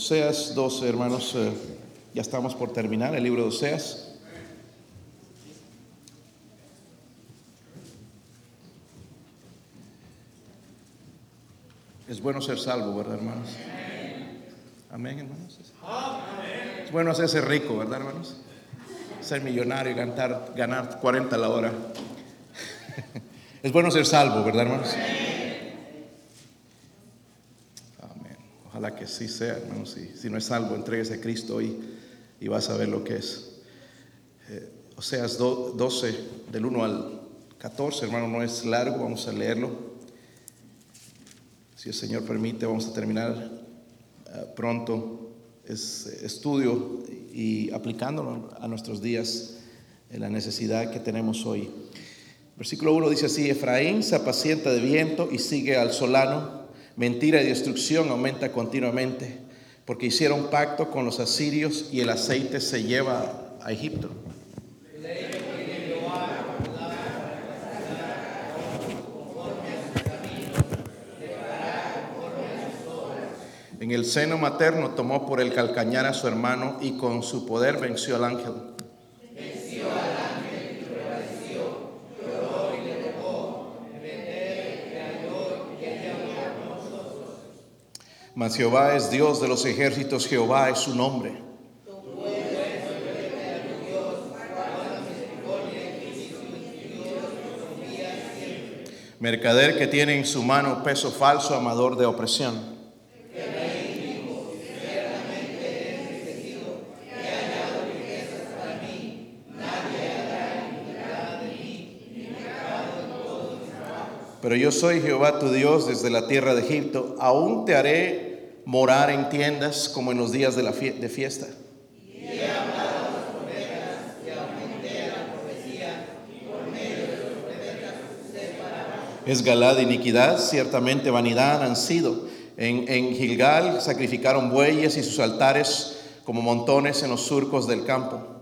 Oseas 0.00 0.54
12, 0.54 0.88
hermanos, 0.88 1.34
eh, 1.36 1.52
ya 2.14 2.22
estamos 2.22 2.54
por 2.54 2.72
terminar 2.72 3.14
el 3.14 3.22
libro 3.22 3.42
de 3.42 3.48
Oseas. 3.48 4.14
Es 12.08 12.18
bueno 12.22 12.40
ser 12.40 12.58
salvo, 12.58 12.96
¿verdad, 12.96 13.16
hermanos? 13.16 13.50
Amén, 14.90 15.18
hermanos. 15.18 15.58
Es 16.82 16.90
bueno 16.90 17.10
hacerse 17.10 17.42
rico, 17.42 17.76
¿verdad, 17.76 18.00
hermanos? 18.00 18.36
Ser 19.20 19.42
millonario 19.42 19.92
y 19.92 19.96
ganar, 19.96 20.54
ganar 20.56 20.98
40 20.98 21.36
a 21.36 21.38
la 21.38 21.48
hora. 21.50 21.72
Es 23.62 23.70
bueno 23.70 23.90
ser 23.90 24.06
salvo, 24.06 24.42
¿verdad, 24.42 24.62
hermanos? 24.62 24.96
Ojalá 28.80 28.96
que 28.96 29.06
sí 29.06 29.28
sea, 29.28 29.58
hermanos. 29.58 29.94
Si, 30.14 30.30
no 30.30 30.38
es 30.38 30.44
salvo, 30.44 30.74
entregues 30.74 31.10
a 31.10 31.20
Cristo 31.20 31.56
hoy 31.56 31.76
y 32.40 32.48
vas 32.48 32.70
a 32.70 32.78
ver 32.78 32.88
lo 32.88 33.04
que 33.04 33.16
es. 33.16 33.56
Eh, 34.48 34.70
Oseas 34.96 35.36
12, 35.36 36.14
del 36.50 36.64
1 36.64 36.84
al 36.84 37.20
14, 37.58 38.06
hermano, 38.06 38.26
no 38.26 38.42
es 38.42 38.64
largo, 38.64 39.02
vamos 39.02 39.28
a 39.28 39.32
leerlo. 39.32 39.70
Si 41.76 41.90
el 41.90 41.94
Señor 41.94 42.22
permite, 42.22 42.64
vamos 42.64 42.86
a 42.86 42.94
terminar 42.94 43.50
eh, 44.28 44.46
pronto 44.56 45.30
este 45.66 46.24
estudio 46.24 47.00
y 47.34 47.70
aplicándolo 47.72 48.48
a 48.58 48.66
nuestros 48.66 49.02
días 49.02 49.58
en 50.08 50.22
la 50.22 50.30
necesidad 50.30 50.90
que 50.90 51.00
tenemos 51.00 51.44
hoy. 51.44 51.68
Versículo 52.56 52.94
1 52.94 53.10
dice 53.10 53.26
así, 53.26 53.50
Efraín 53.50 54.02
se 54.02 54.16
apacienta 54.16 54.72
de 54.72 54.80
viento 54.80 55.28
y 55.30 55.38
sigue 55.38 55.76
al 55.76 55.92
solano, 55.92 56.59
mentira 56.96 57.42
y 57.42 57.46
destrucción 57.46 58.10
aumenta 58.10 58.52
continuamente, 58.52 59.38
porque 59.84 60.06
hicieron 60.06 60.50
pacto 60.50 60.90
con 60.90 61.04
los 61.04 61.20
asirios 61.20 61.88
y 61.92 62.00
el 62.00 62.10
aceite 62.10 62.60
se 62.60 62.84
lleva 62.84 63.56
a 63.62 63.72
Egipto. 63.72 64.10
En 73.80 73.90
el 73.92 74.04
seno 74.04 74.36
materno 74.36 74.90
tomó 74.90 75.26
por 75.26 75.40
el 75.40 75.54
calcañar 75.54 76.06
a 76.06 76.12
su 76.12 76.28
hermano 76.28 76.76
y 76.82 76.98
con 76.98 77.22
su 77.22 77.46
poder 77.46 77.78
venció 77.78 78.14
al 78.14 78.24
ángel. 78.24 78.69
Mas 88.34 88.56
Jehová 88.56 88.94
es 88.94 89.10
Dios 89.10 89.40
de 89.40 89.48
los 89.48 89.64
ejércitos, 89.64 90.26
Jehová 90.26 90.70
es 90.70 90.78
su 90.78 90.94
nombre. 90.94 91.42
Mercader 99.18 99.76
que 99.76 99.86
tiene 99.86 100.16
en 100.16 100.24
su 100.24 100.42
mano 100.42 100.82
peso 100.82 101.10
falso, 101.10 101.54
amador 101.54 101.96
de 101.96 102.06
opresión. 102.06 102.69
Pero 114.50 114.62
yo 114.62 114.72
soy 114.72 115.00
Jehová 115.00 115.38
tu 115.38 115.52
Dios 115.52 115.86
desde 115.86 116.10
la 116.10 116.26
tierra 116.26 116.56
de 116.56 116.62
Egipto. 116.62 117.14
Aún 117.20 117.64
te 117.64 117.76
haré 117.76 118.56
morar 118.64 119.08
en 119.08 119.28
tiendas 119.28 119.88
como 119.88 120.10
en 120.10 120.18
los 120.18 120.32
días 120.32 120.56
de, 120.56 120.64
la 120.64 120.72
de 120.72 121.08
fiesta. 121.08 121.46
Es 129.24 129.44
Galad 129.44 129.78
iniquidad, 129.78 130.40
ciertamente 130.40 131.10
vanidad 131.10 131.62
han 131.62 131.76
sido. 131.76 132.26
En, 132.56 132.88
en 132.88 133.14
Gilgal 133.14 133.80
sacrificaron 133.80 134.50
bueyes 134.50 134.96
y 134.96 135.04
sus 135.04 135.20
altares 135.20 135.98
como 136.24 136.42
montones 136.42 137.04
en 137.04 137.10
los 137.10 137.20
surcos 137.20 137.68
del 137.68 137.84
campo. 137.84 138.39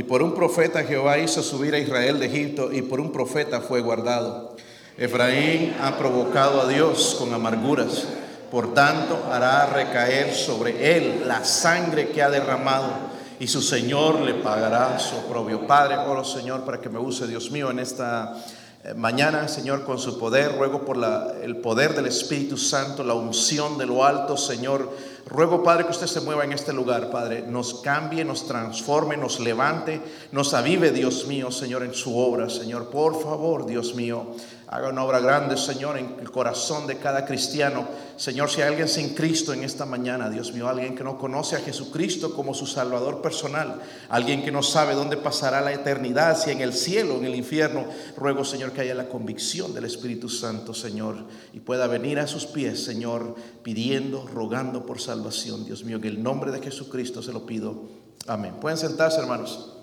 Y 0.00 0.02
por 0.02 0.22
un 0.22 0.34
profeta 0.34 0.82
Jehová 0.82 1.18
hizo 1.18 1.42
subir 1.42 1.74
a 1.74 1.78
Israel 1.78 2.18
de 2.18 2.24
Egipto 2.24 2.72
y 2.72 2.80
por 2.80 3.00
un 3.00 3.12
profeta 3.12 3.60
fue 3.60 3.82
guardado. 3.82 4.56
Efraín 4.96 5.76
ha 5.78 5.98
provocado 5.98 6.62
a 6.62 6.68
Dios 6.68 7.16
con 7.18 7.34
amarguras. 7.34 8.06
Por 8.50 8.72
tanto, 8.72 9.22
hará 9.30 9.66
recaer 9.66 10.32
sobre 10.32 10.96
él 10.96 11.24
la 11.26 11.44
sangre 11.44 12.08
que 12.08 12.22
ha 12.22 12.30
derramado 12.30 12.88
y 13.38 13.46
su 13.46 13.60
Señor 13.60 14.22
le 14.22 14.32
pagará 14.32 14.98
su 14.98 15.16
propio 15.26 15.66
Padre, 15.66 15.98
oro 15.98 16.24
Señor 16.24 16.64
para 16.64 16.80
que 16.80 16.88
me 16.88 16.98
use, 16.98 17.26
Dios 17.26 17.50
mío, 17.50 17.70
en 17.70 17.78
esta 17.78 18.42
mañana, 18.96 19.48
Señor, 19.48 19.84
con 19.84 19.98
su 19.98 20.18
poder. 20.18 20.56
Ruego 20.56 20.84
por 20.84 20.96
la, 20.96 21.34
el 21.42 21.56
poder 21.56 21.94
del 21.94 22.06
Espíritu 22.06 22.56
Santo, 22.56 23.04
la 23.04 23.14
unción 23.14 23.78
de 23.78 23.86
lo 23.86 24.04
alto, 24.04 24.36
Señor 24.36 24.90
Ruego, 25.30 25.62
Padre, 25.62 25.84
que 25.84 25.92
usted 25.92 26.08
se 26.08 26.22
mueva 26.22 26.42
en 26.42 26.52
este 26.52 26.72
lugar, 26.72 27.08
Padre. 27.08 27.44
Nos 27.46 27.74
cambie, 27.82 28.24
nos 28.24 28.48
transforme, 28.48 29.16
nos 29.16 29.38
levante, 29.38 30.00
nos 30.32 30.54
avive, 30.54 30.90
Dios 30.90 31.28
mío, 31.28 31.52
Señor, 31.52 31.84
en 31.84 31.94
su 31.94 32.18
obra, 32.18 32.50
Señor. 32.50 32.90
Por 32.90 33.22
favor, 33.22 33.64
Dios 33.64 33.94
mío, 33.94 34.26
haga 34.72 34.88
una 34.88 35.02
obra 35.02 35.18
grande, 35.18 35.56
Señor, 35.56 35.98
en 35.98 36.14
el 36.20 36.30
corazón 36.30 36.86
de 36.86 36.96
cada 36.96 37.24
cristiano. 37.24 37.88
Señor, 38.16 38.48
si 38.48 38.62
hay 38.62 38.68
alguien 38.68 38.88
sin 38.88 39.14
Cristo 39.16 39.52
en 39.52 39.64
esta 39.64 39.84
mañana, 39.84 40.30
Dios 40.30 40.52
mío, 40.52 40.68
alguien 40.68 40.94
que 40.94 41.02
no 41.02 41.18
conoce 41.18 41.56
a 41.56 41.60
Jesucristo 41.60 42.36
como 42.36 42.54
su 42.54 42.66
Salvador 42.66 43.20
personal, 43.20 43.80
alguien 44.08 44.44
que 44.44 44.52
no 44.52 44.62
sabe 44.62 44.94
dónde 44.94 45.16
pasará 45.16 45.60
la 45.60 45.72
eternidad, 45.72 46.38
si 46.38 46.52
en 46.52 46.60
el 46.60 46.72
cielo 46.72 47.16
o 47.16 47.18
en 47.18 47.24
el 47.24 47.34
infierno, 47.34 47.84
ruego, 48.16 48.44
Señor, 48.44 48.70
que 48.70 48.82
haya 48.82 48.94
la 48.94 49.08
convicción 49.08 49.74
del 49.74 49.86
Espíritu 49.86 50.28
Santo, 50.28 50.72
Señor, 50.72 51.16
y 51.52 51.58
pueda 51.58 51.88
venir 51.88 52.20
a 52.20 52.28
sus 52.28 52.46
pies, 52.46 52.84
Señor, 52.84 53.34
pidiendo, 53.64 54.24
rogando 54.28 54.86
por 54.86 55.00
salvación 55.00 55.64
Dios 55.64 55.82
mío, 55.82 55.96
en 55.96 56.04
el 56.04 56.22
nombre 56.22 56.52
de 56.52 56.62
Jesucristo 56.62 57.24
se 57.24 57.32
lo 57.32 57.44
pido. 57.44 57.88
Amén. 58.28 58.54
Pueden 58.60 58.78
sentarse, 58.78 59.18
hermanos. 59.18 59.79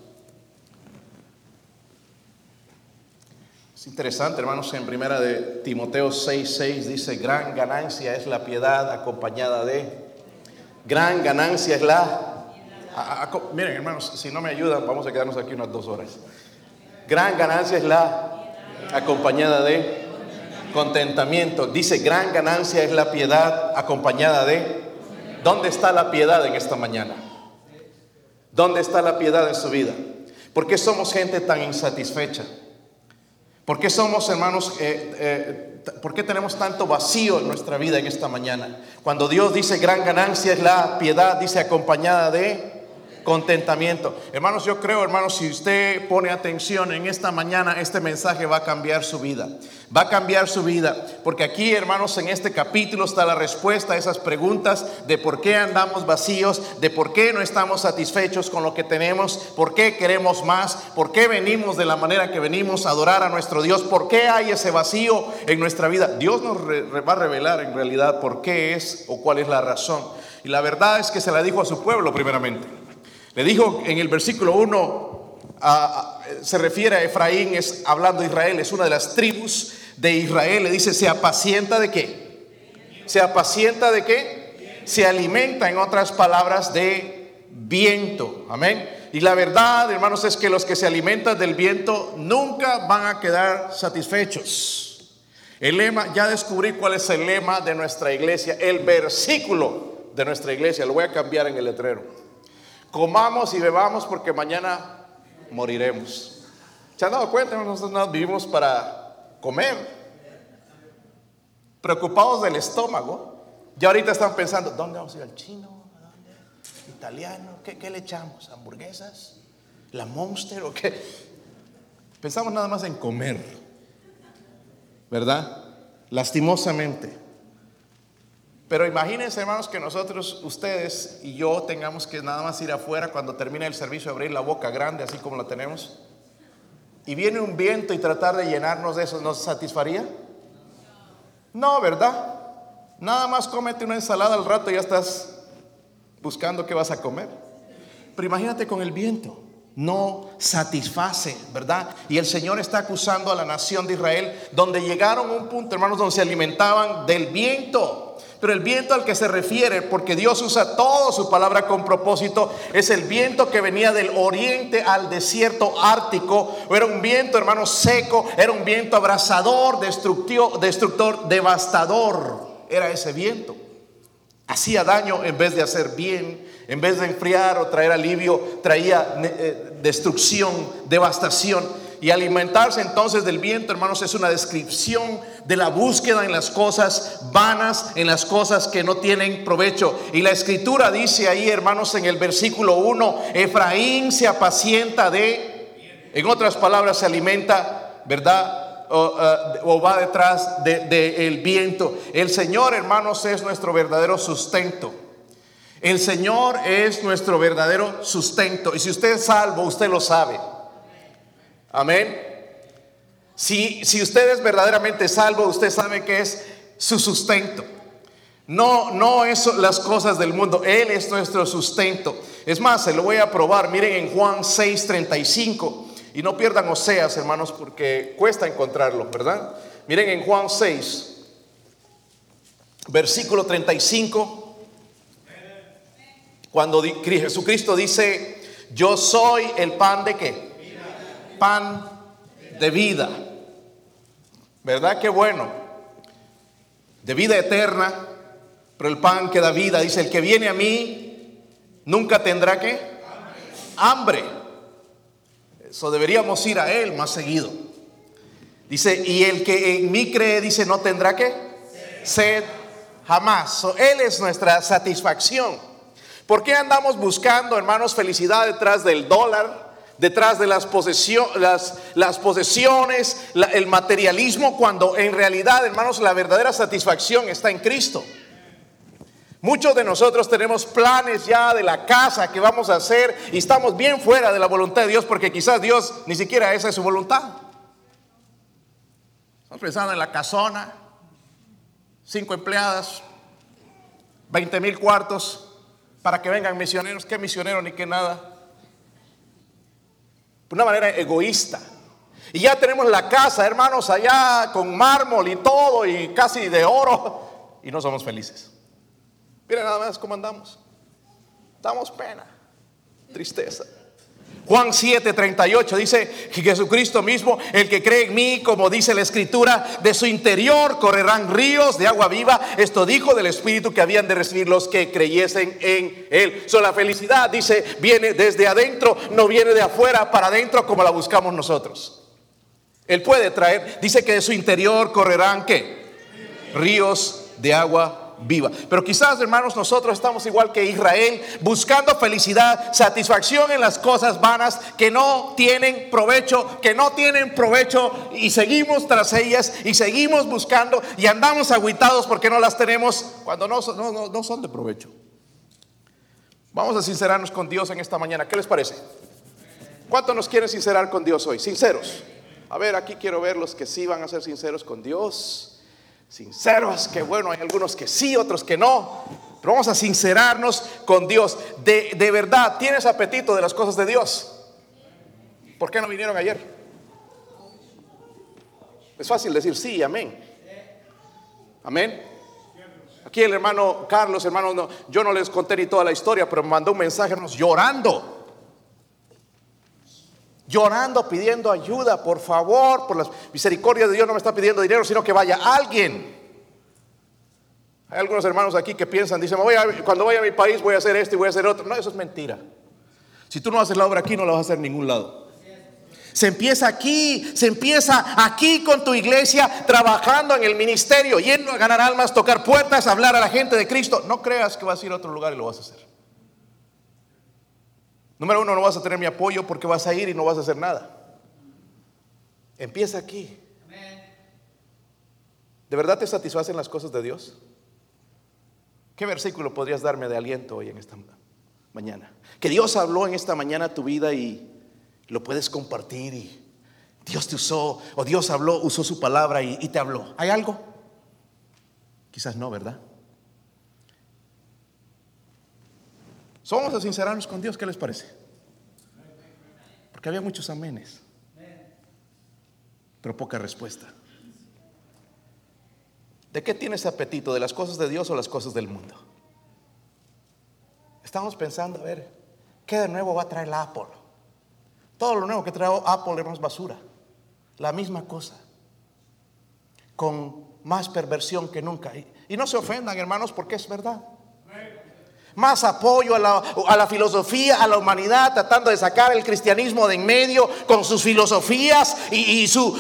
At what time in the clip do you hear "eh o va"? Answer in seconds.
198.90-199.98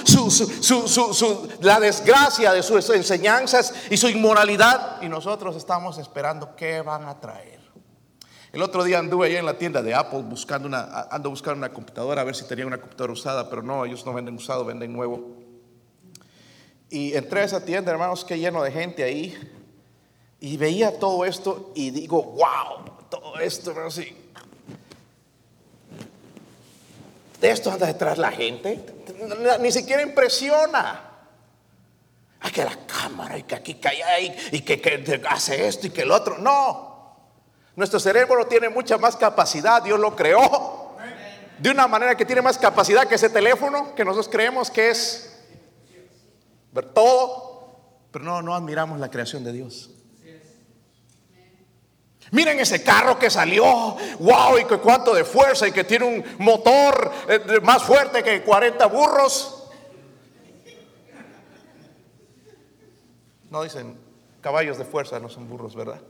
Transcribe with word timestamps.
la 1.62 1.80
desgracia 1.80 2.52
de 2.54 2.64
sus 2.64 2.90
enseñanzas 2.90 3.74
y 3.92 3.98
su 3.98 4.10
inmoralidad. 4.10 5.00
Y 5.04 5.08
nosotros 5.08 5.56
estamos 5.56 6.00
esperando 6.00 6.56
qué 6.56 6.82
van 6.82 7.08
a 7.08 7.20
traer. 7.20 7.60
El 8.52 8.64
otro 8.64 8.84
día 8.84 8.98
anduve 8.98 9.28
allá 9.28 9.38
en 9.38 9.46
la 9.46 9.60
tienda 9.60 9.84
de 9.84 9.94
Apple 9.94 10.24
buscando 10.24 10.68
una, 10.68 11.08
ando 11.12 11.30
buscando 11.30 11.60
una 11.60 11.72
computadora 11.72 12.22
a 12.22 12.26
ver 12.26 12.36
si 12.36 12.46
tenía 12.46 12.66
una 12.66 12.80
computadora 12.80 13.14
usada, 13.14 13.50
pero 13.50 13.62
no, 13.62 13.86
ellos 13.86 14.04
no 14.04 14.14
venden 14.14 14.34
usado, 14.34 14.66
venden 14.66 14.94
nuevo. 14.94 15.38
Y 16.90 17.14
entré 17.14 17.42
a 17.42 17.44
esa 17.44 17.64
tienda, 17.64 17.92
hermanos, 17.92 18.26
que 18.26 18.40
lleno 18.40 18.64
de 18.64 18.72
gente 18.72 19.04
ahí. 19.04 19.38
Y 20.40 20.58
veía 20.58 21.00
todo 21.00 21.26
esto 21.26 21.72
y 21.74 21.90
digo, 21.90 22.22
wow, 22.24 23.08
todo 23.10 23.40
esto, 23.40 23.74
así. 23.86 24.16
De 27.42 27.52
esto 27.52 27.72
anda 27.72 27.88
detrás 27.88 28.18
la 28.18 28.32
gente. 28.32 28.80
Ni 29.60 29.72
siquiera 29.72 30.02
impresiona. 30.02 31.04
Hay 32.40 32.52
que 32.52 32.64
la 32.64 32.78
cámara 32.86 33.38
y 33.38 33.44
que 33.44 33.56
aquí 33.56 33.76
cae 33.76 34.36
y, 34.52 34.62
que, 34.62 34.80
que 34.80 35.22
hace 35.28 35.68
esto 35.68 35.88
y 35.88 35.90
que 35.90 36.02
el 36.02 36.12
otro. 36.12 36.38
No. 36.38 37.16
Nuestro 37.76 38.00
cerebro 38.00 38.46
tiene 38.48 38.70
mucha 38.70 38.98
más 38.98 39.16
capacidad. 39.16 39.82
Dios 39.82 40.00
lo 40.00 40.16
creó 40.16 40.96
de 41.60 41.72
una 41.72 41.88
manera 41.88 42.16
que 42.16 42.26
tiene 42.26 42.42
más 42.42 42.58
capacidad 42.58 43.08
que 43.08 43.16
ese 43.16 43.30
teléfono 43.30 43.96
que 43.96 44.06
nosotros 44.06 44.30
creemos 44.30 44.70
que 44.70 44.92
es 44.92 45.36
todo. 46.94 47.48
Pero 48.12 48.24
no, 48.24 48.42
no 48.42 48.56
admiramos 48.56 49.00
la 49.00 49.10
creación 49.10 49.44
de 49.44 49.52
Dios. 49.52 49.97
Miren 52.32 52.60
ese 52.60 52.84
carro 52.84 53.18
que 53.18 53.30
salió, 53.30 53.64
wow, 54.20 54.58
y 54.60 54.66
que 54.66 54.78
cuánto 54.78 55.14
de 55.14 55.24
fuerza 55.24 55.68
y 55.68 55.72
que 55.72 55.84
tiene 55.84 56.06
un 56.06 56.24
motor 56.44 57.12
eh, 57.28 57.60
más 57.64 57.84
fuerte 57.84 58.24
que 58.24 58.44
40 58.44 58.86
burros. 58.88 59.70
No 63.50 63.64
dicen 63.64 63.98
caballos 64.42 64.78
de 64.78 64.86
fuerza, 64.86 65.20
no 65.20 65.30
son 65.30 65.48
burros, 65.48 65.76
¿verdad? 65.76 66.02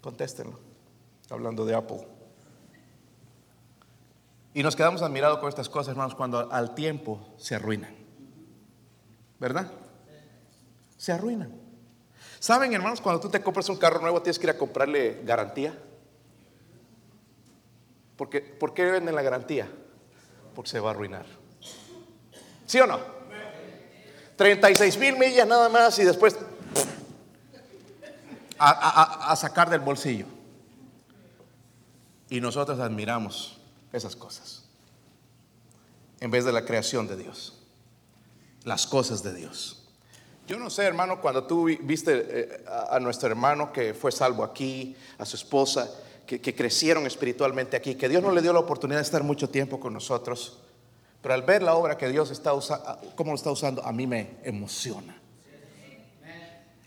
Contéstenlo, 0.00 0.58
hablando 1.30 1.64
de 1.64 1.74
Apple. 1.74 2.06
Y 4.54 4.62
nos 4.62 4.74
quedamos 4.74 5.02
admirados 5.02 5.38
con 5.38 5.48
estas 5.48 5.68
cosas, 5.68 5.90
hermanos, 5.90 6.14
cuando 6.14 6.50
al 6.50 6.74
tiempo 6.74 7.34
se 7.36 7.54
arruinan. 7.54 7.94
¿Verdad? 9.38 9.70
Se 10.96 11.12
arruinan. 11.12 11.65
¿Saben, 12.46 12.72
hermanos, 12.72 13.00
cuando 13.00 13.20
tú 13.20 13.28
te 13.28 13.42
compras 13.42 13.68
un 13.70 13.76
carro 13.76 13.98
nuevo 14.00 14.22
tienes 14.22 14.38
que 14.38 14.46
ir 14.46 14.50
a 14.50 14.56
comprarle 14.56 15.20
garantía? 15.24 15.76
Porque, 18.16 18.40
¿Por 18.40 18.72
qué 18.72 18.84
venden 18.84 19.16
la 19.16 19.22
garantía? 19.22 19.68
Porque 20.54 20.70
se 20.70 20.78
va 20.78 20.90
a 20.90 20.92
arruinar. 20.92 21.26
¿Sí 22.64 22.78
o 22.78 22.86
no? 22.86 23.00
36 24.36 24.96
mil 24.96 25.18
millas 25.18 25.48
nada 25.48 25.68
más 25.68 25.98
y 25.98 26.04
después 26.04 26.36
a, 28.60 29.32
a 29.32 29.34
sacar 29.34 29.68
del 29.68 29.80
bolsillo. 29.80 30.26
Y 32.30 32.40
nosotros 32.40 32.78
admiramos 32.78 33.58
esas 33.92 34.14
cosas. 34.14 34.62
En 36.20 36.30
vez 36.30 36.44
de 36.44 36.52
la 36.52 36.64
creación 36.64 37.08
de 37.08 37.16
Dios. 37.16 37.60
Las 38.62 38.86
cosas 38.86 39.24
de 39.24 39.34
Dios. 39.34 39.75
Yo 40.46 40.58
no 40.58 40.70
sé, 40.70 40.84
hermano, 40.84 41.20
cuando 41.20 41.44
tú 41.44 41.64
viste 41.64 42.24
eh, 42.28 42.64
a 42.88 43.00
nuestro 43.00 43.28
hermano 43.28 43.72
que 43.72 43.94
fue 43.94 44.12
salvo 44.12 44.44
aquí, 44.44 44.96
a 45.18 45.24
su 45.24 45.34
esposa, 45.34 45.90
que, 46.24 46.54
crecieron 46.54 47.06
espiritualmente 47.06 47.76
aquí, 47.76 47.96
que 47.96 48.08
Dios 48.08 48.22
no 48.22 48.30
le 48.30 48.42
dio 48.42 48.52
la 48.52 48.60
oportunidad 48.60 48.98
de 48.98 49.04
estar 49.04 49.24
mucho 49.24 49.48
tiempo 49.48 49.80
con 49.80 49.92
nosotros, 49.92 50.58
pero 51.20 51.34
al 51.34 51.42
ver 51.42 51.62
la 51.62 51.74
obra 51.74 51.98
que 51.98 52.08
Dios 52.08 52.30
está 52.30 52.52
usando, 52.52 52.84
cómo 53.16 53.32
lo 53.32 53.36
está 53.36 53.50
usando, 53.50 53.84
a 53.84 53.90
mí 53.92 54.06
me 54.06 54.36
emociona. 54.44 55.20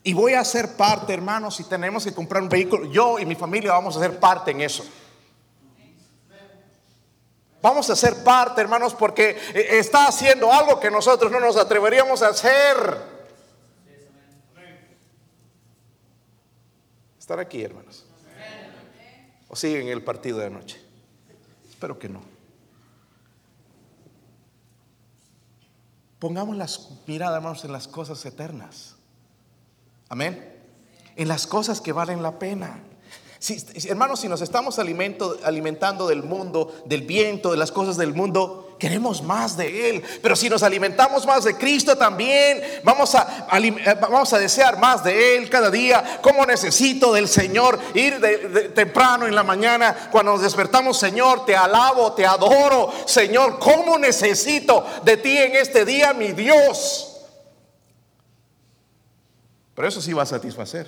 Y 0.03 0.13
voy 0.13 0.33
a 0.33 0.45
ser 0.45 0.77
parte, 0.77 1.13
hermano, 1.13 1.51
si 1.51 1.65
tenemos 1.65 2.05
que 2.05 2.13
comprar 2.13 2.41
un 2.41 2.49
vehículo, 2.49 2.85
yo 2.85 3.19
y 3.19 3.25
mi 3.25 3.35
familia 3.35 3.73
vamos 3.73 3.97
a 3.97 3.99
ser 3.99 4.19
parte 4.19 4.51
en 4.51 4.61
eso. 4.61 4.85
Vamos 7.61 7.89
a 7.89 7.95
ser 7.97 8.23
parte, 8.23 8.61
hermanos, 8.61 8.93
porque 8.93 9.31
eh, 9.53 9.67
está 9.71 10.07
haciendo 10.07 10.49
algo 10.53 10.79
que 10.79 10.89
nosotros 10.89 11.29
no 11.29 11.41
nos 11.41 11.57
atreveríamos 11.57 12.21
a 12.21 12.29
hacer. 12.29 13.18
¿Están 17.29 17.41
aquí, 17.41 17.61
hermanos? 17.61 18.05
¿O 19.49 19.55
siguen 19.55 19.87
el 19.87 20.03
partido 20.03 20.39
de 20.39 20.47
anoche? 20.47 20.81
Espero 21.69 21.99
que 21.99 22.09
no. 22.09 22.23
Pongamos 26.17 26.57
las 26.57 26.89
miradas, 27.05 27.35
hermanos, 27.37 27.63
en 27.65 27.71
las 27.71 27.87
cosas 27.87 28.25
eternas. 28.25 28.95
Amén. 30.07 30.59
En 31.15 31.27
las 31.27 31.45
cosas 31.45 31.81
que 31.81 31.93
valen 31.93 32.23
la 32.23 32.39
pena. 32.39 32.81
Si, 33.37 33.63
hermanos, 33.87 34.21
si 34.21 34.27
nos 34.27 34.41
estamos 34.41 34.79
alimentando 34.79 36.07
del 36.07 36.23
mundo, 36.23 36.81
del 36.87 37.03
viento, 37.03 37.51
de 37.51 37.57
las 37.57 37.71
cosas 37.71 37.95
del 37.95 38.15
mundo, 38.15 38.68
queremos 38.79 39.21
más 39.21 39.57
de 39.57 39.89
Él. 39.89 40.03
Pero 40.23 40.35
si 40.35 40.49
nos 40.49 40.63
alimentamos 40.63 41.25
más 41.25 41.43
de 41.43 41.55
Cristo 41.55 41.97
también, 41.97 42.63
vamos 42.83 43.13
a, 43.13 43.47
eh, 43.59 43.97
vamos 44.01 44.31
a 44.33 44.39
desear 44.39 44.79
más 44.79 45.03
de 45.03 45.37
Él 45.37 45.49
cada 45.49 45.69
día. 45.69 46.19
Como 46.21 46.45
necesito 46.45 47.13
del 47.13 47.27
Señor 47.27 47.77
ir 47.93 48.19
temprano 48.73 49.27
en 49.27 49.35
la 49.35 49.43
mañana 49.43 50.09
cuando 50.11 50.31
nos 50.31 50.41
despertamos, 50.41 50.97
Señor, 50.97 51.45
te 51.45 51.55
alabo, 51.55 52.13
te 52.13 52.25
adoro, 52.25 52.91
Señor. 53.05 53.59
¿Cómo 53.59 53.99
necesito 53.99 54.85
de 55.03 55.17
ti 55.17 55.37
en 55.37 55.57
este 55.57 55.85
día, 55.85 56.13
mi 56.13 56.31
Dios? 56.31 57.17
Pero 59.75 59.87
eso 59.87 60.01
sí 60.01 60.13
va 60.13 60.23
a 60.23 60.25
satisfacer. 60.25 60.87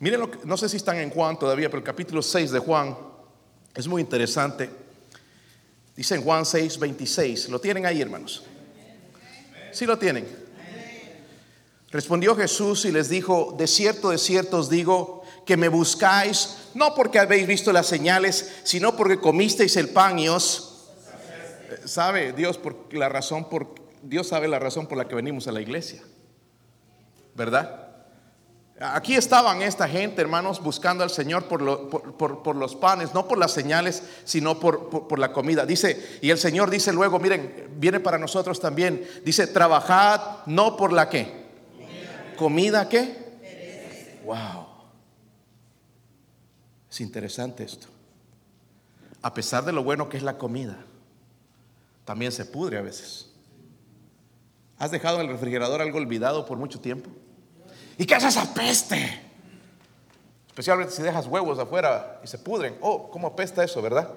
Miren, 0.00 0.20
lo 0.20 0.30
que, 0.30 0.38
no 0.44 0.56
sé 0.56 0.68
si 0.68 0.76
están 0.76 0.96
en 0.96 1.10
Juan 1.10 1.38
todavía, 1.38 1.68
pero 1.68 1.78
el 1.78 1.84
capítulo 1.84 2.22
6 2.22 2.52
de 2.52 2.58
Juan 2.58 2.96
es 3.74 3.86
muy 3.86 4.00
interesante. 4.00 4.87
Dice 5.98 6.14
en 6.14 6.22
Juan 6.22 6.46
6, 6.46 6.78
26. 6.78 7.48
¿Lo 7.48 7.60
tienen 7.60 7.84
ahí, 7.84 8.00
hermanos? 8.00 8.44
Sí 9.72 9.84
lo 9.84 9.98
tienen. 9.98 10.28
Respondió 11.90 12.36
Jesús 12.36 12.84
y 12.84 12.92
les 12.92 13.08
dijo, 13.08 13.56
de 13.58 13.66
cierto, 13.66 14.10
de 14.10 14.18
cierto 14.18 14.58
os 14.58 14.70
digo, 14.70 15.24
que 15.44 15.56
me 15.56 15.66
buscáis, 15.66 16.68
no 16.74 16.94
porque 16.94 17.18
habéis 17.18 17.48
visto 17.48 17.72
las 17.72 17.88
señales, 17.88 18.60
sino 18.62 18.94
porque 18.94 19.18
comisteis 19.18 19.76
el 19.76 19.88
pan 19.88 20.20
y 20.20 20.28
os... 20.28 20.86
¿Sabe 21.84 22.32
Dios 22.32 22.58
por 22.58 22.94
la 22.94 23.08
razón 23.08 23.48
por 23.48 23.74
Dios 24.00 24.28
sabe 24.28 24.46
la 24.46 24.60
razón 24.60 24.86
por 24.86 24.98
la 24.98 25.08
que 25.08 25.16
venimos 25.16 25.48
a 25.48 25.52
la 25.52 25.60
iglesia? 25.60 26.00
¿Verdad? 27.34 27.87
Aquí 28.80 29.14
estaban 29.14 29.60
esta 29.60 29.88
gente, 29.88 30.22
hermanos, 30.22 30.62
buscando 30.62 31.02
al 31.02 31.10
Señor 31.10 31.46
por, 31.48 32.56
los 32.56 32.76
panes, 32.76 33.12
no 33.12 33.26
por 33.26 33.36
las 33.36 33.50
señales, 33.50 34.04
sino 34.24 34.60
por, 34.60 35.18
la 35.18 35.32
comida. 35.32 35.66
Dice, 35.66 36.18
y 36.22 36.30
el 36.30 36.38
Señor 36.38 36.70
dice 36.70 36.92
luego, 36.92 37.18
miren, 37.18 37.70
viene 37.76 37.98
para 37.98 38.18
nosotros 38.18 38.60
también, 38.60 39.04
dice, 39.24 39.48
trabajad 39.48 40.46
no 40.46 40.76
por 40.76 40.92
la 40.92 41.08
qué. 41.08 41.48
¿Comida 42.36 42.88
qué? 42.88 44.20
Wow. 44.24 44.66
Es 46.88 47.00
interesante 47.00 47.64
esto. 47.64 47.88
A 49.22 49.34
pesar 49.34 49.64
de 49.64 49.72
lo 49.72 49.82
bueno 49.82 50.08
que 50.08 50.18
es 50.18 50.22
la 50.22 50.38
comida, 50.38 50.76
también 52.04 52.30
se 52.30 52.44
pudre 52.44 52.78
a 52.78 52.82
veces. 52.82 53.28
¿Has 54.78 54.92
dejado 54.92 55.20
en 55.20 55.26
el 55.26 55.32
refrigerador 55.32 55.82
algo 55.82 55.98
olvidado 55.98 56.46
por 56.46 56.58
mucho 56.58 56.80
tiempo? 56.80 57.10
¿Y 57.98 58.06
qué 58.06 58.14
es 58.14 58.24
esa 58.24 58.54
peste? 58.54 59.22
Especialmente 60.46 60.94
si 60.94 61.02
dejas 61.02 61.26
huevos 61.26 61.58
afuera 61.58 62.20
y 62.22 62.28
se 62.28 62.38
pudren. 62.38 62.76
Oh, 62.80 63.10
¿cómo 63.10 63.26
apesta 63.26 63.62
eso, 63.64 63.82
verdad? 63.82 64.08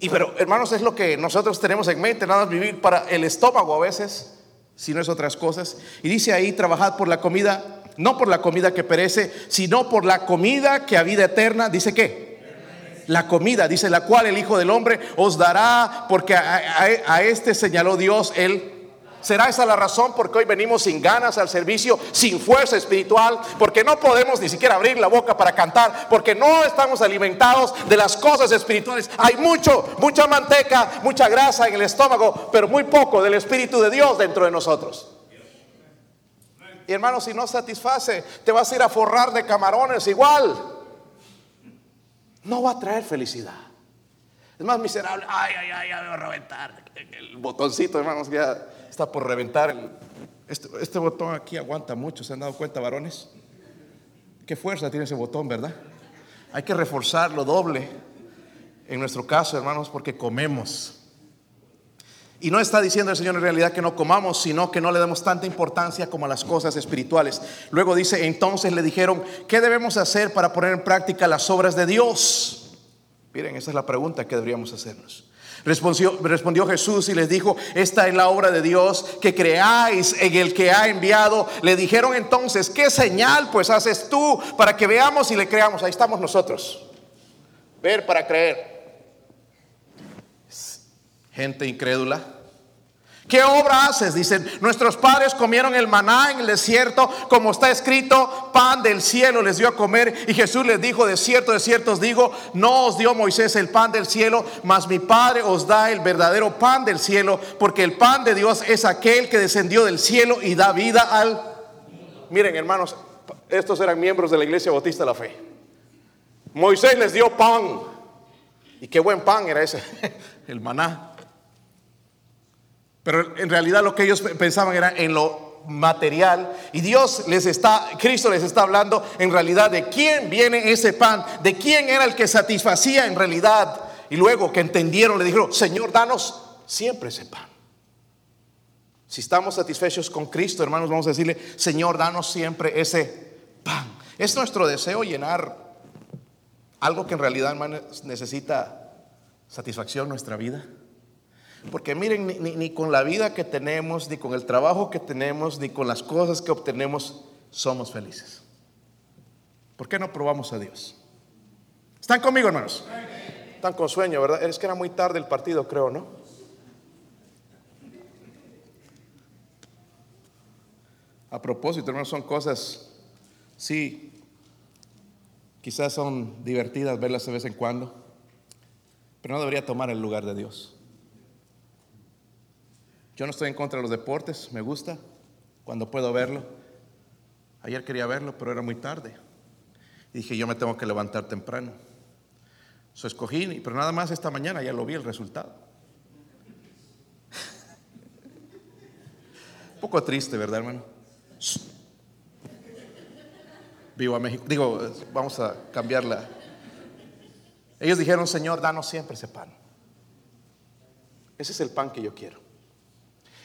Y 0.00 0.08
pero, 0.08 0.34
hermanos, 0.38 0.72
es 0.72 0.82
lo 0.82 0.94
que 0.94 1.16
nosotros 1.16 1.60
tenemos 1.60 1.86
en 1.86 2.00
mente, 2.00 2.26
nada 2.26 2.40
más 2.40 2.50
vivir 2.50 2.80
para 2.80 3.08
el 3.08 3.22
estómago 3.22 3.74
a 3.74 3.78
veces, 3.78 4.34
si 4.74 4.92
no 4.92 5.00
es 5.00 5.08
otras 5.08 5.36
cosas. 5.36 5.78
Y 6.02 6.08
dice 6.08 6.32
ahí, 6.32 6.52
trabajad 6.52 6.96
por 6.96 7.06
la 7.06 7.20
comida, 7.20 7.82
no 7.96 8.18
por 8.18 8.26
la 8.26 8.42
comida 8.42 8.74
que 8.74 8.82
perece, 8.82 9.32
sino 9.48 9.88
por 9.88 10.04
la 10.04 10.26
comida 10.26 10.84
que 10.84 10.98
a 10.98 11.04
vida 11.04 11.26
eterna, 11.26 11.68
dice 11.68 11.94
qué? 11.94 12.34
La 13.06 13.28
comida, 13.28 13.68
dice 13.68 13.88
la 13.88 14.00
cual 14.00 14.26
el 14.26 14.36
Hijo 14.38 14.58
del 14.58 14.70
Hombre 14.70 14.98
os 15.16 15.38
dará, 15.38 16.06
porque 16.08 16.34
a, 16.34 16.60
a 17.06 17.22
este 17.22 17.54
señaló 17.54 17.96
Dios 17.96 18.32
el 18.34 18.73
¿Será 19.24 19.48
esa 19.48 19.64
la 19.64 19.74
razón 19.74 20.12
por 20.12 20.30
qué 20.30 20.38
hoy 20.38 20.44
venimos 20.44 20.82
sin 20.82 21.00
ganas 21.00 21.38
al 21.38 21.48
servicio, 21.48 21.98
sin 22.12 22.38
fuerza 22.38 22.76
espiritual? 22.76 23.40
Porque 23.58 23.82
no 23.82 23.98
podemos 23.98 24.38
ni 24.38 24.50
siquiera 24.50 24.74
abrir 24.74 24.98
la 24.98 25.06
boca 25.06 25.34
para 25.34 25.52
cantar, 25.52 26.08
porque 26.10 26.34
no 26.34 26.62
estamos 26.62 27.00
alimentados 27.00 27.72
de 27.88 27.96
las 27.96 28.18
cosas 28.18 28.52
espirituales. 28.52 29.10
Hay 29.16 29.36
mucho, 29.36 29.96
mucha 29.98 30.26
manteca, 30.26 31.00
mucha 31.02 31.26
grasa 31.30 31.66
en 31.66 31.74
el 31.74 31.80
estómago, 31.80 32.50
pero 32.52 32.68
muy 32.68 32.84
poco 32.84 33.22
del 33.22 33.32
Espíritu 33.32 33.80
de 33.80 33.88
Dios 33.88 34.18
dentro 34.18 34.44
de 34.44 34.50
nosotros. 34.50 35.10
Y 36.86 36.92
hermano, 36.92 37.18
si 37.18 37.32
no 37.32 37.46
satisface, 37.46 38.22
te 38.44 38.52
vas 38.52 38.70
a 38.70 38.76
ir 38.76 38.82
a 38.82 38.90
forrar 38.90 39.32
de 39.32 39.46
camarones 39.46 40.06
igual. 40.06 40.54
No 42.42 42.62
va 42.62 42.72
a 42.72 42.78
traer 42.78 43.02
felicidad. 43.04 43.54
Es 44.58 44.66
más 44.66 44.78
miserable. 44.78 45.24
Ay, 45.26 45.54
ay, 45.58 45.70
ay, 45.70 45.88
ya 45.88 46.00
voy 46.02 46.10
a 46.10 46.16
reventar. 46.16 46.84
El 46.94 47.38
botoncito, 47.38 47.98
hermanos, 47.98 48.28
ya 48.28 48.66
está 48.94 49.10
por 49.10 49.26
reventar. 49.26 49.74
Este, 50.46 50.68
este, 50.80 51.00
botón 51.00 51.34
aquí 51.34 51.56
aguanta 51.56 51.96
mucho, 51.96 52.22
¿se 52.22 52.32
han 52.32 52.40
dado 52.40 52.52
cuenta, 52.52 52.78
varones? 52.80 53.28
Qué 54.46 54.54
fuerza 54.54 54.88
tiene 54.88 55.04
ese 55.04 55.16
botón, 55.16 55.48
¿verdad? 55.48 55.74
Hay 56.52 56.62
que 56.62 56.74
reforzarlo 56.74 57.44
doble. 57.44 57.88
En 58.86 59.00
nuestro 59.00 59.26
caso, 59.26 59.56
hermanos, 59.56 59.88
porque 59.88 60.16
comemos. 60.16 61.00
Y 62.38 62.50
no 62.50 62.60
está 62.60 62.80
diciendo 62.80 63.10
el 63.10 63.16
Señor 63.16 63.34
en 63.34 63.40
realidad 63.40 63.72
que 63.72 63.82
no 63.82 63.96
comamos, 63.96 64.40
sino 64.42 64.70
que 64.70 64.80
no 64.80 64.92
le 64.92 65.00
demos 65.00 65.24
tanta 65.24 65.46
importancia 65.46 66.08
como 66.08 66.26
a 66.26 66.28
las 66.28 66.44
cosas 66.44 66.76
espirituales. 66.76 67.40
Luego 67.70 67.96
dice, 67.96 68.26
entonces 68.26 68.72
le 68.72 68.82
dijeron, 68.82 69.24
¿qué 69.48 69.60
debemos 69.60 69.96
hacer 69.96 70.32
para 70.32 70.52
poner 70.52 70.72
en 70.72 70.84
práctica 70.84 71.26
las 71.26 71.48
obras 71.50 71.74
de 71.74 71.86
Dios? 71.86 72.76
Miren, 73.32 73.56
esa 73.56 73.70
es 73.70 73.74
la 73.74 73.86
pregunta 73.86 74.28
que 74.28 74.36
deberíamos 74.36 74.72
hacernos. 74.72 75.24
Respondió, 75.64 76.66
Jesús 76.66 77.08
y 77.08 77.14
les 77.14 77.28
dijo, 77.28 77.56
esta 77.74 78.06
es 78.06 78.14
la 78.14 78.28
obra 78.28 78.50
de 78.50 78.60
Dios, 78.60 79.16
que 79.22 79.34
creáis 79.34 80.14
en 80.20 80.34
el 80.34 80.52
que 80.52 80.70
ha 80.70 80.88
enviado. 80.88 81.48
Le 81.62 81.74
dijeron 81.74 82.14
entonces, 82.14 82.68
¿qué 82.68 82.90
señal 82.90 83.48
pues 83.50 83.70
haces 83.70 84.08
tú 84.10 84.40
para 84.58 84.76
que 84.76 84.86
veamos 84.86 85.30
y 85.30 85.36
le 85.36 85.48
creamos? 85.48 85.82
Ahí 85.82 85.90
estamos 85.90 86.20
nosotros. 86.20 86.84
Ver 87.82 88.04
para 88.04 88.26
creer. 88.26 88.74
Gente 91.32 91.66
incrédula 91.66 92.33
¿Qué 93.28 93.42
obra 93.42 93.86
haces? 93.86 94.12
Dicen, 94.12 94.46
nuestros 94.60 94.98
padres 94.98 95.34
comieron 95.34 95.74
el 95.74 95.88
maná 95.88 96.30
en 96.30 96.40
el 96.40 96.46
desierto, 96.46 97.08
como 97.28 97.52
está 97.52 97.70
escrito, 97.70 98.50
pan 98.52 98.82
del 98.82 99.00
cielo 99.00 99.40
les 99.40 99.56
dio 99.56 99.68
a 99.68 99.74
comer. 99.74 100.14
Y 100.28 100.34
Jesús 100.34 100.66
les 100.66 100.78
dijo, 100.78 101.06
de 101.06 101.16
cierto, 101.16 101.52
de 101.52 101.60
cierto 101.60 101.92
os 101.92 102.00
digo, 102.00 102.32
no 102.52 102.86
os 102.86 102.98
dio 102.98 103.14
Moisés 103.14 103.56
el 103.56 103.70
pan 103.70 103.92
del 103.92 104.04
cielo, 104.04 104.44
mas 104.62 104.86
mi 104.88 104.98
Padre 104.98 105.42
os 105.42 105.66
da 105.66 105.90
el 105.90 106.00
verdadero 106.00 106.58
pan 106.58 106.84
del 106.84 106.98
cielo, 106.98 107.40
porque 107.58 107.82
el 107.82 107.96
pan 107.96 108.24
de 108.24 108.34
Dios 108.34 108.62
es 108.68 108.84
aquel 108.84 109.30
que 109.30 109.38
descendió 109.38 109.86
del 109.86 109.98
cielo 109.98 110.42
y 110.42 110.54
da 110.54 110.72
vida 110.72 111.00
al... 111.00 111.40
Miren, 112.28 112.54
hermanos, 112.56 112.94
estos 113.48 113.80
eran 113.80 113.98
miembros 113.98 114.30
de 114.30 114.36
la 114.36 114.44
iglesia 114.44 114.70
bautista 114.70 115.04
de 115.04 115.06
la 115.06 115.14
fe. 115.14 115.34
Moisés 116.52 116.98
les 116.98 117.14
dio 117.14 117.30
pan. 117.30 117.80
Y 118.82 118.88
qué 118.88 119.00
buen 119.00 119.22
pan 119.22 119.48
era 119.48 119.62
ese, 119.62 119.82
el 120.46 120.60
maná. 120.60 121.13
Pero 123.04 123.36
en 123.36 123.48
realidad 123.48 123.84
lo 123.84 123.94
que 123.94 124.02
ellos 124.02 124.20
pensaban 124.20 124.74
era 124.74 124.92
en 124.96 125.14
lo 125.14 125.62
material 125.66 126.52
y 126.72 126.80
Dios 126.80 127.24
les 127.28 127.46
está, 127.46 127.90
Cristo 127.98 128.30
les 128.30 128.42
está 128.42 128.62
hablando 128.62 129.06
en 129.18 129.30
realidad 129.30 129.70
de 129.70 129.88
quién 129.88 130.28
viene 130.28 130.72
ese 130.72 130.92
pan, 130.94 131.24
de 131.42 131.54
quién 131.54 131.88
era 131.88 132.04
el 132.04 132.14
que 132.14 132.26
satisfacía 132.26 133.06
en 133.06 133.14
realidad. 133.14 133.80
Y 134.10 134.16
luego 134.16 134.52
que 134.52 134.60
entendieron 134.60 135.18
le 135.18 135.24
dijeron, 135.24 135.52
Señor, 135.52 135.92
danos 135.92 136.42
siempre 136.66 137.10
ese 137.10 137.26
pan. 137.26 137.46
Si 139.06 139.20
estamos 139.20 139.54
satisfechos 139.54 140.10
con 140.10 140.26
Cristo, 140.26 140.62
hermanos, 140.62 140.90
vamos 140.90 141.06
a 141.06 141.10
decirle, 141.10 141.38
Señor, 141.56 141.98
danos 141.98 142.30
siempre 142.30 142.80
ese 142.80 143.38
pan. 143.62 143.86
Es 144.18 144.34
nuestro 144.34 144.66
deseo 144.66 145.04
llenar 145.04 145.56
algo 146.80 147.06
que 147.06 147.14
en 147.14 147.20
realidad, 147.20 147.52
hermanos, 147.52 148.04
necesita 148.04 148.92
satisfacción 149.46 150.06
en 150.06 150.10
nuestra 150.10 150.36
vida. 150.36 150.64
Porque 151.70 151.94
miren, 151.94 152.26
ni, 152.26 152.70
con 152.70 152.92
la 152.92 153.02
vida 153.02 153.34
que 153.34 153.44
tenemos, 153.44 154.08
ni 154.08 154.16
con 154.16 154.34
el 154.34 154.44
trabajo 154.44 154.90
que 154.90 155.00
tenemos, 155.00 155.58
ni 155.58 155.70
con 155.70 155.88
las 155.88 156.02
cosas 156.02 156.42
que 156.42 156.50
obtenemos, 156.50 157.24
somos 157.50 157.92
felices. 157.92 158.42
¿Por 159.76 159.88
qué 159.88 159.98
no 159.98 160.12
probamos 160.12 160.52
a 160.52 160.58
Dios? 160.58 160.96
¿Están 162.00 162.20
conmigo, 162.20 162.48
hermanos? 162.48 162.84
Están 163.54 163.72
con 163.72 163.88
sueño, 163.88 164.20
¿verdad? 164.20 164.42
Es 164.42 164.58
que 164.58 164.66
era 164.66 164.74
muy 164.74 164.90
tarde 164.90 165.18
el 165.18 165.26
partido, 165.26 165.66
creo, 165.66 165.90
¿no? 165.90 166.06
A 171.30 171.40
propósito, 171.42 171.86
hermanos, 171.88 172.08
son 172.08 172.22
cosas, 172.22 172.90
sí, 173.56 174.12
quizás 175.62 175.92
son 175.92 176.44
divertidas 176.44 177.00
verlas 177.00 177.26
de 177.26 177.32
vez 177.32 177.44
en 177.44 177.54
cuando, 177.54 177.92
pero 179.20 179.34
no 179.34 179.40
debería 179.40 179.66
tomar 179.66 179.90
el 179.90 180.00
lugar 180.00 180.24
de 180.26 180.34
Dios. 180.34 180.73
Yo 183.16 183.26
no 183.26 183.30
estoy 183.30 183.48
en 183.48 183.54
contra 183.54 183.78
de 183.78 183.82
los 183.82 183.90
deportes, 183.90 184.52
me 184.52 184.60
gusta 184.60 184.98
cuando 185.62 185.90
puedo 185.90 186.12
verlo. 186.12 186.44
Ayer 187.62 187.84
quería 187.84 188.06
verlo, 188.06 188.36
pero 188.36 188.52
era 188.52 188.60
muy 188.60 188.74
tarde. 188.74 189.14
Y 190.12 190.18
dije, 190.18 190.36
yo 190.36 190.46
me 190.46 190.54
tengo 190.54 190.76
que 190.76 190.84
levantar 190.84 191.28
temprano. 191.28 191.72
So 192.92 193.06
escogí, 193.06 193.60
pero 193.62 193.76
nada 193.76 193.92
más 193.92 194.10
esta 194.10 194.30
mañana 194.30 194.62
ya 194.62 194.72
lo 194.72 194.84
vi 194.84 194.94
el 194.94 195.04
resultado. 195.04 195.54
Un 199.74 199.80
poco 199.80 200.02
triste, 200.02 200.36
¿verdad, 200.36 200.58
hermano? 200.58 200.84
Vivo 203.96 204.16
a 204.16 204.20
México. 204.20 204.44
Digo, 204.46 204.80
vamos 205.12 205.38
a 205.38 205.56
cambiarla. 205.72 206.28
Ellos 207.78 207.98
dijeron, 207.98 208.26
Señor, 208.26 208.60
danos 208.60 208.88
siempre 208.88 209.14
ese 209.14 209.28
pan. 209.28 209.52
Ese 211.38 211.52
es 211.52 211.60
el 211.60 211.70
pan 211.70 211.92
que 211.92 212.02
yo 212.02 212.14
quiero. 212.14 212.43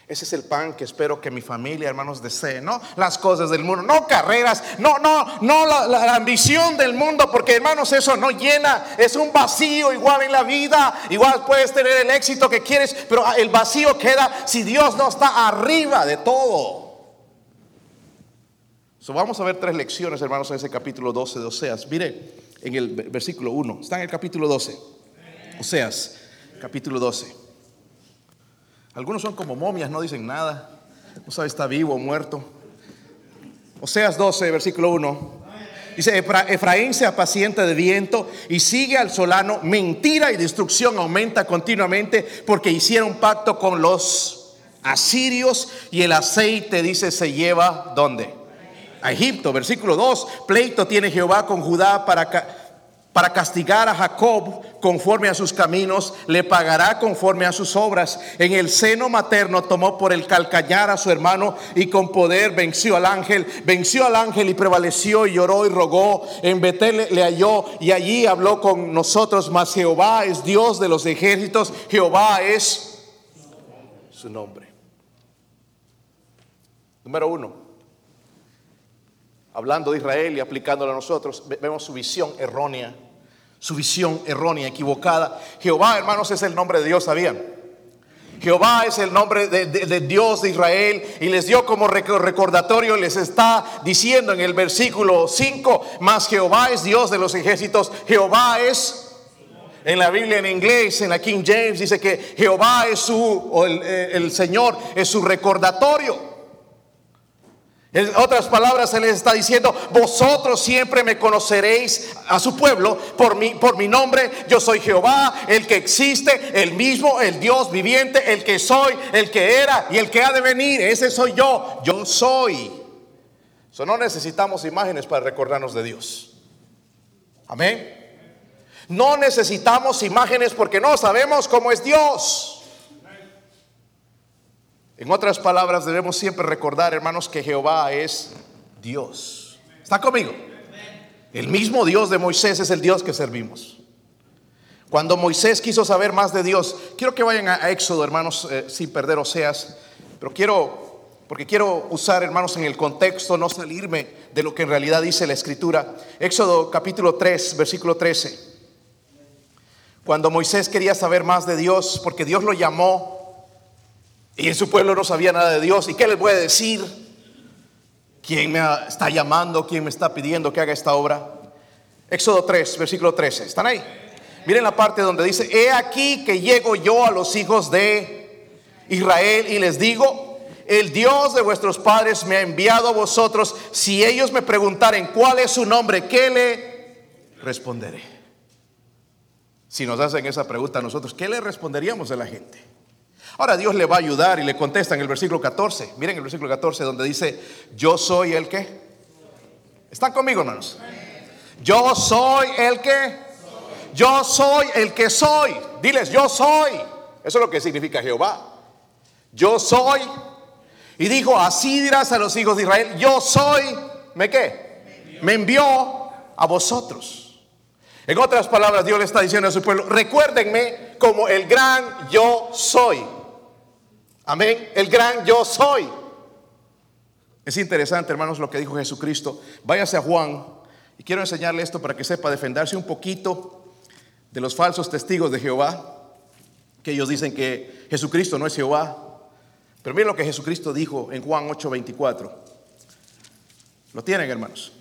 Ese 0.09 0.25
es 0.25 0.33
el 0.33 0.43
pan 0.43 0.73
que 0.73 0.85
espero 0.85 1.21
que 1.21 1.29
mi 1.29 1.39
familia, 1.39 1.87
hermanos, 1.87 2.19
desee. 2.19 2.61
No 2.61 2.81
las 2.95 3.19
cosas 3.19 3.51
del 3.51 3.63
mundo, 3.63 3.83
no 3.83 4.07
carreras, 4.07 4.63
no, 4.79 4.97
no, 4.97 5.39
no 5.41 5.67
la, 5.67 6.15
ambición 6.15 6.77
del 6.77 6.95
mundo, 6.95 7.29
porque 7.31 7.57
hermanos, 7.57 7.93
eso 7.93 8.17
no 8.17 8.31
llena. 8.31 8.95
Es 8.97 9.15
un 9.15 9.31
vacío 9.31 9.93
igual 9.93 10.23
en 10.23 10.31
la 10.31 10.41
vida. 10.41 10.99
Igual 11.11 11.45
puedes 11.45 11.71
tener 11.71 11.95
el 12.01 12.09
éxito 12.09 12.49
que 12.49 12.61
quieres, 12.61 12.95
pero 13.07 13.23
el 13.35 13.49
vacío 13.49 13.99
queda 13.99 14.47
si 14.47 14.63
Dios 14.63 14.97
no 14.97 15.09
está 15.09 15.47
arriba 15.47 16.07
de 16.07 16.17
todo. 16.17 16.89
So, 18.97 19.13
vamos 19.13 19.39
a 19.39 19.43
ver 19.43 19.59
tres 19.59 19.75
lecciones, 19.75 20.23
hermanos, 20.23 20.49
en 20.49 20.55
ese 20.55 20.71
capítulo 20.71 21.13
12 21.13 21.39
de 21.39 21.45
Oseas. 21.45 21.85
Mire 21.87 22.33
en 22.63 22.73
el 22.73 22.87
versículo 23.11 23.51
1. 23.51 23.77
Está 23.81 23.97
en 23.97 24.01
el 24.01 24.09
capítulo 24.09 24.47
12. 24.47 24.75
Oseas, 25.59 26.15
capítulo 26.59 26.99
12. 26.99 27.38
Algunos 28.99 29.21
son 29.21 29.33
como 29.33 29.55
momias, 29.55 29.89
no 29.89 30.01
dicen 30.01 30.27
nada. 30.27 30.71
No 31.25 31.31
sabe 31.31 31.47
está 31.47 31.67
vivo 31.67 31.93
o 31.93 31.97
muerto. 31.97 32.43
Oseas 33.79 34.17
12, 34.17 34.51
versículo 34.51 34.89
1. 34.89 35.39
Dice, 35.95 36.17
Efraín 36.17 36.93
se 36.93 37.05
apacienta 37.05 37.65
de 37.65 37.75
viento 37.75 38.29
y 38.49 38.59
sigue 38.59 38.97
al 38.97 39.09
solano. 39.09 39.59
Mentira 39.63 40.33
y 40.33 40.35
destrucción 40.35 40.97
aumenta 40.97 41.45
continuamente 41.45 42.27
porque 42.45 42.71
hicieron 42.71 43.13
pacto 43.21 43.57
con 43.57 43.81
los 43.81 44.57
asirios 44.83 45.69
y 45.91 46.01
el 46.01 46.11
aceite, 46.11 46.81
dice, 46.81 47.09
se 47.09 47.31
lleva 47.31 47.93
¿dónde? 47.95 48.35
A 49.01 49.13
Egipto. 49.13 49.53
Versículo 49.53 49.95
2, 49.95 50.27
pleito 50.45 50.87
tiene 50.87 51.09
Jehová 51.09 51.45
con 51.45 51.61
Judá 51.61 52.05
para 52.05 52.58
para 53.13 53.33
castigar 53.33 53.89
a 53.89 53.95
Jacob 53.95 54.61
conforme 54.79 55.29
a 55.29 55.33
sus 55.33 55.51
caminos, 55.51 56.13
le 56.27 56.43
pagará 56.43 56.99
conforme 56.99 57.45
a 57.45 57.51
sus 57.51 57.75
obras. 57.75 58.19
En 58.37 58.53
el 58.53 58.69
seno 58.69 59.09
materno 59.09 59.63
tomó 59.63 59.97
por 59.97 60.13
el 60.13 60.27
calcañar 60.27 60.89
a 60.91 60.97
su 60.97 61.09
hermano 61.09 61.55
y 61.75 61.87
con 61.87 62.11
poder 62.11 62.51
venció 62.51 62.95
al 62.95 63.05
ángel. 63.05 63.47
Venció 63.65 64.05
al 64.05 64.15
ángel 64.15 64.49
y 64.49 64.53
prevaleció 64.53 65.25
y 65.25 65.33
lloró 65.33 65.65
y 65.65 65.69
rogó. 65.69 66.25
En 66.43 66.61
Betel 66.61 67.07
le 67.09 67.23
halló 67.23 67.65
y 67.79 67.91
allí 67.91 68.27
habló 68.27 68.61
con 68.61 68.93
nosotros. 68.93 69.49
Mas 69.49 69.73
Jehová 69.73 70.25
es 70.25 70.43
Dios 70.43 70.79
de 70.79 70.87
los 70.87 71.05
ejércitos. 71.05 71.73
Jehová 71.89 72.41
es 72.43 73.05
su 74.11 74.29
nombre. 74.29 74.69
Número 77.03 77.27
uno 77.27 77.58
hablando 79.59 79.91
de 79.91 79.97
Israel 79.97 80.37
y 80.37 80.39
aplicándolo 80.39 80.93
a 80.93 80.95
nosotros, 80.95 81.43
vemos 81.61 81.83
su 81.83 81.91
visión 81.91 82.31
errónea, 82.39 82.95
su 83.59 83.75
visión 83.75 84.21
errónea, 84.25 84.69
equivocada. 84.69 85.37
Jehová, 85.59 85.97
hermanos, 85.97 86.31
es 86.31 86.41
el 86.43 86.55
nombre 86.55 86.79
de 86.79 86.85
Dios, 86.85 87.03
¿sabían? 87.03 87.37
Jehová 88.41 88.85
es 88.87 88.99
el 88.99 89.11
nombre 89.11 89.49
de, 89.49 89.99
Dios 89.99 90.43
de 90.43 90.51
Israel 90.51 91.03
y 91.19 91.27
les 91.27 91.45
dio 91.45 91.65
como 91.65 91.89
recordatorio, 91.89 92.95
les 92.95 93.17
está 93.17 93.81
diciendo 93.83 94.31
en 94.31 94.39
el 94.39 94.53
versículo 94.53 95.27
5, 95.27 95.85
más 95.99 96.29
Jehová 96.29 96.69
es 96.71 96.85
Dios 96.85 97.11
de 97.11 97.17
los 97.17 97.35
ejércitos, 97.35 97.91
Jehová 98.07 98.61
es... 98.61 99.05
En 99.83 99.97
la 99.97 100.09
Biblia 100.09 100.39
en 100.39 100.45
inglés, 100.45 101.01
en 101.01 101.09
la 101.09 101.19
King 101.19 101.41
James, 101.45 101.79
dice 101.79 101.99
que 101.99 102.35
Jehová 102.37 102.85
es 102.91 102.99
su, 102.99 103.15
o 103.15 103.65
el, 103.65 103.81
el 103.81 104.31
Señor 104.31 104.77
es 104.93 105.07
su 105.07 105.21
recordatorio. 105.21 106.28
En 107.91 108.15
otras 108.17 108.45
palabras, 108.45 108.93
Él 108.93 109.01
les 109.01 109.15
está 109.15 109.33
diciendo, 109.33 109.75
vosotros 109.91 110.61
siempre 110.61 111.03
me 111.03 111.17
conoceréis 111.17 112.11
a 112.27 112.39
su 112.39 112.55
pueblo 112.55 112.95
por 113.17 113.35
mi, 113.35 113.55
por 113.55 113.77
mi 113.77 113.87
nombre. 113.87 114.29
Yo 114.47 114.59
soy 114.59 114.79
Jehová, 114.79 115.33
el 115.47 115.65
que 115.65 115.77
existe, 115.77 116.61
el 116.61 116.73
mismo, 116.73 117.19
el 117.19 117.39
Dios 117.39 117.71
viviente, 117.71 118.31
el 118.31 118.43
que 118.43 118.59
soy, 118.59 118.93
el 119.11 119.31
que 119.31 119.55
era 119.55 119.87
y 119.89 119.97
el 119.97 120.11
que 120.11 120.21
ha 120.21 120.31
de 120.31 120.41
venir. 120.41 120.81
Ese 120.81 121.09
soy 121.09 121.33
yo, 121.33 121.81
yo 121.83 122.05
soy. 122.05 122.71
So, 123.71 123.87
no 123.87 123.97
necesitamos 123.97 124.65
imágenes 124.65 125.07
para 125.07 125.25
recordarnos 125.25 125.73
de 125.73 125.81
Dios. 125.81 126.33
Amén. 127.47 127.95
No 128.87 129.17
necesitamos 129.17 130.03
imágenes 130.03 130.53
porque 130.53 130.79
no 130.79 130.95
sabemos 130.95 131.47
cómo 131.47 131.71
es 131.71 131.83
Dios. 131.83 132.48
En 134.99 135.09
otras 135.11 135.39
palabras, 135.39 135.85
debemos 135.85 136.17
siempre 136.17 136.45
recordar, 136.45 136.93
hermanos, 136.93 137.29
que 137.29 137.41
Jehová 137.41 137.93
es 137.93 138.31
Dios. 138.81 139.57
¿Está 139.81 140.01
conmigo? 140.01 140.33
El 141.31 141.47
mismo 141.47 141.85
Dios 141.85 142.09
de 142.09 142.17
Moisés 142.17 142.59
es 142.59 142.69
el 142.69 142.81
Dios 142.81 143.01
que 143.01 143.13
servimos. 143.13 143.77
Cuando 144.89 145.15
Moisés 145.15 145.61
quiso 145.61 145.85
saber 145.85 146.11
más 146.11 146.33
de 146.33 146.43
Dios, 146.43 146.75
quiero 146.97 147.15
que 147.15 147.23
vayan 147.23 147.47
a 147.47 147.69
Éxodo, 147.69 148.03
hermanos, 148.03 148.45
eh, 148.51 148.65
sin 148.67 148.91
perder 148.91 149.17
Oseas, 149.19 149.77
pero 150.19 150.33
quiero, 150.33 151.07
porque 151.29 151.45
quiero 151.45 151.87
usar, 151.91 152.21
hermanos, 152.21 152.57
en 152.57 152.65
el 152.65 152.75
contexto, 152.75 153.37
no 153.37 153.47
salirme 153.47 154.05
de 154.33 154.43
lo 154.43 154.53
que 154.53 154.63
en 154.63 154.69
realidad 154.69 155.01
dice 155.01 155.25
la 155.25 155.31
Escritura. 155.31 155.95
Éxodo 156.19 156.69
capítulo 156.69 157.15
3, 157.15 157.55
versículo 157.55 157.95
13. 157.95 158.37
Cuando 160.03 160.29
Moisés 160.29 160.67
quería 160.67 160.93
saber 160.93 161.23
más 161.23 161.45
de 161.45 161.55
Dios, 161.55 162.01
porque 162.03 162.25
Dios 162.25 162.43
lo 162.43 162.51
llamó 162.51 163.18
y 164.39 164.47
en 164.47 164.55
su 164.55 164.69
pueblo 164.69 164.95
no 164.95 165.03
sabía 165.03 165.33
nada 165.33 165.51
de 165.51 165.59
Dios. 165.59 165.89
¿Y 165.89 165.95
qué 165.95 166.07
les 166.07 166.17
voy 166.17 166.31
a 166.31 166.35
decir? 166.35 166.81
¿Quién 168.25 168.51
me 168.53 168.61
está 168.87 169.09
llamando? 169.09 169.67
¿Quién 169.67 169.83
me 169.83 169.89
está 169.89 170.13
pidiendo 170.13 170.53
que 170.53 170.61
haga 170.61 170.71
esta 170.71 170.93
obra? 170.93 171.41
Éxodo 172.09 172.45
3, 172.45 172.77
versículo 172.77 173.13
13. 173.13 173.43
¿Están 173.43 173.67
ahí? 173.67 173.83
Miren 174.45 174.63
la 174.63 174.73
parte 174.73 175.01
donde 175.01 175.25
dice, 175.25 175.49
he 175.51 175.69
aquí 175.69 176.23
que 176.23 176.39
llego 176.39 176.75
yo 176.75 177.05
a 177.05 177.11
los 177.11 177.35
hijos 177.35 177.69
de 177.69 178.57
Israel 178.87 179.45
y 179.49 179.59
les 179.59 179.77
digo, 179.77 180.39
el 180.65 180.93
Dios 180.93 181.35
de 181.35 181.41
vuestros 181.41 181.77
padres 181.77 182.23
me 182.23 182.37
ha 182.37 182.41
enviado 182.41 182.87
a 182.87 182.93
vosotros. 182.93 183.53
Si 183.71 184.05
ellos 184.05 184.31
me 184.31 184.41
preguntaren 184.41 185.07
cuál 185.07 185.39
es 185.39 185.51
su 185.51 185.65
nombre, 185.65 186.07
¿qué 186.07 186.29
le 186.29 187.41
responderé? 187.43 188.01
Si 189.67 189.85
nos 189.85 189.99
hacen 189.99 190.25
esa 190.25 190.47
pregunta 190.47 190.79
a 190.79 190.81
nosotros, 190.81 191.13
¿qué 191.13 191.27
le 191.27 191.41
responderíamos 191.41 192.09
a 192.11 192.15
la 192.15 192.25
gente? 192.25 192.78
Ahora 193.39 193.55
Dios 193.55 193.73
le 193.73 193.85
va 193.85 193.95
a 193.95 193.99
ayudar 193.99 194.37
y 194.41 194.43
le 194.43 194.53
contesta 194.53 194.95
en 194.95 195.01
el 195.01 195.07
versículo 195.07 195.39
14. 195.39 195.93
Miren 195.95 196.17
el 196.17 196.23
versículo 196.23 196.49
14 196.49 196.83
donde 196.83 197.05
dice, 197.05 197.39
yo 197.73 197.97
soy 197.97 198.33
el 198.33 198.49
que. 198.49 198.67
¿Están 199.89 200.11
conmigo, 200.11 200.41
hermanos? 200.41 200.77
Yo 201.63 201.95
soy 201.95 202.49
el 202.57 202.81
que. 202.81 203.17
Yo 203.93 204.25
soy 204.25 204.67
el 204.75 204.93
que 204.93 205.09
soy. 205.09 205.55
Diles, 205.81 206.11
yo 206.11 206.27
soy. 206.27 206.73
Eso 207.23 207.39
es 207.39 207.45
lo 207.45 207.49
que 207.49 207.61
significa 207.61 208.01
Jehová. 208.01 208.45
Yo 209.31 209.57
soy. 209.57 210.01
Y 210.97 211.07
dijo, 211.07 211.39
así 211.39 211.79
dirás 211.79 212.11
a 212.11 212.17
los 212.17 212.35
hijos 212.35 212.57
de 212.57 212.63
Israel, 212.63 212.97
yo 212.97 213.21
soy, 213.21 213.63
¿me 214.15 214.29
qué? 214.29 215.19
Me 215.21 215.35
envió 215.35 215.63
a 216.35 216.45
vosotros. 216.45 217.39
En 218.05 218.17
otras 218.17 218.49
palabras, 218.49 218.83
Dios 218.83 218.99
le 218.99 219.05
está 219.05 219.21
diciendo 219.21 219.47
a 219.47 219.51
su 219.51 219.61
pueblo, 219.61 219.85
recuérdenme 219.85 220.97
como 220.99 221.29
el 221.29 221.47
gran 221.47 222.09
yo 222.09 222.49
soy. 222.51 223.01
Amén. 224.29 224.69
El 224.75 224.89
gran 224.89 225.25
yo 225.25 225.43
soy. 225.43 225.89
Es 227.43 227.57
interesante, 227.57 228.11
hermanos, 228.11 228.37
lo 228.37 228.47
que 228.47 228.59
dijo 228.59 228.75
Jesucristo. 228.75 229.41
Váyase 229.63 229.97
a 229.97 230.01
Juan 230.03 230.45
y 230.99 231.03
quiero 231.03 231.23
enseñarle 231.23 231.63
esto 231.63 231.81
para 231.81 231.97
que 231.97 232.03
sepa 232.03 232.29
defenderse 232.29 232.77
un 232.77 232.83
poquito 232.83 233.73
de 234.29 234.39
los 234.39 234.55
falsos 234.55 234.87
testigos 234.87 235.31
de 235.31 235.39
Jehová, 235.39 236.11
que 236.83 236.91
ellos 236.91 237.09
dicen 237.09 237.33
que 237.33 237.87
Jesucristo 237.89 238.37
no 238.37 238.45
es 238.45 238.55
Jehová. 238.55 239.19
Pero 239.81 239.95
miren 239.95 240.09
lo 240.09 240.15
que 240.15 240.23
Jesucristo 240.23 240.73
dijo 240.73 241.11
en 241.11 241.23
Juan 241.23 241.49
8:24. 241.49 242.31
¿Lo 243.93 244.03
tienen, 244.03 244.29
hermanos? 244.29 244.73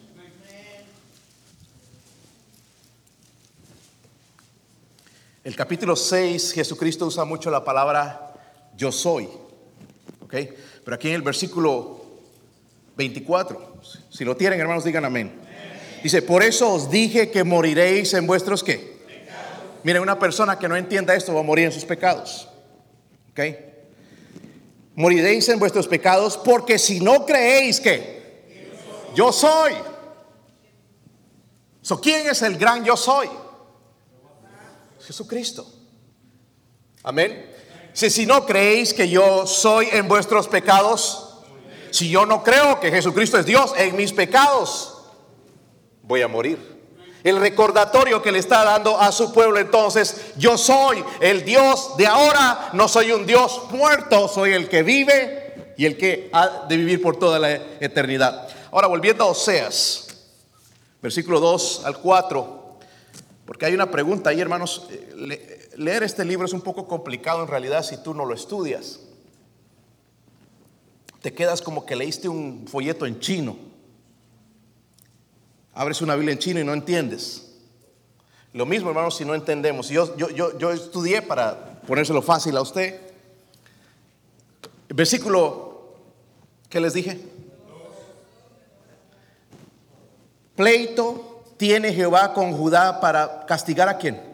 El 5.43 5.57
capítulo 5.57 5.97
6, 5.97 6.53
Jesucristo 6.53 7.07
usa 7.07 7.25
mucho 7.25 7.51
la 7.51 7.65
palabra 7.65 8.28
yo 8.79 8.91
soy. 8.91 9.29
¿Ok? 10.23 10.35
Pero 10.85 10.95
aquí 10.95 11.09
en 11.09 11.17
el 11.17 11.23
versículo 11.23 12.01
24, 12.97 13.81
si 14.09 14.25
lo 14.25 14.37
tienen 14.37 14.59
hermanos, 14.59 14.85
digan 14.85 15.05
amén. 15.05 15.33
Dice, 16.03 16.23
por 16.23 16.43
eso 16.43 16.73
os 16.73 16.91
dije 16.91 17.31
que 17.31 17.45
moriréis 17.45 18.15
en 18.15 18.27
vuestros 18.27 18.63
qué. 18.63 18.97
Miren, 19.83 20.01
una 20.01 20.19
persona 20.19 20.59
que 20.59 20.69
no 20.69 20.77
entienda 20.77 21.15
esto 21.15 21.35
va 21.35 21.41
a 21.41 21.43
morir 21.43 21.67
en 21.67 21.73
sus 21.73 21.85
pecados. 21.85 22.49
¿Ok? 23.33 23.41
Moriréis 24.95 25.49
en 25.49 25.59
vuestros 25.59 25.87
pecados 25.87 26.37
porque 26.37 26.79
si 26.79 27.01
no 27.01 27.27
creéis 27.27 27.81
que 27.81 28.19
yo 29.15 29.33
soy. 29.33 29.73
So, 31.83 32.01
¿Quién 32.01 32.29
es 32.29 32.43
el 32.43 32.57
gran 32.59 32.85
yo 32.85 32.97
soy? 32.97 33.29
Jesucristo. 35.01 35.67
Amén. 37.03 37.58
Si, 37.99 38.27
no 38.27 38.47
creéis 38.47 38.95
que 38.95 39.09
yo 39.09 39.45
soy 39.45 39.89
en 39.91 40.07
vuestros 40.07 40.47
pecados, 40.47 41.41
si 41.91 42.09
yo 42.09 42.27
no 42.27 42.45
creo 42.45 42.79
que 42.79 42.93
Jesucristo 42.93 43.39
es 43.39 43.45
Dios 43.45 43.75
en 43.77 43.97
mis 43.97 44.13
pecados, 44.13 45.03
voy 46.03 46.23
a 46.23 46.29
morir. 46.29 46.61
El 47.25 47.41
recordatorio 47.41 48.23
que 48.23 48.31
le 48.31 48.39
está 48.39 48.63
dando 48.63 49.01
a 49.01 49.11
su 49.11 49.33
pueblo 49.33 49.59
entonces, 49.59 50.27
yo 50.37 50.57
soy 50.57 51.05
el 51.19 51.45
Dios 51.45 51.97
de 51.97 52.07
ahora, 52.07 52.71
no 52.73 52.87
soy 52.87 53.11
un 53.11 53.27
Dios 53.27 53.63
muerto, 53.73 54.29
soy 54.29 54.53
el 54.53 54.69
que 54.69 54.85
vive 54.85 55.75
y 55.77 55.85
el 55.85 55.99
que 55.99 56.31
ha 56.33 56.67
de 56.69 56.77
vivir 56.77 57.03
por 57.03 57.17
toda 57.17 57.41
la 57.41 57.53
eternidad. 57.81 58.49
Ahora 58.71 58.87
volviendo 58.87 59.25
a 59.25 59.27
Oseas, 59.27 60.07
versículo 61.03 61.41
2 61.41 61.83
al 61.85 61.99
4, 61.99 62.79
porque 63.45 63.67
hay 63.67 63.75
una 63.75 63.91
pregunta 63.91 64.31
ahí 64.31 64.41
hermanos, 64.41 64.87
eh, 64.93 65.58
leer 65.79 66.03
este 66.03 66.25
libro 66.25 66.45
es 66.45 66.53
un 66.53 66.61
poco 66.61 66.87
complicado 66.87 67.43
en 67.43 67.49
realidad 67.49 67.83
si 67.83 67.97
tú 68.03 68.13
no 68.13 68.25
lo 68.25 68.35
estudias. 68.35 69.01
Te 71.23 71.33
quedas 71.33 71.63
como 71.63 71.87
que 71.87 71.97
leíste 71.97 72.29
un 72.29 72.67
folleto 72.69 73.07
en 73.07 73.19
chino. 73.21 73.57
Abres 75.73 76.03
una 76.03 76.15
Biblia 76.17 76.33
en 76.33 76.39
chino 76.39 76.61
y 76.61 76.65
no 76.65 76.73
entiendes. 76.73 77.55
Lo 78.53 78.67
mismo, 78.67 78.89
hermanos, 78.89 79.17
si 79.17 79.25
no 79.25 79.35
entendemos. 79.35 79.89
Yo, 79.89 80.17
yo, 80.17 80.31
yo, 80.31 80.59
yo 80.59 80.73
estudié 80.73 81.23
para 81.23 81.81
ponérselo 81.87 82.23
fácil 82.23 82.57
a 82.57 82.63
usted. 82.63 83.01
versículo, 84.89 85.95
¿qué 86.69 86.81
les 86.81 86.95
dije? 86.95 87.21
pleito 90.57 91.45
tiene 91.57 91.93
Jehová 91.93 92.35
con 92.35 92.53
Judá 92.53 93.01
para 93.01 93.47
castigar 93.47 93.89
a 93.89 93.97
quién? 93.97 94.28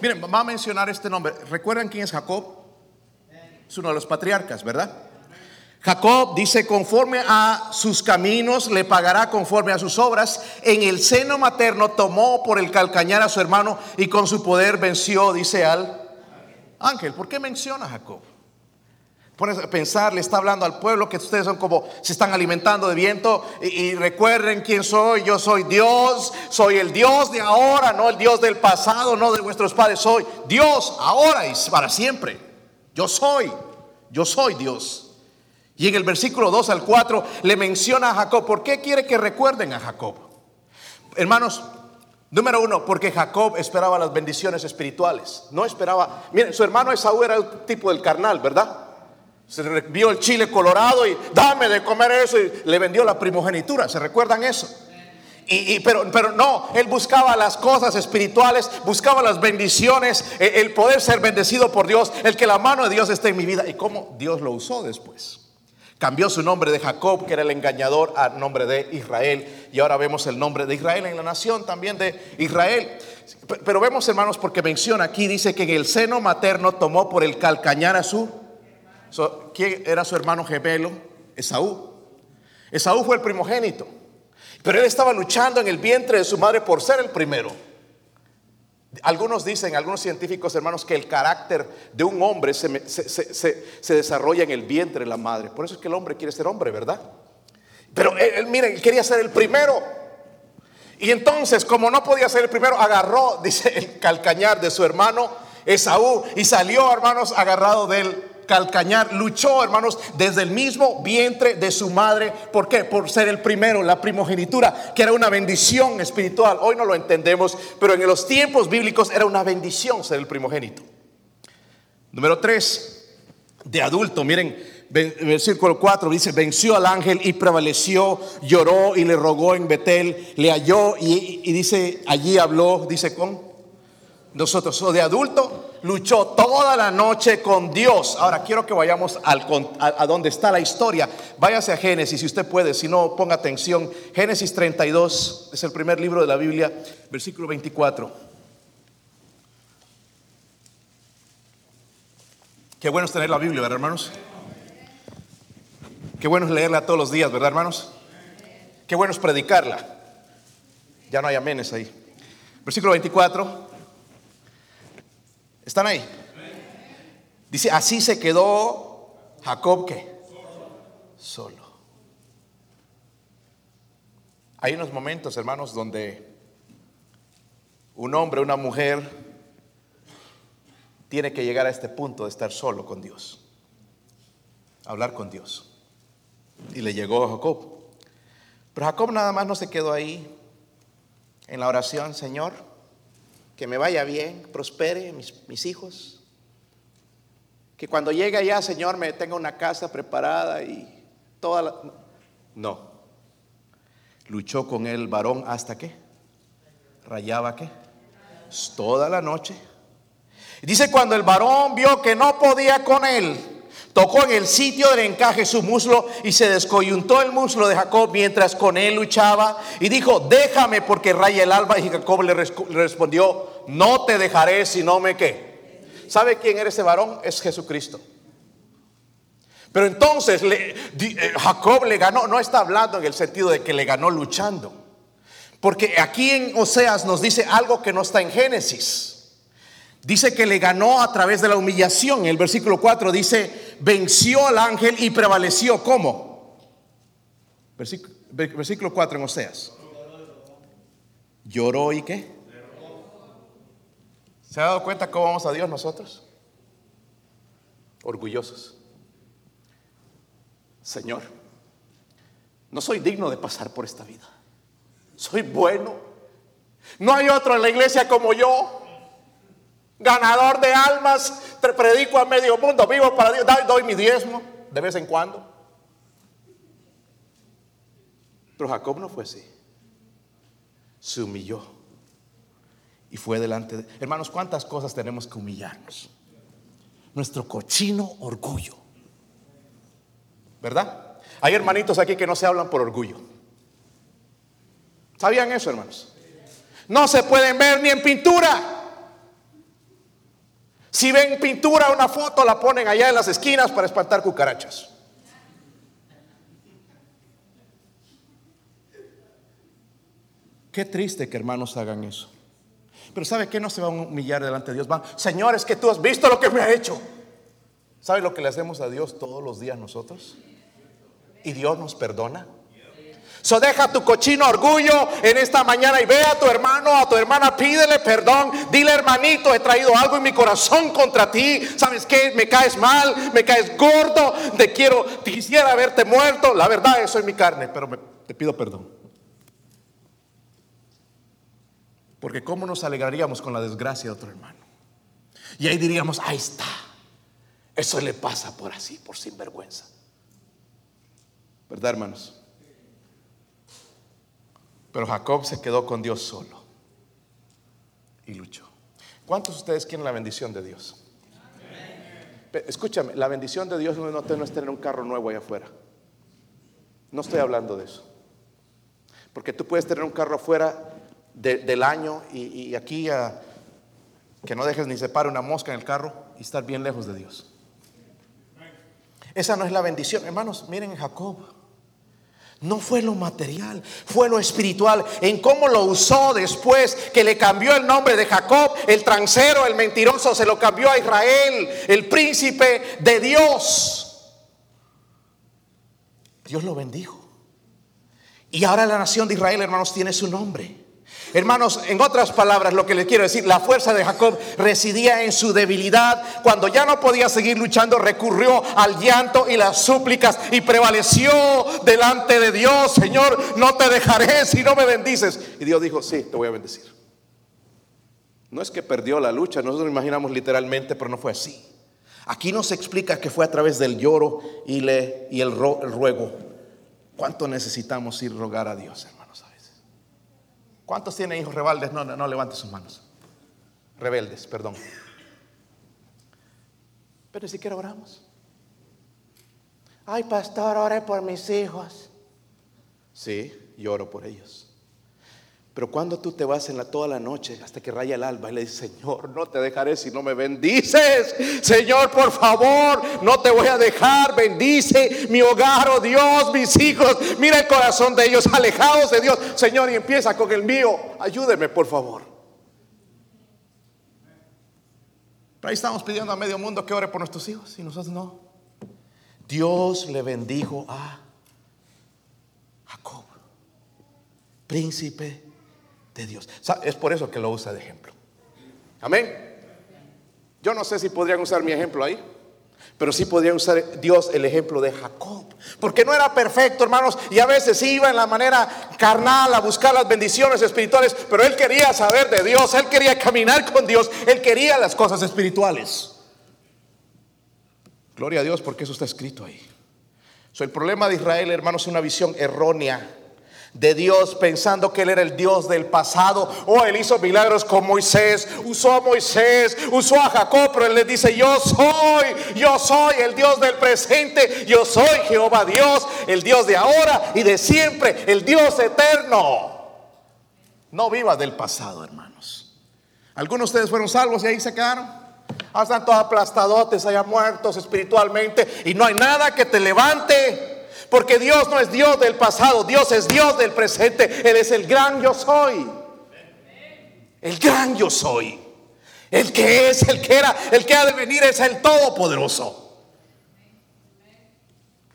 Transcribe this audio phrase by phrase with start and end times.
[0.00, 1.32] Miren, vamos a mencionar este nombre.
[1.50, 2.44] ¿Recuerdan quién es Jacob?
[3.68, 4.90] Es uno de los patriarcas, ¿verdad?
[5.80, 10.42] Jacob dice, conforme a sus caminos le pagará conforme a sus obras.
[10.62, 14.78] En el seno materno tomó por el calcañar a su hermano y con su poder
[14.78, 16.02] venció, dice al
[16.80, 17.14] ángel.
[17.14, 18.20] ¿Por qué menciona a Jacob?
[19.36, 22.88] Pones a pensar, le está hablando al pueblo que ustedes son como se están alimentando
[22.88, 28.08] de viento y, recuerden quién soy, yo soy Dios, soy el Dios de ahora, no
[28.08, 32.40] el Dios del pasado, no de vuestros padres, soy Dios ahora y para siempre.
[32.94, 33.52] Yo soy,
[34.10, 35.12] yo soy Dios.
[35.76, 38.46] Y en el versículo 2 al 4 le menciona a Jacob.
[38.46, 40.14] ¿Por qué quiere que recuerden a Jacob?
[41.14, 41.62] Hermanos,
[42.30, 45.44] número uno, porque Jacob esperaba las bendiciones espirituales.
[45.50, 46.24] No esperaba.
[46.32, 48.85] Miren, su hermano Esaú era el tipo del carnal, ¿verdad?
[49.48, 53.88] Se vio el chile colorado y dame de comer eso y le vendió la primogenitura.
[53.88, 54.68] ¿Se recuerdan eso?
[55.48, 61.00] Y, pero, pero no, él buscaba las cosas espirituales, buscaba las bendiciones, el, el poder
[61.00, 63.74] ser bendecido por Dios, el que la mano de Dios esté en mi vida y
[63.74, 65.42] cómo Dios lo usó después.
[65.98, 69.68] Cambió su nombre de Jacob, que era el engañador, a nombre de Israel.
[69.72, 72.98] Y ahora vemos el nombre de Israel en la nación también de Israel.
[73.64, 77.38] Pero vemos, hermanos, porque menciona aquí, dice que en el seno materno tomó por el
[77.38, 78.45] calcañar a su...
[79.54, 80.90] ¿Quién era su hermano gemelo?
[81.34, 81.94] Esaú.
[82.70, 83.86] Esaú fue el primogénito.
[84.62, 87.50] Pero él estaba luchando en el vientre de su madre por ser el primero.
[89.02, 94.62] Algunos dicen, algunos científicos hermanos, que el carácter de un hombre se, desarrolla en el
[94.62, 95.50] vientre de la madre.
[95.50, 97.00] Por eso es que el hombre quiere ser hombre, ¿verdad?
[97.94, 99.82] Pero él, él, él quería ser el primero.
[100.98, 105.30] Y entonces, como no podía ser el primero, agarró, dice, el calcañar de su hermano
[105.66, 109.12] Esaú y salió, hermanos, agarrado del calcañar.
[109.12, 112.32] Luchó, hermanos, desde el mismo vientre de su madre.
[112.52, 112.84] ¿Por qué?
[112.84, 116.58] Por ser el primero, la primogenitura, que era una bendición espiritual.
[116.60, 120.82] Hoy no lo entendemos, pero en los tiempos bíblicos era una bendición ser el primogénito.
[122.12, 122.96] Número 3,
[123.64, 124.56] de adulto, miren,
[124.88, 130.50] versículo 4 dice, venció al ángel y prevaleció, lloró y le rogó en Betel, le
[130.50, 133.40] halló y, y dice, allí habló, dice con
[134.34, 138.16] nosotros, o de adulto, luchó toda la noche con Dios.
[138.18, 139.46] Ahora quiero que vayamos al,
[139.78, 141.08] a, a, donde está la historia.
[141.38, 143.90] Váyase a Génesis si usted puede, si no ponga atención.
[144.14, 146.72] Génesis 32 es el primer libro de la Biblia,
[147.10, 148.26] versículo 24.
[152.80, 154.10] Qué bueno es tener la Biblia, ¿verdad, hermanos?
[156.20, 157.90] Qué bueno es leerla todos los días, ¿verdad, hermanos?
[158.86, 159.78] Qué bueno es predicarla.
[161.10, 161.90] Ya no hay amenes ahí.
[162.64, 163.65] Versículo 24.
[165.66, 166.02] ¿Están ahí?
[167.50, 170.16] Dice, así se quedó Jacob que
[171.18, 171.66] solo.
[174.58, 176.34] Hay unos momentos, hermanos, donde
[177.96, 179.10] un hombre, una mujer
[181.08, 183.44] tiene que llegar a este punto de estar solo con Dios,
[184.84, 185.72] hablar con Dios.
[186.74, 187.80] Y le llegó a Jacob.
[188.72, 190.32] Pero Jacob nada más no se quedó ahí
[191.48, 192.52] en la oración, Señor,
[193.56, 196.22] que me vaya bien, prospere mis, mis hijos.
[197.76, 201.04] Que cuando llegue allá, Señor, me tenga una casa preparada y
[201.40, 201.74] toda la...
[202.54, 202.90] No.
[204.28, 205.94] Luchó con el varón hasta qué?
[207.06, 207.68] Rayaba qué?
[208.76, 209.54] Toda la noche.
[210.62, 213.38] Dice cuando el varón vio que no podía con él,
[213.96, 218.10] tocó en el sitio del encaje su muslo y se descoyuntó el muslo de Jacob
[218.12, 223.64] mientras con él luchaba y dijo, déjame porque raya el alba y Jacob le respondió,
[223.68, 225.80] no te dejaré si no me qué.
[226.08, 227.20] ¿Sabe quién era ese varón?
[227.24, 227.98] Es Jesucristo.
[229.72, 230.74] Pero entonces le,
[231.38, 234.74] Jacob le ganó, no está hablando en el sentido de que le ganó luchando.
[235.58, 239.15] Porque aquí en Oseas nos dice algo que no está en Génesis.
[240.06, 242.26] Dice que le ganó a través de la humillación.
[242.26, 245.82] El versículo 4 dice, venció al ángel y prevaleció.
[245.82, 246.56] ¿Cómo?
[247.76, 249.72] Versículo, versículo 4 en Oseas.
[251.42, 252.36] Lloró y qué?
[254.48, 256.24] ¿Se ha dado cuenta cómo vamos a Dios nosotros?
[258.04, 258.76] Orgullosos.
[260.82, 261.22] Señor,
[262.70, 264.28] no soy digno de pasar por esta vida.
[265.16, 265.96] Soy bueno.
[267.00, 268.85] No hay otro en la iglesia como yo.
[269.98, 274.80] Ganador de almas, te predico a medio mundo, vivo para Dios, doy mi diezmo de
[274.80, 275.52] vez en cuando.
[278.58, 279.42] Pero Jacob no fue así.
[281.00, 281.62] Se humilló
[283.10, 283.86] y fue delante de...
[284.00, 286.10] Hermanos, ¿cuántas cosas tenemos que humillarnos?
[287.14, 288.76] Nuestro cochino orgullo.
[290.60, 291.18] ¿Verdad?
[291.40, 293.16] Hay hermanitos aquí que no se hablan por orgullo.
[295.16, 296.12] ¿Sabían eso, hermanos?
[296.88, 298.75] No se pueden ver ni en pintura.
[300.96, 304.88] Si ven pintura, una foto, la ponen allá en las esquinas para espantar cucarachas.
[310.72, 312.30] Qué triste que hermanos hagan eso.
[313.12, 313.60] Pero ¿sabe qué?
[313.60, 314.90] No se va a humillar delante de Dios.
[314.90, 316.98] Va, Señor, es que tú has visto lo que me ha hecho.
[318.00, 320.38] ¿Sabe lo que le hacemos a Dios todos los días nosotros?
[321.44, 322.46] Y Dios nos perdona.
[323.46, 327.16] So deja tu cochino orgullo en esta mañana y ve a tu hermano, a tu
[327.16, 328.50] hermana, pídele perdón.
[328.72, 331.60] Dile, hermanito, he traído algo en mi corazón contra ti.
[331.76, 332.32] ¿Sabes qué?
[332.34, 336.54] Me caes mal, me caes gordo, te quiero, quisiera verte muerto.
[336.54, 337.88] La verdad, eso es mi carne, pero
[338.26, 338.90] te pido perdón.
[342.18, 344.58] Porque ¿cómo nos alegraríamos con la desgracia de otro hermano?
[345.58, 346.64] Y ahí diríamos, ahí está.
[347.76, 349.84] Eso le pasa por así, por sinvergüenza.
[351.68, 352.42] ¿Verdad, hermanos?
[354.96, 356.62] Pero Jacob se quedó con Dios solo
[358.24, 358.66] y luchó.
[359.26, 361.04] ¿Cuántos de ustedes quieren la bendición de Dios?
[362.50, 365.66] Escúchame, la bendición de Dios no es tener un carro nuevo allá afuera.
[367.10, 368.10] No estoy hablando de eso.
[369.34, 370.94] Porque tú puedes tener un carro afuera
[371.34, 373.10] del año y, aquí
[374.46, 377.06] que no dejes ni se pare una mosca en el carro y estar bien lejos
[377.06, 377.52] de Dios.
[379.34, 380.24] Esa no es la bendición.
[380.24, 381.55] Hermanos, miren Jacob.
[382.60, 387.76] No fue lo material, fue lo espiritual, en cómo lo usó después, que le cambió
[387.76, 392.98] el nombre de Jacob, el transero, el mentiroso, se lo cambió a Israel, el príncipe
[393.00, 394.32] de Dios.
[396.44, 397.28] Dios lo bendijo.
[398.50, 400.85] Y ahora la nación de Israel, hermanos, tiene su nombre.
[401.32, 405.32] Hermanos, en otras palabras, lo que les quiero decir, la fuerza de Jacob residía en
[405.32, 406.22] su debilidad.
[406.42, 411.30] Cuando ya no podía seguir luchando, recurrió al llanto y las súplicas y prevaleció
[411.84, 412.92] delante de Dios.
[412.92, 415.40] Señor, no te dejaré si no me bendices.
[415.58, 416.84] Y Dios dijo, sí, te voy a bendecir.
[418.50, 421.62] No es que perdió la lucha, nosotros lo imaginamos literalmente, pero no fue así.
[422.26, 424.88] Aquí nos explica que fue a través del lloro y, el,
[425.30, 426.32] el ruego.
[427.16, 429.06] ¿Cuánto necesitamos ir rogar a Dios,
[430.86, 431.92] ¿Cuántos tienen hijos rebeldes?
[431.92, 433.02] No, no, no levante sus manos.
[433.98, 434.74] Rebeldes, perdón.
[437.32, 438.22] Pero ni siquiera oramos.
[440.06, 442.10] Ay, pastor, ore por mis hijos.
[443.12, 444.65] Sí, lloro por ellos.
[445.76, 448.50] Pero cuando tú te vas en la toda la noche hasta que raya el alba
[448.50, 451.34] y le dices, Señor, no te dejaré si no me bendices.
[451.60, 454.34] Señor, por favor, no te voy a dejar.
[454.34, 457.18] Bendice mi hogar, oh Dios, mis hijos.
[457.38, 459.38] Mira el corazón de ellos alejados de Dios.
[459.54, 460.98] Señor, y empieza con el mío.
[461.20, 462.22] Ayúdeme, por favor.
[465.60, 468.40] Pero ahí estamos pidiendo a medio mundo que ore por nuestros hijos y nosotros no.
[469.46, 471.20] Dios le bendijo a
[472.86, 473.24] Jacob,
[474.66, 475.45] príncipe
[476.16, 476.48] de Dios.
[476.82, 478.12] Es por eso que lo usa de ejemplo.
[479.00, 479.54] Amén.
[480.62, 482.18] Yo no sé si podrían usar mi ejemplo ahí,
[482.98, 485.44] pero sí podrían usar Dios el ejemplo de Jacob.
[485.78, 489.94] Porque no era perfecto, hermanos, y a veces iba en la manera carnal a buscar
[489.94, 494.40] las bendiciones espirituales, pero él quería saber de Dios, él quería caminar con Dios, él
[494.40, 496.12] quería las cosas espirituales.
[498.16, 499.60] Gloria a Dios porque eso está escrito ahí.
[500.52, 503.06] So, el problema de Israel, hermanos, es una visión errónea
[503.78, 506.50] de Dios pensando que Él era el Dios del pasado.
[506.66, 511.04] Oh, Él hizo milagros con Moisés, usó a Moisés, usó a Jacob, pero Él le
[511.04, 516.66] dice, yo soy, yo soy el Dios del presente, yo soy Jehová Dios, el Dios
[516.66, 519.76] de ahora y de siempre, el Dios eterno.
[520.90, 522.74] No viva del pasado, hermanos.
[523.34, 525.26] Algunos de ustedes fueron salvos y ahí se quedaron.
[525.74, 530.75] Ah, están todos aplastadotes, allá muertos espiritualmente y no hay nada que te levante.
[531.10, 534.48] Porque Dios no es Dios del pasado, Dios es Dios del presente.
[534.48, 535.88] Él es el gran yo soy.
[537.40, 538.60] El gran yo soy.
[539.30, 542.82] El que es, el que era, el que ha de venir es el Todopoderoso.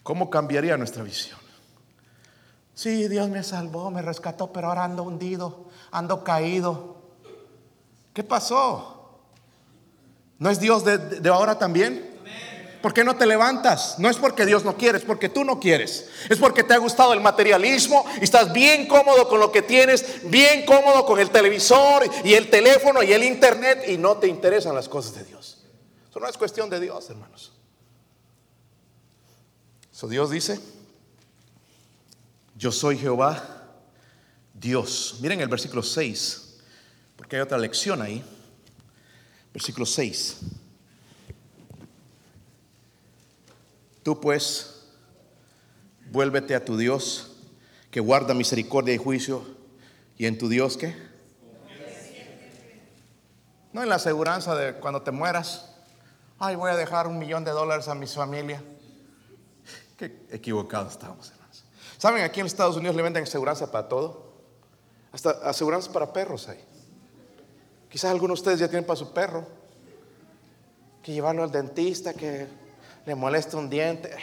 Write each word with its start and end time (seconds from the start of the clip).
¿Cómo 0.04 0.30
cambiaría 0.30 0.78
nuestra 0.78 1.04
visión? 1.04 1.40
Sí, 2.74 3.08
Dios 3.08 3.30
me 3.30 3.44
salvó, 3.44 3.92
me 3.92 4.02
rescató, 4.02 4.52
pero 4.52 4.68
ahora 4.68 4.84
ando 4.84 5.04
hundido, 5.04 5.70
ando 5.92 6.24
caído. 6.24 6.96
¿Qué 8.14 8.24
pasó? 8.24 9.20
¿No 10.40 10.50
es 10.50 10.60
Dios 10.60 10.84
de, 10.84 10.98
de 10.98 11.30
ahora 11.30 11.60
también? 11.60 12.11
¿Por 12.82 12.94
qué 12.94 13.04
no 13.04 13.16
te 13.16 13.26
levantas? 13.26 14.00
No 14.00 14.10
es 14.10 14.18
porque 14.18 14.46
Dios 14.46 14.66
no 14.66 14.76
quiere, 14.76 14.98
es 14.98 15.04
porque 15.04 15.30
tú 15.30 15.44
no 15.44 15.60
quieres. 15.60 16.10
Es 16.30 16.40
porque 16.40 16.64
te 16.64 16.74
ha 16.74 16.78
gustado 16.78 17.14
el 17.14 17.22
materialismo 17.22 18.06
y 18.20 18.24
estás 18.24 18.52
bien 18.52 18.88
cómodo 18.88 19.28
con 19.28 19.40
lo 19.40 19.52
que 19.52 19.62
tienes, 19.62 20.30
bien 20.30 20.66
cómodo 20.66 21.06
con 21.06 21.20
el 21.20 21.30
televisor 21.30 22.04
y 22.24 22.34
el 22.34 22.50
teléfono 22.50 23.04
y 23.04 23.14
el 23.14 23.24
internet 23.24 23.84
y 23.88 23.98
no 23.98 24.18
te 24.18 24.28
interesan 24.28 24.74
las 24.74 24.90
cosas 24.90 25.14
de 25.16 25.24
Dios. 25.26 25.64
Eso 26.10 26.20
no 26.20 26.28
es 26.28 26.38
cuestión 26.38 26.70
de 26.70 26.80
Dios, 26.80 27.10
hermanos. 27.10 27.52
Eso 29.94 30.08
Dios 30.08 30.32
dice, 30.32 30.60
yo 32.56 32.72
soy 32.72 32.98
Jehová, 32.98 33.68
Dios. 34.54 35.18
Miren 35.22 35.40
el 35.42 35.48
versículo 35.48 35.84
6, 35.84 36.58
porque 37.16 37.36
hay 37.36 37.42
otra 37.44 37.60
lección 37.60 38.02
ahí. 38.02 38.24
Versículo 39.54 39.86
6. 39.86 40.38
Tú 44.04 44.20
pues, 44.20 44.88
vuélvete 46.12 46.56
a 46.56 46.66
tu 46.66 46.78
Dios, 46.78 47.38
que 47.90 48.00
guarda 48.00 48.34
misericordia 48.34 48.94
y 48.94 48.98
juicio, 48.98 49.46
¿Y 50.22 50.28
en 50.28 50.38
tu 50.38 50.50
Dios 50.50 50.78
qué? 50.78 50.96
No 53.74 53.82
en 53.82 53.90
la 53.90 53.96
aseguranza 53.96 54.54
de 54.54 54.76
cuando 54.76 55.02
te 55.02 55.10
mueras. 55.10 55.74
Ay, 56.38 56.56
voy 56.56 56.70
a 56.70 56.76
dejar 56.76 57.08
un 57.08 57.18
millón 57.18 57.44
de 57.44 57.50
dólares 57.50 57.88
a 57.88 57.96
mi 57.96 58.06
familia. 58.06 58.64
Qué 59.98 60.28
equivocados 60.30 60.92
estamos, 60.92 61.32
hermanos. 61.32 61.64
¿Saben? 61.98 62.24
Aquí 62.24 62.40
en 62.40 62.46
Estados 62.46 62.78
Unidos 62.78 62.96
le 62.96 63.02
venden 63.02 63.24
aseguranza 63.24 63.72
para 63.72 63.90
todo. 63.90 64.32
Hasta 65.12 65.32
aseguranza 65.44 65.92
para 65.92 66.14
perros 66.14 66.48
hay. 66.50 66.64
Quizás 67.90 68.12
algunos 68.12 68.38
de 68.38 68.42
ustedes 68.42 68.60
ya 68.60 68.68
tienen 68.68 68.86
para 68.86 68.98
su 68.98 69.12
perro. 69.14 69.48
Que 71.02 71.14
llevarlo 71.14 71.42
al 71.42 71.52
dentista, 71.52 72.14
que 72.14 72.48
le 73.06 73.16
molesta 73.16 73.58
un 73.58 73.70
diente. 73.70 74.16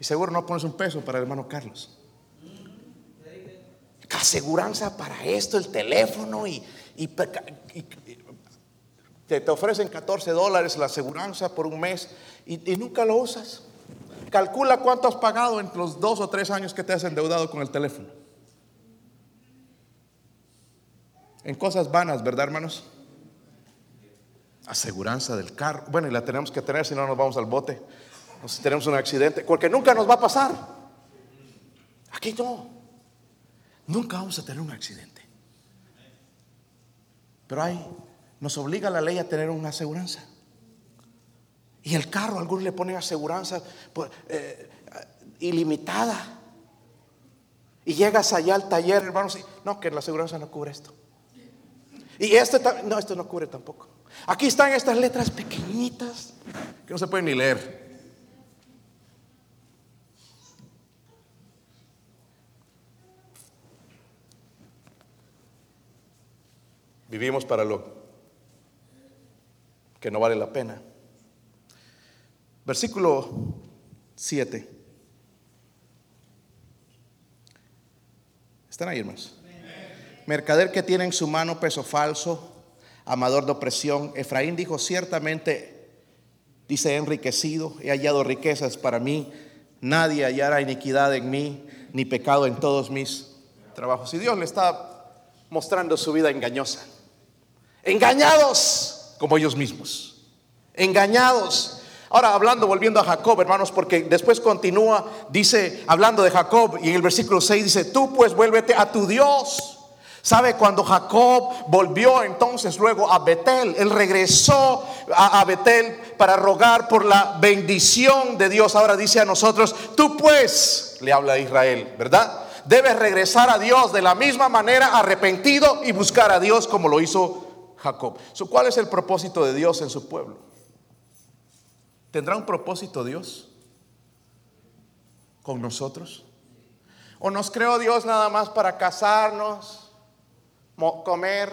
Y 0.00 0.04
seguro 0.04 0.30
no 0.30 0.46
pones 0.46 0.64
un 0.64 0.76
peso 0.76 1.00
para 1.00 1.18
el 1.18 1.24
hermano 1.24 1.48
Carlos. 1.48 1.98
Aseguranza 4.10 4.96
para 4.96 5.24
esto, 5.24 5.58
el 5.58 5.68
teléfono 5.68 6.46
y, 6.46 6.62
te, 9.26 9.50
ofrecen 9.50 9.88
14 9.88 10.30
dólares 10.32 10.76
la 10.76 10.86
aseguranza 10.86 11.54
por 11.54 11.66
un 11.66 11.78
mes 11.78 12.10
y, 12.44 12.72
y 12.72 12.76
nunca 12.76 13.04
lo 13.04 13.16
usas. 13.16 13.62
Calcula 14.30 14.80
cuánto 14.80 15.08
has 15.08 15.14
pagado 15.16 15.60
en 15.60 15.70
los 15.74 16.00
dos 16.00 16.20
o 16.20 16.28
tres 16.28 16.50
años 16.50 16.74
que 16.74 16.82
te 16.82 16.92
has 16.92 17.04
endeudado 17.04 17.50
con 17.50 17.60
el 17.60 17.70
teléfono. 17.70 18.08
En 21.44 21.54
cosas 21.54 21.90
vanas, 21.90 22.22
¿verdad, 22.22 22.46
hermanos? 22.46 22.84
Aseguranza 24.68 25.36
del 25.36 25.54
carro. 25.54 25.84
Bueno, 25.88 26.08
y 26.08 26.10
la 26.10 26.24
tenemos 26.24 26.50
que 26.50 26.62
tener 26.62 26.86
si 26.86 26.94
no 26.94 27.06
nos 27.06 27.16
vamos 27.16 27.36
al 27.36 27.46
bote. 27.46 27.80
O 28.42 28.48
si 28.48 28.62
tenemos 28.62 28.86
un 28.86 28.94
accidente, 28.94 29.42
porque 29.42 29.68
nunca 29.68 29.94
nos 29.94 30.08
va 30.08 30.14
a 30.14 30.20
pasar. 30.20 30.52
Aquí 32.12 32.34
no. 32.38 32.68
Nunca 33.86 34.18
vamos 34.18 34.38
a 34.38 34.44
tener 34.44 34.60
un 34.60 34.70
accidente. 34.70 35.22
Pero 37.46 37.62
hay, 37.62 37.84
nos 38.40 38.56
obliga 38.58 38.90
la 38.90 39.00
ley 39.00 39.18
a 39.18 39.28
tener 39.28 39.50
una 39.50 39.70
aseguranza. 39.70 40.24
Y 41.82 41.94
el 41.94 42.10
carro, 42.10 42.38
algunos 42.38 42.62
le 42.62 42.72
ponen 42.72 42.96
aseguranza 42.96 43.62
eh, 44.28 44.70
ilimitada. 45.40 46.38
Y 47.84 47.94
llegas 47.94 48.34
allá 48.34 48.54
al 48.54 48.68
taller, 48.68 49.02
hermanos, 49.02 49.38
no, 49.64 49.80
que 49.80 49.90
la 49.90 50.00
aseguranza 50.00 50.38
no 50.38 50.50
cubre 50.50 50.70
esto. 50.70 50.92
Y 52.18 52.34
este, 52.34 52.60
no, 52.84 52.98
esto 52.98 53.16
no 53.16 53.26
cubre 53.26 53.46
tampoco. 53.46 53.88
Aquí 54.26 54.46
están 54.46 54.72
estas 54.72 54.96
letras 54.98 55.30
pequeñitas 55.30 56.34
que 56.86 56.92
no 56.92 56.98
se 56.98 57.06
pueden 57.06 57.26
ni 57.26 57.34
leer. 57.34 57.88
Vivimos 67.08 67.44
para 67.44 67.64
lo 67.64 67.96
que 69.98 70.10
no 70.10 70.20
vale 70.20 70.36
la 70.36 70.52
pena. 70.52 70.80
Versículo 72.64 73.54
7. 74.14 74.68
¿Están 78.68 78.90
ahí, 78.90 79.00
hermanos? 79.00 79.34
Mercader 80.26 80.70
que 80.70 80.82
tiene 80.82 81.04
en 81.04 81.12
su 81.12 81.26
mano 81.26 81.58
peso 81.58 81.82
falso, 81.82 82.57
amador 83.08 83.46
de 83.46 83.52
opresión. 83.52 84.12
Efraín 84.14 84.54
dijo, 84.54 84.78
ciertamente, 84.78 85.88
dice, 86.68 86.92
he 86.92 86.96
enriquecido, 86.96 87.74
he 87.82 87.88
hallado 87.88 88.22
riquezas 88.22 88.76
para 88.76 89.00
mí. 89.00 89.32
Nadie 89.80 90.26
hallará 90.26 90.60
iniquidad 90.60 91.14
en 91.14 91.30
mí, 91.30 91.64
ni 91.92 92.04
pecado 92.04 92.46
en 92.46 92.60
todos 92.60 92.90
mis 92.90 93.30
trabajos. 93.74 94.12
Y 94.12 94.18
Dios 94.18 94.36
le 94.38 94.44
está 94.44 95.24
mostrando 95.48 95.96
su 95.96 96.12
vida 96.12 96.30
engañosa. 96.30 96.84
Engañados 97.82 99.14
como 99.18 99.38
ellos 99.38 99.56
mismos. 99.56 100.26
Engañados. 100.74 101.80
Ahora 102.10 102.34
hablando, 102.34 102.66
volviendo 102.66 103.00
a 103.00 103.04
Jacob, 103.04 103.40
hermanos, 103.40 103.72
porque 103.72 104.02
después 104.02 104.40
continúa, 104.40 105.10
dice, 105.30 105.82
hablando 105.86 106.22
de 106.22 106.30
Jacob, 106.30 106.78
y 106.82 106.90
en 106.90 106.96
el 106.96 107.02
versículo 107.02 107.40
6 107.40 107.64
dice, 107.64 107.84
tú 107.86 108.12
pues 108.14 108.34
vuélvete 108.34 108.74
a 108.74 108.92
tu 108.92 109.06
Dios. 109.06 109.77
¿Sabe? 110.22 110.56
Cuando 110.56 110.82
Jacob 110.84 111.68
volvió 111.68 112.22
entonces 112.22 112.78
luego 112.78 113.10
a 113.10 113.20
Betel, 113.20 113.74
él 113.78 113.90
regresó 113.90 114.84
a, 115.14 115.44
Betel 115.44 116.14
para 116.16 116.36
rogar 116.36 116.88
por 116.88 117.04
la 117.04 117.36
bendición 117.40 118.36
de 118.36 118.48
Dios. 118.48 118.74
Ahora 118.74 118.96
dice 118.96 119.20
a 119.20 119.24
nosotros, 119.24 119.74
tú 119.96 120.16
pues, 120.16 120.98
le 121.00 121.12
habla 121.12 121.34
a 121.34 121.38
Israel, 121.38 121.94
¿verdad? 121.98 122.46
Debes 122.64 122.98
regresar 122.98 123.48
a 123.48 123.58
Dios 123.58 123.92
de 123.92 124.02
la 124.02 124.14
misma 124.14 124.48
manera, 124.48 124.98
arrepentido 124.98 125.82
y 125.84 125.92
buscar 125.92 126.30
a 126.30 126.40
Dios 126.40 126.66
como 126.66 126.88
lo 126.88 127.00
hizo 127.00 127.74
Jacob. 127.78 128.18
¿Cuál 128.50 128.66
es 128.66 128.76
el 128.76 128.88
propósito 128.88 129.44
de 129.44 129.54
Dios 129.54 129.80
en 129.80 129.88
su 129.88 130.08
pueblo? 130.08 130.36
¿Tendrá 132.10 132.36
un 132.36 132.44
propósito 132.44 133.04
Dios 133.04 133.48
con 135.42 135.62
nosotros? 135.62 136.24
¿O 137.18 137.30
nos 137.30 137.50
creó 137.50 137.78
Dios 137.78 138.04
nada 138.04 138.28
más 138.28 138.48
para 138.48 138.76
casarnos, 138.76 139.87
comer, 141.04 141.52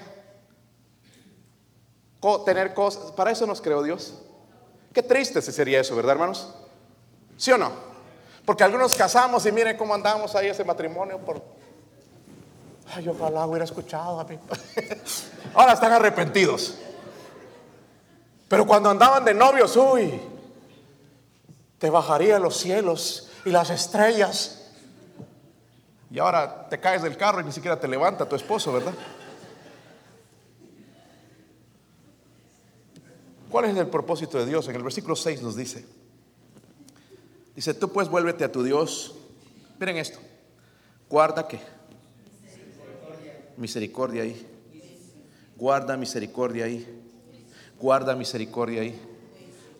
tener 2.45 2.73
cosas? 2.73 3.11
¿Para 3.11 3.32
eso 3.32 3.45
nos 3.45 3.61
creó 3.61 3.84
Dios? 3.84 4.13
Qué 4.93 5.03
triste 5.03 5.41
sería 5.41 5.82
eso, 5.82 5.95
¿verdad, 5.95 6.13
hermanos? 6.13 6.53
¿Sí 7.38 7.51
o 7.51 7.57
no? 7.57 7.71
Porque 8.45 8.63
algunos 8.63 8.95
casamos 8.95 9.45
y 9.45 9.51
miren 9.51 9.78
cómo 9.78 9.93
andamos 9.93 10.36
ahí 10.36 10.47
ese 10.47 10.63
matrimonio 10.63 11.19
por 11.19 11.41
Ay, 12.93 13.07
ojalá 13.07 13.47
hubiera 13.47 13.65
escuchado 13.65 14.19
a 14.19 14.23
mí. 14.26 14.38
Ahora 15.55 15.73
están 15.73 15.91
arrepentidos. 15.91 16.76
Pero 18.47 18.65
cuando 18.67 18.91
andaban 18.91 19.26
de 19.26 19.34
novios, 19.34 19.76
uy, 19.76 20.21
te 21.80 21.89
bajaría 21.89 22.38
los 22.38 22.57
cielos 22.57 23.32
y 23.43 23.49
las 23.49 23.71
estrellas. 23.71 24.71
Y 26.11 26.19
ahora 26.19 26.69
te 26.69 26.80
caes 26.80 27.01
del 27.01 27.17
carro 27.17 27.41
y 27.41 27.43
ni 27.43 27.51
siquiera 27.51 27.80
te 27.80 27.88
levanta 27.88 28.30
tu 28.30 28.36
esposo, 28.36 28.71
¿verdad? 28.71 28.93
¿Cuál 33.56 33.70
es 33.70 33.78
el 33.78 33.88
propósito 33.88 34.38
de 34.38 34.45
Dios? 34.45 34.68
En 34.68 34.76
el 34.76 34.84
versículo 34.84 35.16
6 35.16 35.41
nos 35.41 35.56
dice. 35.56 35.86
Dice, 37.56 37.74
tú 37.74 37.88
pues 37.88 38.10
vuélvete 38.10 38.43
a 38.43 38.51
tu 38.51 38.64
Dios. 38.64 39.16
Miren 39.80 39.95
esto. 39.95 40.20
Guarda 41.10 41.47
que 41.47 41.62
misericordia 43.56 44.24
ahí. 44.24 44.45
Guarda 45.56 45.95
misericordia 45.95 46.66
ahí. 46.66 46.86
Guarda 47.80 48.14
misericordia 48.14 48.82
ahí. 48.82 49.01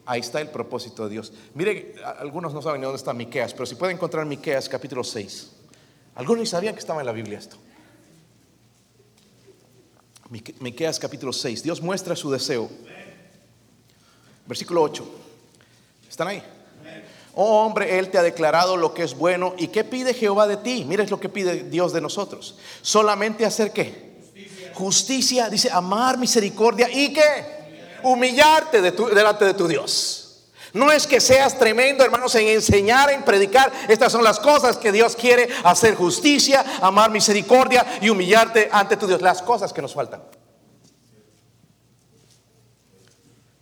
Ahí 0.06 0.22
está 0.22 0.40
el 0.40 0.52
propósito 0.52 1.04
de 1.04 1.10
Dios. 1.10 1.34
Mire, 1.54 1.96
algunos 2.18 2.54
no 2.54 2.62
saben 2.62 2.80
dónde 2.80 2.96
está 2.96 3.14
Miqueas, 3.14 3.52
pero 3.52 3.66
si 3.66 3.76
pueden 3.76 3.98
encontrar 3.98 4.26
Miqueas 4.26 4.70
capítulo 4.70 5.04
6. 5.04 5.52
Algunos 6.16 6.40
ni 6.40 6.46
sabían 6.46 6.76
que 6.76 6.80
estaba 6.80 7.02
en 7.02 7.08
la 7.08 7.12
Biblia 7.12 7.40
esto. 7.40 7.58
Miqueas 10.62 10.98
capítulo 10.98 11.34
6. 11.34 11.62
Dios 11.62 11.82
muestra 11.82 12.16
su 12.16 12.32
deseo. 12.32 12.70
Versículo 14.46 14.82
8. 14.82 15.06
¿Están 16.10 16.28
ahí? 16.28 16.44
Oh 17.34 17.66
hombre, 17.66 18.00
Él 18.00 18.10
te 18.10 18.18
ha 18.18 18.24
declarado 18.24 18.78
lo 18.78 18.94
que 18.94 19.04
es 19.04 19.16
bueno. 19.16 19.54
¿Y 19.58 19.68
qué 19.68 19.84
pide 19.84 20.14
Jehová 20.14 20.48
de 20.48 20.58
ti? 20.58 20.86
Mira 20.88 21.04
lo 21.06 21.20
que 21.20 21.28
pide 21.28 21.64
Dios 21.64 21.92
de 21.92 22.00
nosotros. 22.00 22.56
Solamente 22.82 23.46
hacer 23.46 23.72
qué? 23.72 24.06
Justicia. 24.74 25.50
dice 25.50 25.70
amar, 25.72 26.18
misericordia 26.18 26.90
y 26.90 27.14
qué? 27.14 28.00
Humillarte 28.04 28.82
delante 28.82 29.46
de 29.46 29.54
tu 29.54 29.68
Dios. 29.68 30.22
No 30.72 30.92
es 30.92 31.08
que 31.08 31.22
seas 31.22 31.58
tremendo, 31.58 32.04
hermanos, 32.04 32.36
en 32.36 32.48
enseñar, 32.50 33.10
en 33.10 33.24
predicar. 33.24 33.72
Estas 33.88 34.12
son 34.12 34.24
las 34.24 34.40
cosas 34.40 34.78
que 34.78 34.92
Dios 34.92 35.16
quiere. 35.16 35.50
Hacer 35.64 35.96
justicia, 35.96 36.66
amar 36.82 37.12
misericordia 37.12 37.86
y 38.02 38.10
humillarte 38.10 38.70
ante 38.72 38.98
tu 38.98 39.08
Dios. 39.08 39.22
Las 39.22 39.42
cosas 39.42 39.72
que 39.72 39.82
nos 39.82 39.94
faltan. 39.94 40.22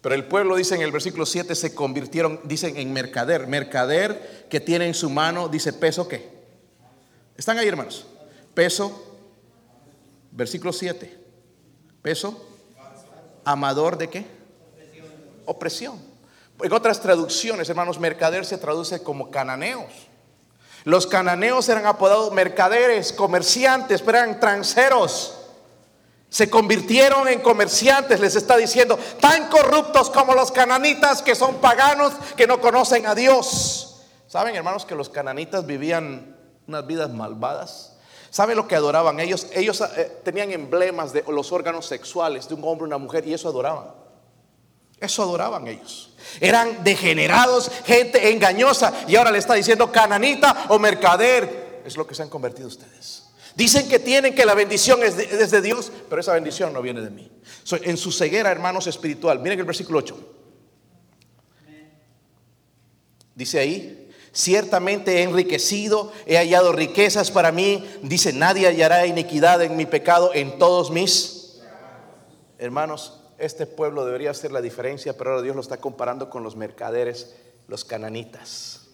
Pero 0.04 0.16
el 0.16 0.26
pueblo, 0.26 0.58
dice 0.58 0.76
en 0.76 0.82
el 0.82 0.92
versículo 0.92 1.26
7, 1.26 1.56
se 1.56 1.74
convirtieron, 1.74 2.42
dicen, 2.44 2.76
en 2.76 2.92
mercader. 2.92 3.48
Mercader 3.48 4.48
que 4.50 4.60
tiene 4.60 4.86
en 4.86 4.94
su 4.94 5.10
mano, 5.10 5.48
dice, 5.48 5.72
peso 5.72 6.10
qué. 6.10 6.30
¿Están 7.38 7.58
ahí, 7.58 7.70
hermanos? 7.70 8.06
Peso, 8.54 9.18
versículo 10.30 10.74
7. 10.74 11.20
Peso, 12.02 12.46
amador 13.46 13.98
de 13.98 14.10
qué? 14.10 14.26
Opresión. 15.46 15.98
En 16.62 16.74
otras 16.74 17.00
traducciones, 17.00 17.70
hermanos, 17.70 17.98
mercader 17.98 18.46
se 18.46 18.58
traduce 18.58 19.02
como 19.02 19.32
cananeos. 19.32 20.10
Los 20.84 21.08
cananeos 21.08 21.70
eran 21.70 21.86
apodados 21.86 22.34
mercaderes, 22.34 23.14
comerciantes, 23.14 24.02
pero 24.02 24.18
eran 24.18 24.38
transeros 24.42 25.43
se 26.34 26.50
convirtieron 26.50 27.28
en 27.28 27.42
comerciantes, 27.42 28.20
les 28.20 28.36
está 28.36 28.58
diciendo, 28.58 28.98
tan 29.22 29.50
corruptos 29.50 30.10
como 30.10 30.34
los 30.34 30.52
cananitas 30.52 31.22
que 31.22 31.36
son 31.36 31.58
paganos, 31.58 32.12
que 32.36 32.48
no 32.48 32.60
conocen 32.60 33.06
a 33.06 33.14
Dios. 33.14 34.02
¿Saben, 34.28 34.56
hermanos, 34.56 34.84
que 34.84 34.96
los 34.96 35.10
cananitas 35.10 35.68
vivían 35.68 36.36
unas 36.68 36.88
vidas 36.88 37.12
malvadas? 37.12 37.98
¿Sabe 38.32 38.56
lo 38.56 38.68
que 38.68 38.76
adoraban? 38.76 39.20
Ellos, 39.20 39.46
ellos 39.54 39.80
eh, 39.96 40.22
tenían 40.24 40.52
emblemas 40.52 41.14
de 41.14 41.24
los 41.28 41.52
órganos 41.52 41.86
sexuales 41.86 42.50
de 42.50 42.56
un 42.56 42.64
hombre 42.64 42.86
y 42.86 42.88
una 42.88 42.98
mujer 42.98 43.28
y 43.28 43.36
eso 43.36 43.50
adoraban. 43.50 43.92
Eso 45.00 45.22
adoraban 45.22 45.68
ellos. 45.68 46.16
Eran 46.42 46.84
degenerados, 46.84 47.70
gente 47.86 48.32
engañosa. 48.32 48.92
Y 49.08 49.18
ahora 49.18 49.30
le 49.30 49.38
está 49.38 49.54
diciendo 49.54 49.92
cananita 49.92 50.66
o 50.70 50.80
mercader. 50.80 51.84
Es 51.86 51.96
lo 51.96 52.08
que 52.08 52.16
se 52.16 52.24
han 52.24 52.30
convertido 52.30 52.70
ustedes. 52.70 53.23
Dicen 53.56 53.88
que 53.88 54.00
tienen 54.00 54.34
que 54.34 54.46
la 54.46 54.56
bendición 54.56 55.04
es 55.04 55.16
de, 55.52 55.62
Dios, 55.62 55.92
pero 56.10 56.22
esa 56.22 56.34
bendición 56.34 56.74
no 56.74 56.82
viene 56.82 57.02
de 57.02 57.10
mí. 57.12 57.32
en 57.84 57.98
su 57.98 58.12
ceguera, 58.12 58.52
hermanos, 58.52 58.88
espiritual. 58.88 59.40
Miren 59.40 59.60
el 59.60 59.66
versículo 59.66 60.00
8. 60.00 60.30
Dice 63.36 63.60
ahí, 63.60 64.04
Ciertamente 64.36 65.20
he 65.20 65.24
enriquecido, 65.24 66.12
he 66.26 66.38
hallado 66.38 66.72
riquezas 66.72 67.30
para 67.30 67.52
mí. 67.52 67.88
Dice, 68.02 68.34
nadie 68.34 68.66
hallará 68.66 69.06
iniquidad 69.06 69.62
en 69.62 69.78
mi 69.78 69.86
pecado 69.86 70.32
en 70.34 70.58
todos 70.58 70.90
mis... 70.90 71.62
Hermanos, 72.58 73.20
este 73.38 73.68
pueblo 73.68 74.06
debería 74.06 74.32
hacer 74.32 74.52
la 74.52 74.62
diferencia, 74.62 75.16
pero 75.16 75.32
ahora 75.32 75.44
Dios 75.44 75.56
lo 75.56 75.62
está 75.62 75.78
comparando 75.78 76.32
con 76.32 76.42
los 76.44 76.56
mercaderes, 76.56 77.36
los 77.68 77.86
cananitas, 77.86 78.88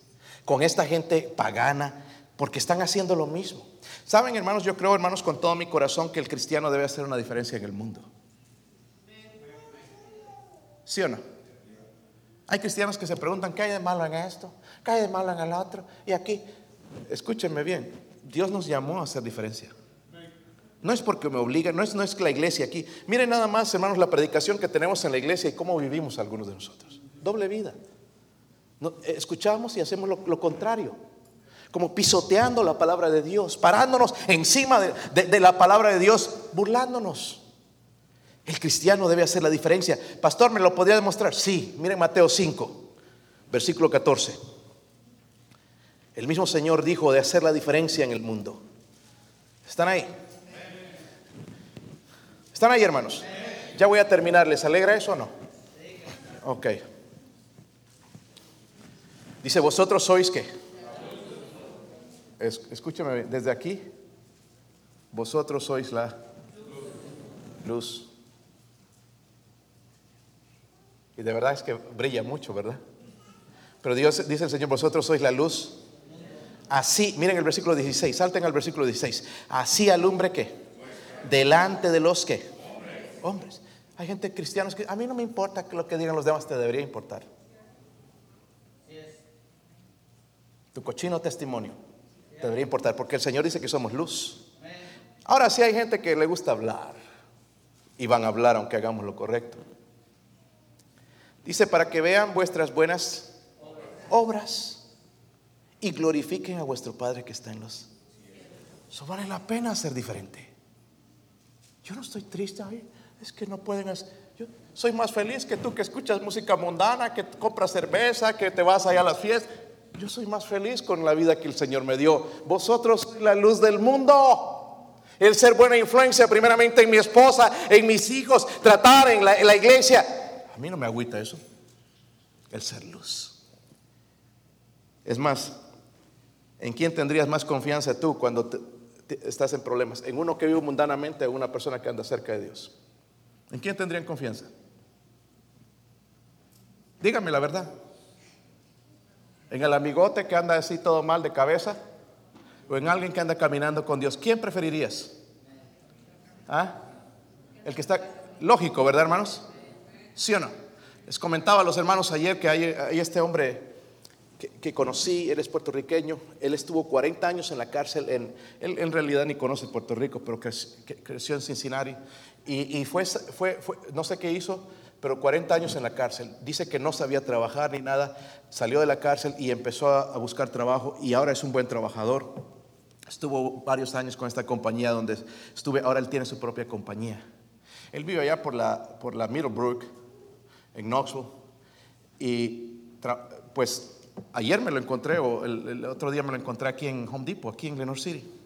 con 0.44 0.62
esta 0.62 0.86
gente 0.86 1.22
pagana, 1.22 2.06
porque 2.36 2.60
están 2.60 2.82
haciendo 2.82 3.16
lo 3.16 3.26
mismo. 3.26 3.66
Saben, 4.10 4.36
hermanos, 4.36 4.64
yo 4.64 4.76
creo, 4.76 4.96
hermanos, 4.96 5.22
con 5.22 5.40
todo 5.40 5.54
mi 5.54 5.68
corazón 5.68 6.12
que 6.12 6.20
el 6.20 6.28
cristiano 6.28 6.72
debe 6.72 6.84
hacer 6.84 7.06
una 7.06 7.16
diferencia 7.16 7.60
en 7.60 7.64
el 7.64 7.72
mundo. 7.72 8.02
¿Sí 10.84 11.04
o 11.04 11.08
no? 11.08 11.20
Hay 12.48 12.58
cristianos 12.58 12.98
que 12.98 13.06
se 13.06 13.16
preguntan, 13.16 13.54
¿qué 13.54 13.62
hay 13.62 13.72
de 13.74 13.80
malo 13.80 14.04
en 14.04 14.16
esto? 14.16 14.52
¿Qué 14.84 14.90
hay 14.90 15.02
de 15.04 15.10
malo 15.10 15.32
en 15.32 15.38
el 15.38 15.54
otro? 15.54 15.86
Y 16.08 16.14
aquí, 16.14 16.42
escúchenme 17.08 17.62
bien, 17.62 17.92
Dios 18.24 18.50
nos 18.50 18.66
llamó 18.66 19.00
a 19.00 19.04
hacer 19.04 19.22
diferencia. 19.22 19.70
No 20.82 20.92
es 20.92 21.04
porque 21.04 21.30
me 21.30 21.38
obliga, 21.38 21.72
no 21.72 21.84
es, 21.84 21.94
no 21.94 22.02
es 22.02 22.20
la 22.20 22.32
iglesia 22.32 22.66
aquí. 22.66 22.88
Miren 23.06 23.30
nada 23.30 23.46
más, 23.46 23.72
hermanos, 23.76 24.00
la 24.00 24.10
predicación 24.10 24.58
que 24.58 24.68
tenemos 24.68 25.06
en 25.06 25.12
la 25.12 25.20
iglesia 25.20 25.52
y 25.52 25.54
cómo 25.54 25.78
vivimos 25.78 26.18
algunos 26.18 26.48
de 26.48 26.56
nosotros. 26.56 27.00
Doble 27.22 27.48
vida. 27.48 27.76
escuchamos 29.06 29.78
y 29.78 29.82
hacemos 29.82 30.10
lo, 30.10 30.40
contrario. 30.40 30.96
Como 31.72 31.94
pisoteando 31.94 32.64
la 32.64 32.78
palabra 32.78 33.10
de 33.10 33.22
Dios, 33.22 33.58
parándonos 33.58 34.16
encima 34.28 34.80
de 34.80 35.40
la 35.40 35.58
palabra 35.58 35.90
de 35.90 36.00
Dios, 36.00 36.36
burlándonos. 36.54 37.42
El 38.46 38.60
cristiano 38.60 39.08
debe 39.08 39.22
hacer 39.22 39.44
la 39.44 39.50
diferencia. 39.50 40.00
Pastor, 40.22 40.50
¿me 40.50 40.60
lo 40.60 40.74
podría 40.74 40.96
demostrar? 40.96 41.36
Sí, 41.36 41.76
miren 41.78 42.00
Mateo 42.00 42.28
5, 42.28 42.72
versículo 43.52 43.90
14. 43.92 44.36
El 46.16 46.28
mismo 46.28 46.48
Señor 46.48 46.84
dijo 46.84 47.12
de 47.12 47.20
hacer 47.20 47.44
la 47.44 47.54
diferencia 47.54 48.04
en 48.04 48.12
el 48.12 48.22
mundo. 48.22 48.62
¿Están 49.68 49.88
ahí? 49.88 50.06
¿Están 52.52 52.72
ahí, 52.72 52.84
hermanos? 52.84 53.24
Ya 53.78 53.88
voy 53.88 54.00
a 54.00 54.10
terminar. 54.10 54.48
¿Les 54.48 54.66
alegra 54.66 54.96
eso 54.96 55.14
o 55.14 55.16
no? 55.16 55.30
Ok. 56.44 56.68
Dice, 59.44 59.60
vosotros 59.60 60.04
sois 60.04 60.32
que. 60.32 60.44
Escúcheme, 62.40 63.24
desde 63.24 63.52
aquí, 63.52 63.82
vosotros 65.12 65.66
sois 65.66 65.92
la 65.92 66.16
luz. 67.66 68.10
Y 71.18 71.24
de 71.24 71.34
verdad 71.34 71.54
es 71.54 71.64
que 71.64 71.74
brilla 71.74 72.24
mucho, 72.24 72.54
¿verdad? 72.54 72.80
Pero 73.82 73.96
Dios 73.96 74.28
dice 74.28 74.46
el 74.46 74.50
Señor, 74.50 74.70
vosotros 74.70 75.06
sois 75.06 75.22
la 75.22 75.32
luz. 75.32 75.80
Así, 76.70 77.16
miren 77.18 77.36
el 77.36 77.44
versículo 77.44 77.76
16, 77.76 78.16
salten 78.16 78.46
al 78.46 78.54
versículo 78.54 78.86
16. 78.86 79.28
Así 79.50 79.90
alumbre 79.90 80.32
que 80.32 80.54
delante 81.30 81.92
de 81.92 82.00
los 82.00 82.26
que 82.26 82.50
hombres. 83.22 83.62
Hay 83.98 84.08
gente 84.08 84.34
cristianos 84.34 84.76
que 84.76 84.86
a 84.88 84.96
mí 84.96 85.06
no 85.08 85.14
me 85.14 85.24
importa 85.24 85.66
lo 85.74 85.88
que 85.88 85.98
digan 85.98 86.16
los 86.16 86.24
demás, 86.24 86.48
te 86.48 86.58
debería 86.58 86.82
importar. 86.82 87.26
Tu 90.72 90.84
cochino 90.84 91.20
testimonio 91.20 91.74
te 91.74 91.89
debería 92.42 92.64
importar, 92.64 92.96
porque 92.96 93.16
el 93.16 93.22
Señor 93.22 93.44
dice 93.44 93.60
que 93.60 93.68
somos 93.68 93.94
luz. 93.94 94.46
Ahora 95.26 95.50
sí 95.50 95.62
hay 95.62 95.74
gente 95.74 96.02
que 96.02 96.16
le 96.16 96.26
gusta 96.26 96.52
hablar 96.52 96.94
y 97.98 98.08
van 98.08 98.24
a 98.24 98.28
hablar 98.28 98.56
aunque 98.56 98.78
hagamos 98.78 99.06
lo 99.06 99.16
correcto. 99.16 99.58
Dice, 101.46 101.68
para 101.68 101.90
que 101.90 102.02
vean 102.02 102.34
vuestras 102.34 102.74
buenas 102.74 103.36
obras 104.10 104.88
y 105.80 105.92
glorifiquen 105.92 106.58
a 106.60 106.64
vuestro 106.64 106.94
Padre 106.94 107.24
que 107.24 107.32
está 107.32 107.52
en 107.52 107.60
los... 107.60 107.90
Eso 108.90 109.06
vale 109.06 109.28
la 109.28 109.46
pena 109.46 109.76
ser 109.76 109.94
diferente. 109.94 110.50
Yo 111.84 111.96
no 111.96 112.02
estoy 112.02 112.24
triste, 112.24 112.64
es 113.22 113.32
que 113.32 113.46
no 113.46 113.58
pueden 113.58 113.90
hacer... 113.90 114.10
Yo 114.38 114.46
soy 114.74 114.92
más 114.94 115.12
feliz 115.12 115.46
que 115.46 115.58
tú 115.58 115.74
que 115.74 115.82
escuchas 115.82 116.22
música 116.22 116.56
mundana, 116.56 117.14
que 117.14 117.26
compras 117.28 117.72
cerveza, 117.72 118.36
que 118.36 118.52
te 118.52 118.62
vas 118.62 118.86
allá 118.86 119.02
a 119.02 119.04
las 119.04 119.20
fiestas. 119.20 119.52
Yo 120.00 120.10
soy 120.10 120.26
más 120.26 120.48
feliz 120.48 120.82
con 120.82 121.06
la 121.06 121.14
vida 121.14 121.38
que 121.38 121.48
el 121.48 121.54
Señor 121.54 121.84
me 121.84 121.98
dio. 121.98 122.26
Vosotros 122.46 123.02
sois 123.02 123.22
la 123.22 123.36
luz 123.36 123.60
del 123.62 123.80
mundo. 123.80 124.96
El 125.20 125.36
ser 125.36 125.54
buena 125.54 125.78
influencia 125.78 126.28
primeramente 126.28 126.82
en 126.82 126.90
mi 126.90 126.98
esposa, 126.98 127.52
en 127.70 127.86
mis 127.86 128.10
hijos, 128.10 128.48
tratar 128.64 129.12
en 129.12 129.26
la, 129.26 129.36
en 129.36 129.48
iglesia 129.54 130.06
a 130.60 130.62
mí 130.62 130.70
no 130.70 130.76
me 130.76 130.86
agüita 130.86 131.18
eso, 131.22 131.40
el 132.52 132.62
ser 132.62 132.84
luz. 132.84 133.46
Es 135.06 135.18
más, 135.18 135.58
¿en 136.60 136.74
quién 136.74 136.94
tendrías 136.94 137.30
más 137.30 137.46
confianza 137.46 137.98
tú 137.98 138.20
cuando 138.20 138.50
estás 139.24 139.54
en 139.54 139.62
problemas? 139.62 140.04
¿En 140.06 140.18
uno 140.18 140.38
que 140.38 140.48
vive 140.48 140.60
mundanamente 140.60 141.26
o 141.26 141.32
una 141.32 141.50
persona 141.50 141.82
que 141.82 141.88
anda 141.88 142.04
cerca 142.04 142.34
de 142.34 142.44
Dios? 142.44 142.78
¿En 143.52 143.60
quién 143.62 143.78
tendrían 143.78 144.04
confianza? 144.04 144.48
Dígame 147.02 147.32
la 147.32 147.40
verdad. 147.40 147.72
¿En 149.52 149.64
el 149.64 149.74
amigote 149.74 150.28
que 150.28 150.36
anda 150.36 150.56
así 150.56 150.78
todo 150.78 151.02
mal 151.02 151.24
de 151.24 151.32
cabeza? 151.32 151.76
¿O 152.70 152.78
en 152.78 152.88
alguien 152.88 153.12
que 153.12 153.20
anda 153.20 153.36
caminando 153.36 153.84
con 153.84 154.00
Dios? 154.00 154.16
¿Quién 154.16 154.40
preferirías? 154.40 155.14
¿Ah? 156.48 156.76
El 157.66 157.74
que 157.74 157.82
está 157.82 158.00
lógico, 158.40 158.84
¿verdad, 158.84 159.04
hermanos? 159.04 159.44
¿Sí 160.14 160.34
o 160.34 160.40
no? 160.40 160.50
Les 161.06 161.18
comentaba 161.18 161.62
a 161.62 161.64
los 161.64 161.78
hermanos 161.78 162.12
ayer 162.12 162.40
que 162.40 162.48
hay, 162.48 162.64
este 163.00 163.20
hombre 163.20 163.70
que, 164.62 164.74
conocí, 164.74 165.30
él 165.32 165.40
es 165.40 165.50
puertorriqueño, 165.50 166.20
él 166.40 166.54
estuvo 166.54 166.88
40 166.88 167.28
años 167.28 167.52
en 167.52 167.58
la 167.58 167.70
cárcel, 167.72 168.08
en, 168.10 168.34
él 168.62 168.78
en 168.78 168.92
realidad 168.92 169.26
ni 169.26 169.36
conoce 169.36 169.68
Puerto 169.68 169.96
Rico, 169.96 170.22
pero 170.24 170.40
creció, 170.40 171.36
en 171.36 171.42
Cincinnati 171.42 171.96
y, 172.46 172.86
fue, 172.86 173.06
fue, 173.06 173.60
no 173.94 174.04
sé 174.04 174.18
qué 174.18 174.32
hizo, 174.32 174.68
pero 175.02 175.20
40 175.20 175.54
años 175.54 175.76
en 175.76 175.84
la 175.84 175.92
cárcel. 175.92 176.36
Dice 176.42 176.68
que 176.68 176.80
no 176.80 176.92
sabía 176.92 177.24
trabajar 177.24 177.72
ni 177.72 177.80
nada, 177.80 178.18
salió 178.50 178.80
de 178.80 178.86
la 178.86 179.00
cárcel 179.00 179.34
y 179.38 179.52
empezó 179.52 179.90
a, 179.90 180.18
buscar 180.18 180.50
trabajo 180.50 180.98
y 181.02 181.14
ahora 181.14 181.32
es 181.32 181.44
un 181.44 181.52
buen 181.52 181.68
trabajador. 181.68 182.34
Estuvo 183.08 183.64
varios 183.64 183.96
años 183.96 184.18
con 184.18 184.28
esta 184.28 184.46
compañía 184.46 184.92
donde 184.92 185.18
estuve, 185.56 185.80
ahora 185.80 186.00
él 186.00 186.10
tiene 186.10 186.26
su 186.26 186.40
propia 186.40 186.68
compañía. 186.68 187.26
Él 187.92 188.04
vive 188.04 188.22
allá 188.22 188.42
por 188.42 188.54
la, 188.54 189.00
por 189.00 189.16
la 189.16 189.28
Middlebrook 189.28 189.84
en 190.76 190.90
Knoxville. 190.90 191.28
Y 192.20 192.82
pues 193.54 194.00
ayer 194.34 194.60
me 194.62 194.72
lo 194.72 194.78
encontré, 194.78 195.18
o 195.18 195.46
el, 195.46 195.86
otro 195.86 196.12
día 196.12 196.24
me 196.24 196.32
lo 196.32 196.38
encontré 196.38 196.68
aquí 196.68 196.88
en 196.88 197.08
Home 197.08 197.26
Depot, 197.26 197.54
aquí 197.54 197.68
en 197.68 197.76
Glenore 197.76 198.00
City. 198.00 198.39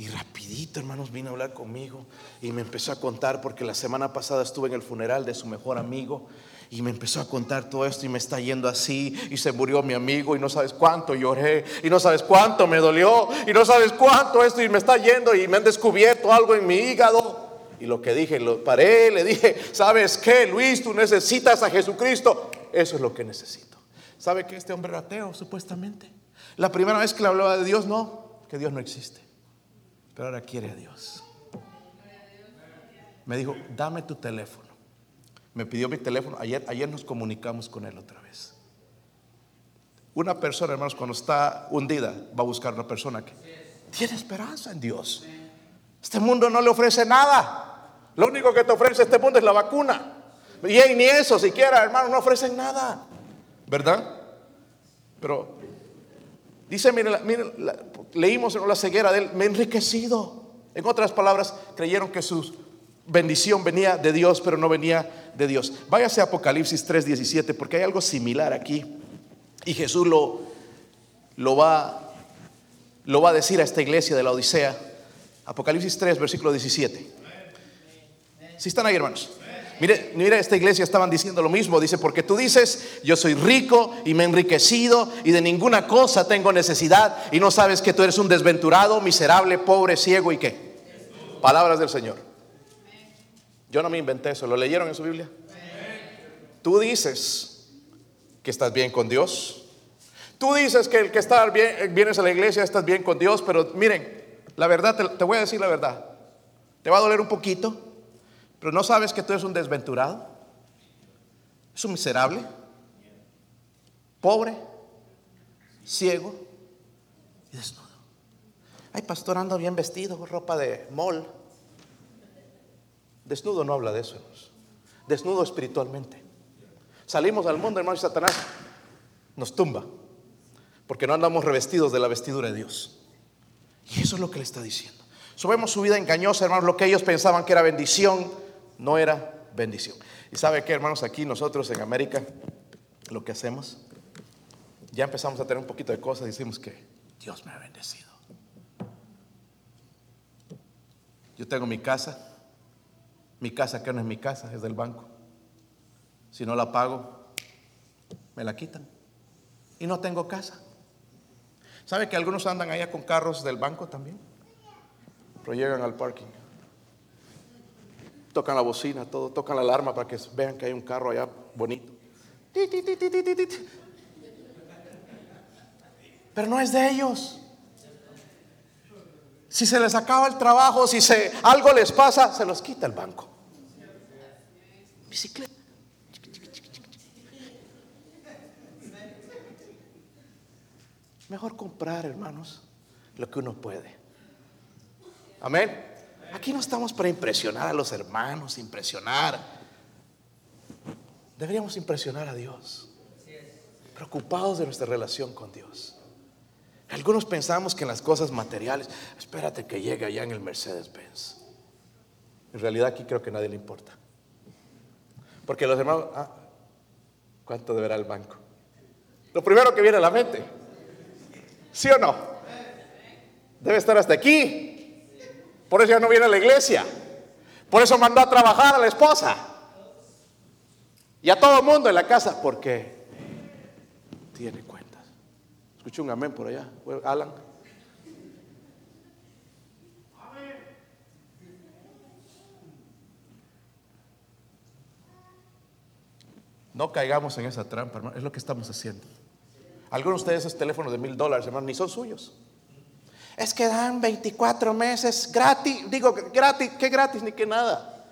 Y 0.00 0.08
rapidito, 0.08 0.80
hermanos, 0.80 1.12
vino 1.12 1.28
a 1.28 1.32
hablar 1.32 1.52
conmigo 1.52 2.06
y 2.40 2.52
me 2.52 2.62
empezó 2.62 2.90
a 2.90 2.96
contar, 2.98 3.42
porque 3.42 3.66
la 3.66 3.74
semana 3.74 4.14
pasada 4.14 4.42
estuve 4.42 4.68
en 4.68 4.74
el 4.76 4.80
funeral 4.80 5.26
de 5.26 5.34
su 5.34 5.46
mejor 5.46 5.76
amigo 5.76 6.26
y 6.70 6.80
me 6.80 6.88
empezó 6.88 7.20
a 7.20 7.28
contar 7.28 7.68
todo 7.68 7.84
esto 7.84 8.06
y 8.06 8.08
me 8.08 8.16
está 8.16 8.40
yendo 8.40 8.66
así 8.66 9.14
y 9.28 9.36
se 9.36 9.52
murió 9.52 9.82
mi 9.82 9.92
amigo 9.92 10.34
y 10.34 10.38
no 10.38 10.48
sabes 10.48 10.72
cuánto 10.72 11.14
lloré 11.14 11.66
y 11.82 11.90
no 11.90 12.00
sabes 12.00 12.22
cuánto 12.22 12.66
me 12.66 12.78
dolió 12.78 13.28
y 13.46 13.52
no 13.52 13.62
sabes 13.66 13.92
cuánto 13.92 14.42
esto 14.42 14.62
y 14.62 14.70
me 14.70 14.78
está 14.78 14.96
yendo 14.96 15.34
y 15.34 15.46
me 15.46 15.58
han 15.58 15.64
descubierto 15.64 16.32
algo 16.32 16.54
en 16.54 16.66
mi 16.66 16.76
hígado. 16.76 17.66
Y 17.78 17.84
lo 17.84 18.00
que 18.00 18.14
dije, 18.14 18.40
lo 18.40 18.64
paré, 18.64 19.10
le 19.10 19.22
dije, 19.22 19.54
¿sabes 19.72 20.16
qué, 20.16 20.46
Luis? 20.46 20.82
Tú 20.82 20.94
necesitas 20.94 21.62
a 21.62 21.68
Jesucristo. 21.68 22.50
Eso 22.72 22.96
es 22.96 23.02
lo 23.02 23.12
que 23.12 23.22
necesito. 23.22 23.76
¿Sabe 24.16 24.46
que 24.46 24.56
este 24.56 24.72
hombre 24.72 24.92
era 24.92 25.00
ateo, 25.00 25.34
supuestamente? 25.34 26.10
La 26.56 26.72
primera 26.72 26.96
vez 26.96 27.12
que 27.12 27.20
le 27.20 27.28
hablaba 27.28 27.58
de 27.58 27.64
Dios, 27.64 27.84
no, 27.84 28.40
que 28.48 28.56
Dios 28.56 28.72
no 28.72 28.80
existe. 28.80 29.28
Pero 30.20 30.28
ahora 30.28 30.42
quiere 30.42 30.70
a 30.70 30.74
Dios. 30.74 31.24
Me 33.24 33.38
dijo, 33.38 33.56
dame 33.74 34.02
tu 34.02 34.16
teléfono. 34.16 34.68
Me 35.54 35.64
pidió 35.64 35.88
mi 35.88 35.96
teléfono. 35.96 36.36
Ayer, 36.38 36.62
ayer 36.68 36.86
nos 36.86 37.06
comunicamos 37.06 37.70
con 37.70 37.86
él 37.86 37.96
otra 37.96 38.20
vez. 38.20 38.52
Una 40.12 40.38
persona, 40.38 40.74
hermanos, 40.74 40.94
cuando 40.94 41.14
está 41.14 41.68
hundida, 41.70 42.12
va 42.38 42.42
a 42.42 42.42
buscar 42.42 42.74
una 42.74 42.86
persona 42.86 43.24
que 43.24 43.32
tiene 43.96 44.14
esperanza 44.14 44.72
en 44.72 44.80
Dios. 44.80 45.24
Este 46.02 46.20
mundo 46.20 46.50
no 46.50 46.60
le 46.60 46.68
ofrece 46.68 47.06
nada. 47.06 47.88
Lo 48.14 48.26
único 48.26 48.52
que 48.52 48.62
te 48.62 48.72
ofrece 48.72 49.04
este 49.04 49.18
mundo 49.18 49.38
es 49.38 49.44
la 49.46 49.52
vacuna. 49.52 50.16
Y 50.64 50.94
ni 50.96 51.04
eso 51.04 51.38
siquiera, 51.38 51.82
hermano, 51.82 52.10
no 52.10 52.18
ofrecen 52.18 52.58
nada. 52.58 53.06
¿Verdad? 53.66 54.20
Pero 55.18 55.56
dice, 56.68 56.92
miren, 56.92 57.14
leímos 58.14 58.54
en 58.56 58.66
la 58.66 58.76
ceguera 58.76 59.12
de 59.12 59.18
él, 59.18 59.30
me 59.34 59.44
he 59.44 59.48
enriquecido. 59.48 60.44
En 60.74 60.86
otras 60.86 61.12
palabras, 61.12 61.54
creyeron 61.76 62.10
que 62.10 62.22
su 62.22 62.54
bendición 63.06 63.64
venía 63.64 63.96
de 63.96 64.12
Dios, 64.12 64.40
pero 64.40 64.56
no 64.56 64.68
venía 64.68 65.32
de 65.36 65.46
Dios. 65.46 65.72
Váyase 65.88 66.20
a 66.20 66.24
Apocalipsis 66.24 66.86
3:17, 66.86 67.54
porque 67.54 67.78
hay 67.78 67.82
algo 67.82 68.00
similar 68.00 68.52
aquí. 68.52 68.84
Y 69.64 69.74
Jesús 69.74 70.06
lo, 70.06 70.40
lo, 71.36 71.56
va, 71.56 72.12
lo 73.04 73.20
va 73.20 73.30
a 73.30 73.32
decir 73.32 73.60
a 73.60 73.64
esta 73.64 73.82
iglesia 73.82 74.16
de 74.16 74.22
la 74.22 74.30
Odisea. 74.30 74.76
Apocalipsis 75.44 75.98
3, 75.98 76.18
versículo 76.18 76.52
17. 76.52 77.06
Si 78.56 78.68
están 78.68 78.86
ahí, 78.86 78.94
hermanos. 78.94 79.30
Mire, 79.80 80.12
mire, 80.14 80.38
esta 80.38 80.56
iglesia 80.56 80.84
estaban 80.84 81.08
diciendo 81.08 81.42
lo 81.42 81.48
mismo. 81.48 81.80
Dice, 81.80 81.96
porque 81.96 82.22
tú 82.22 82.36
dices, 82.36 83.00
yo 83.02 83.16
soy 83.16 83.34
rico 83.34 83.94
y 84.04 84.12
me 84.12 84.24
he 84.24 84.26
enriquecido 84.26 85.10
y 85.24 85.30
de 85.30 85.40
ninguna 85.40 85.86
cosa 85.86 86.28
tengo 86.28 86.52
necesidad 86.52 87.16
y 87.32 87.40
no 87.40 87.50
sabes 87.50 87.80
que 87.80 87.94
tú 87.94 88.02
eres 88.02 88.18
un 88.18 88.28
desventurado, 88.28 89.00
miserable, 89.00 89.58
pobre, 89.58 89.96
ciego 89.96 90.32
y 90.32 90.38
qué. 90.38 90.54
Palabras 91.40 91.78
del 91.78 91.88
Señor. 91.88 92.16
Yo 93.70 93.82
no 93.82 93.88
me 93.88 93.96
inventé 93.96 94.30
eso. 94.30 94.46
¿Lo 94.46 94.56
leyeron 94.56 94.86
en 94.88 94.94
su 94.94 95.02
Biblia? 95.02 95.30
Tú 96.60 96.78
dices 96.78 97.68
que 98.42 98.50
estás 98.50 98.72
bien 98.72 98.90
con 98.90 99.08
Dios. 99.08 99.64
Tú 100.36 100.54
dices 100.54 100.88
que 100.88 100.98
el 100.98 101.10
que 101.10 101.18
está 101.18 101.46
bien, 101.46 101.94
vienes 101.94 102.18
a 102.18 102.22
la 102.22 102.30
iglesia, 102.30 102.62
estás 102.62 102.84
bien 102.84 103.02
con 103.02 103.18
Dios, 103.18 103.42
pero 103.42 103.72
miren, 103.74 104.24
la 104.56 104.66
verdad, 104.66 105.16
te 105.16 105.24
voy 105.24 105.38
a 105.38 105.40
decir 105.40 105.60
la 105.60 105.68
verdad. 105.68 106.04
Te 106.82 106.90
va 106.90 106.98
a 106.98 107.00
doler 107.00 107.20
un 107.20 107.28
poquito, 107.28 107.89
pero 108.60 108.72
no 108.72 108.84
sabes 108.84 109.12
que 109.12 109.22
tú 109.22 109.32
eres 109.32 109.44
un 109.44 109.54
desventurado, 109.54 110.28
es 111.74 111.84
un 111.84 111.92
miserable, 111.92 112.44
pobre, 114.20 114.54
ciego 115.84 116.34
y 117.52 117.56
desnudo. 117.56 117.88
Ay, 118.92 119.02
pastor, 119.02 119.38
ando 119.38 119.56
bien 119.56 119.74
vestido, 119.74 120.24
ropa 120.26 120.56
de 120.56 120.86
mol. 120.90 121.26
Desnudo 123.24 123.64
no 123.64 123.72
habla 123.72 123.92
de 123.92 124.00
eso, 124.00 124.16
hermanos. 124.16 124.50
Desnudo 125.06 125.42
espiritualmente. 125.42 126.22
Salimos 127.06 127.46
al 127.46 127.56
mundo, 127.56 127.80
hermanos, 127.80 128.00
y 128.00 128.02
Satanás 128.02 128.32
nos 129.36 129.54
tumba. 129.54 129.84
Porque 130.86 131.06
no 131.06 131.14
andamos 131.14 131.44
revestidos 131.44 131.92
de 131.92 132.00
la 132.00 132.08
vestidura 132.08 132.50
de 132.50 132.56
Dios. 132.56 132.98
Y 133.96 134.02
eso 134.02 134.16
es 134.16 134.20
lo 134.20 134.30
que 134.30 134.38
le 134.38 134.42
está 134.42 134.60
diciendo. 134.60 135.02
Subemos 135.36 135.70
su 135.70 135.80
vida 135.80 135.96
engañosa, 135.96 136.44
hermanos. 136.44 136.64
Lo 136.64 136.76
que 136.76 136.84
ellos 136.84 137.02
pensaban 137.02 137.44
que 137.44 137.52
era 137.52 137.62
bendición, 137.62 138.30
no 138.80 138.96
era 138.98 139.46
bendición. 139.54 139.96
Y 140.32 140.36
sabe 140.36 140.64
que, 140.64 140.72
hermanos, 140.72 141.02
aquí 141.02 141.24
nosotros 141.24 141.70
en 141.70 141.80
América, 141.82 142.24
lo 143.10 143.24
que 143.24 143.32
hacemos, 143.32 143.78
ya 144.90 145.04
empezamos 145.04 145.38
a 145.38 145.44
tener 145.44 145.58
un 145.58 145.66
poquito 145.66 145.92
de 145.92 146.00
cosas, 146.00 146.26
decimos 146.26 146.58
que 146.58 146.86
Dios 147.20 147.44
me 147.44 147.52
ha 147.52 147.58
bendecido. 147.58 148.08
Yo 151.36 151.46
tengo 151.46 151.66
mi 151.66 151.78
casa, 151.78 152.38
mi 153.38 153.50
casa 153.50 153.82
que 153.82 153.92
no 153.92 154.00
es 154.00 154.06
mi 154.06 154.16
casa, 154.16 154.52
es 154.52 154.62
del 154.62 154.74
banco. 154.74 155.08
Si 156.30 156.46
no 156.46 156.54
la 156.54 156.72
pago, 156.72 157.32
me 158.34 158.44
la 158.44 158.56
quitan. 158.56 158.88
Y 159.78 159.86
no 159.86 160.00
tengo 160.00 160.26
casa. 160.26 160.60
¿Sabe 161.84 162.08
que 162.08 162.16
algunos 162.16 162.46
andan 162.46 162.70
allá 162.70 162.90
con 162.90 163.02
carros 163.02 163.42
del 163.42 163.56
banco 163.56 163.88
también? 163.88 164.18
Pero 165.42 165.54
llegan 165.54 165.82
al 165.82 165.94
parking 165.94 166.39
tocan 168.32 168.54
la 168.54 168.62
bocina, 168.62 169.04
todo, 169.04 169.30
tocan 169.30 169.56
la 169.56 169.62
alarma 169.62 169.94
para 169.94 170.08
que 170.08 170.18
vean 170.34 170.56
que 170.56 170.66
hay 170.66 170.72
un 170.72 170.82
carro 170.82 171.10
allá 171.10 171.28
bonito. 171.54 171.92
Pero 176.34 176.48
no 176.48 176.60
es 176.60 176.72
de 176.72 176.90
ellos. 176.90 177.40
Si 179.48 179.66
se 179.66 179.80
les 179.80 179.94
acaba 179.94 180.28
el 180.28 180.38
trabajo, 180.38 180.86
si 180.86 181.00
se, 181.00 181.32
algo 181.42 181.72
les 181.72 181.90
pasa, 181.90 182.32
se 182.32 182.44
los 182.44 182.62
quita 182.62 182.86
el 182.86 182.92
banco. 182.92 183.28
Bicicleta. 185.08 185.50
Mejor 191.28 191.56
comprar, 191.56 192.06
hermanos, 192.06 192.62
lo 193.16 193.30
que 193.30 193.38
uno 193.38 193.54
puede. 193.54 193.96
Amén. 195.40 195.89
Aquí 196.32 196.52
no 196.52 196.60
estamos 196.60 196.92
para 196.92 197.08
impresionar 197.08 197.68
a 197.68 197.72
los 197.72 197.92
hermanos, 197.92 198.58
impresionar. 198.58 199.40
Deberíamos 201.38 201.76
impresionar 201.76 202.28
a 202.28 202.34
Dios. 202.34 202.88
Preocupados 203.94 204.58
de 204.58 204.64
nuestra 204.64 204.86
relación 204.86 205.34
con 205.34 205.52
Dios. 205.52 205.96
Algunos 206.90 207.24
pensamos 207.24 207.74
que 207.74 207.84
en 207.84 207.88
las 207.88 208.02
cosas 208.02 208.30
materiales, 208.30 208.88
espérate 209.18 209.66
que 209.66 209.80
llegue 209.80 210.06
allá 210.06 210.22
en 210.22 210.32
el 210.32 210.40
Mercedes-Benz. 210.40 211.36
En 212.52 212.60
realidad 212.60 212.88
aquí 212.88 213.04
creo 213.04 213.22
que 213.22 213.30
a 213.30 213.34
nadie 213.34 213.48
le 213.48 213.54
importa. 213.54 213.92
Porque 215.46 215.66
los 215.66 215.78
hermanos, 215.78 216.06
ah, 216.14 216.30
¿cuánto 217.44 217.74
deberá 217.74 217.94
el 217.94 218.04
banco? 218.04 218.36
Lo 219.32 219.44
primero 219.44 219.74
que 219.74 219.82
viene 219.82 219.98
a 219.98 220.00
la 220.00 220.10
mente. 220.10 220.42
¿Sí 221.72 221.88
o 221.90 221.98
no? 221.98 222.14
Debe 223.60 223.78
estar 223.78 223.96
hasta 223.96 224.14
aquí. 224.14 224.79
Por 225.70 225.80
eso 225.82 225.90
ya 225.92 226.00
no 226.00 226.08
viene 226.08 226.24
a 226.24 226.28
la 226.28 226.36
iglesia. 226.36 226.84
Por 227.70 227.80
eso 227.80 227.96
mandó 227.96 228.20
a 228.20 228.28
trabajar 228.28 228.74
a 228.74 228.78
la 228.78 228.88
esposa. 228.88 229.36
Y 231.22 231.30
a 231.30 231.38
todo 231.38 231.60
el 231.60 231.64
mundo 231.64 231.88
en 231.88 231.94
la 231.94 232.08
casa. 232.08 232.42
Porque 232.42 233.06
tiene 234.36 234.62
cuentas. 234.62 235.00
Escuché 235.78 236.02
un 236.02 236.10
amén 236.10 236.32
por 236.32 236.48
allá. 236.48 236.68
Alan. 237.04 237.32
No 246.74 246.90
caigamos 246.90 247.38
en 247.38 247.46
esa 247.46 247.68
trampa, 247.68 247.98
hermano. 247.98 248.16
Es 248.16 248.24
lo 248.24 248.32
que 248.32 248.40
estamos 248.40 248.68
haciendo. 248.68 249.06
Algunos 249.90 250.26
de 250.26 250.34
esos 250.34 250.58
teléfonos 250.58 250.90
de 250.90 250.98
mil 250.98 251.16
dólares, 251.16 251.46
hermano, 251.46 251.66
ni 251.68 251.74
son 251.74 251.88
suyos 251.88 252.39
es 253.40 253.54
que 253.54 253.66
dan 253.66 254.02
24 254.02 254.74
meses 254.74 255.30
gratis. 255.32 255.90
Digo, 255.90 256.14
gratis, 256.30 256.72
¿qué 256.78 256.90
gratis 256.90 257.22
ni 257.22 257.32
qué 257.32 257.46
nada? 257.46 258.04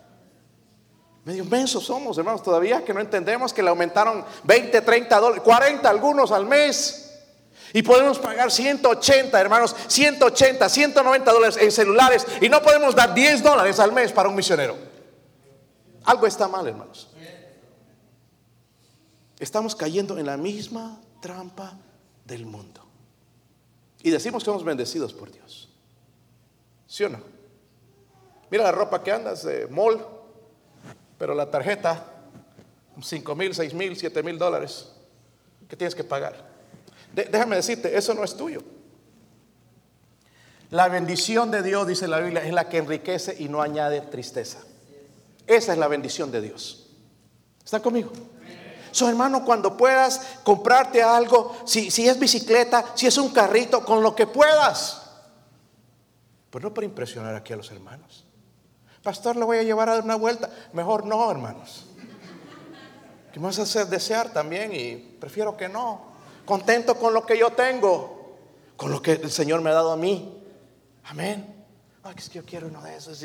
Medio 1.23 1.45
mensos 1.45 1.85
somos, 1.85 2.17
hermanos, 2.17 2.43
todavía 2.43 2.83
que 2.83 2.95
no 2.95 3.01
entendemos 3.01 3.53
que 3.53 3.63
le 3.63 3.69
aumentaron 3.69 4.25
20, 4.45 4.81
30 4.81 5.21
dólares, 5.21 5.43
40 5.45 5.87
algunos 5.87 6.33
al 6.33 6.47
mes. 6.47 7.13
Y 7.75 7.83
podemos 7.83 8.19
pagar 8.19 8.51
180, 8.51 9.39
hermanos, 9.39 9.77
180, 9.89 10.67
190 10.67 11.31
dólares 11.31 11.59
en 11.61 11.71
celulares 11.73 12.27
y 12.41 12.49
no 12.49 12.63
podemos 12.63 12.95
dar 12.95 13.13
10 13.13 13.43
dólares 13.43 13.79
al 13.79 13.93
mes 13.93 14.11
para 14.13 14.31
un 14.31 14.35
misionero. 14.35 14.79
Algo 16.05 16.27
está 16.27 16.49
mal, 16.49 16.67
hermanos. 16.67 17.11
Estamos 19.39 19.77
cayendo 19.77 20.17
en 20.17 20.25
la 20.25 20.39
misma 20.39 20.99
trampa 21.21 21.75
del 22.25 22.47
mundo. 22.47 22.78
Y 24.03 24.11
decimos 24.11 24.43
que 24.43 24.47
somos 24.47 24.65
bendecidos 24.65 25.13
por 25.13 25.31
Dios. 25.31 25.69
¿Sí 26.87 27.05
o 27.05 27.09
no? 27.09 27.21
Mira 28.51 28.65
la 28.65 28.73
ropa 28.73 29.03
que 29.03 29.13
andas 29.13 29.45
de 29.45 29.67
mall, 29.67 30.05
pero 31.19 31.35
la 31.35 31.51
tarjeta, 31.51 32.05
5 33.03 33.35
mil, 33.35 33.55
6 33.55 33.75
mil, 33.75 33.97
7 33.97 34.23
mil 34.23 34.39
dólares, 34.39 34.93
¿qué 35.69 35.77
tienes 35.77 35.95
que 35.95 36.05
pagar? 36.05 36.49
déjame 37.13 37.57
decirte, 37.57 37.97
eso 37.97 38.15
no 38.15 38.23
es 38.23 38.37
tuyo. 38.37 38.63
La 40.71 40.89
bendición 40.89 41.51
de 41.51 41.63
Dios, 41.63 41.87
dice 41.87 42.07
la 42.07 42.21
Biblia, 42.21 42.45
es 42.45 42.53
la 42.53 42.69
que 42.69 42.77
enriquece 42.77 43.35
y 43.39 43.49
no 43.49 43.63
añade 43.63 44.03
tristeza. 44.03 44.59
Esa 45.47 45.73
es 45.73 45.79
la 45.79 45.89
bendición 45.89 46.31
de 46.31 46.43
Dios. 46.43 46.91
¿Están 47.65 47.81
conmigo? 47.81 48.13
So, 48.99 49.09
hermano, 49.09 49.45
cuando 49.45 49.77
puedas 49.77 50.21
comprarte 50.43 51.01
algo, 51.01 51.57
si, 51.65 51.89
si 51.89 52.09
es 52.09 52.19
bicicleta, 52.19 52.85
si 52.97 53.07
es 53.07 53.17
un 53.17 53.29
carrito, 53.29 53.85
con 53.85 54.03
lo 54.03 54.13
que 54.17 54.27
puedas. 54.27 55.03
Pues 56.51 56.65
no 56.65 56.75
para 56.75 56.85
impresionar 56.85 57.37
aquí 57.37 57.53
a 57.53 57.57
los 57.57 57.71
hermanos. 57.71 58.25
Pastor, 59.01 59.37
le 59.37 59.45
voy 59.45 59.59
a 59.59 59.63
llevar 59.63 59.89
a 59.89 59.95
dar 59.95 60.03
una 60.03 60.17
vuelta. 60.17 60.51
Mejor 60.73 61.07
no, 61.07 61.31
hermanos. 61.31 61.87
Que 63.33 63.39
me 63.39 63.47
vas 63.47 63.61
a 63.61 63.63
hacer 63.63 63.87
desear 63.87 64.33
también 64.33 64.75
y 64.75 64.97
prefiero 64.97 65.57
que 65.57 65.69
no. 65.69 66.01
Contento 66.45 66.97
con 66.97 67.15
lo 67.15 67.25
que 67.25 67.39
yo 67.39 67.51
tengo, 67.53 68.37
con 68.77 68.91
lo 68.91 69.01
que 69.01 69.13
el 69.13 69.31
Señor 69.31 69.61
me 69.61 69.71
ha 69.71 69.75
dado 69.75 69.93
a 69.93 69.97
mí. 69.97 70.43
Amén. 71.05 71.65
Ay, 72.03 72.17
es 72.19 72.29
que 72.29 72.41
yo 72.41 72.45
quiero 72.45 72.67
uno 72.67 72.83
de 72.83 72.97
esos. 72.97 73.25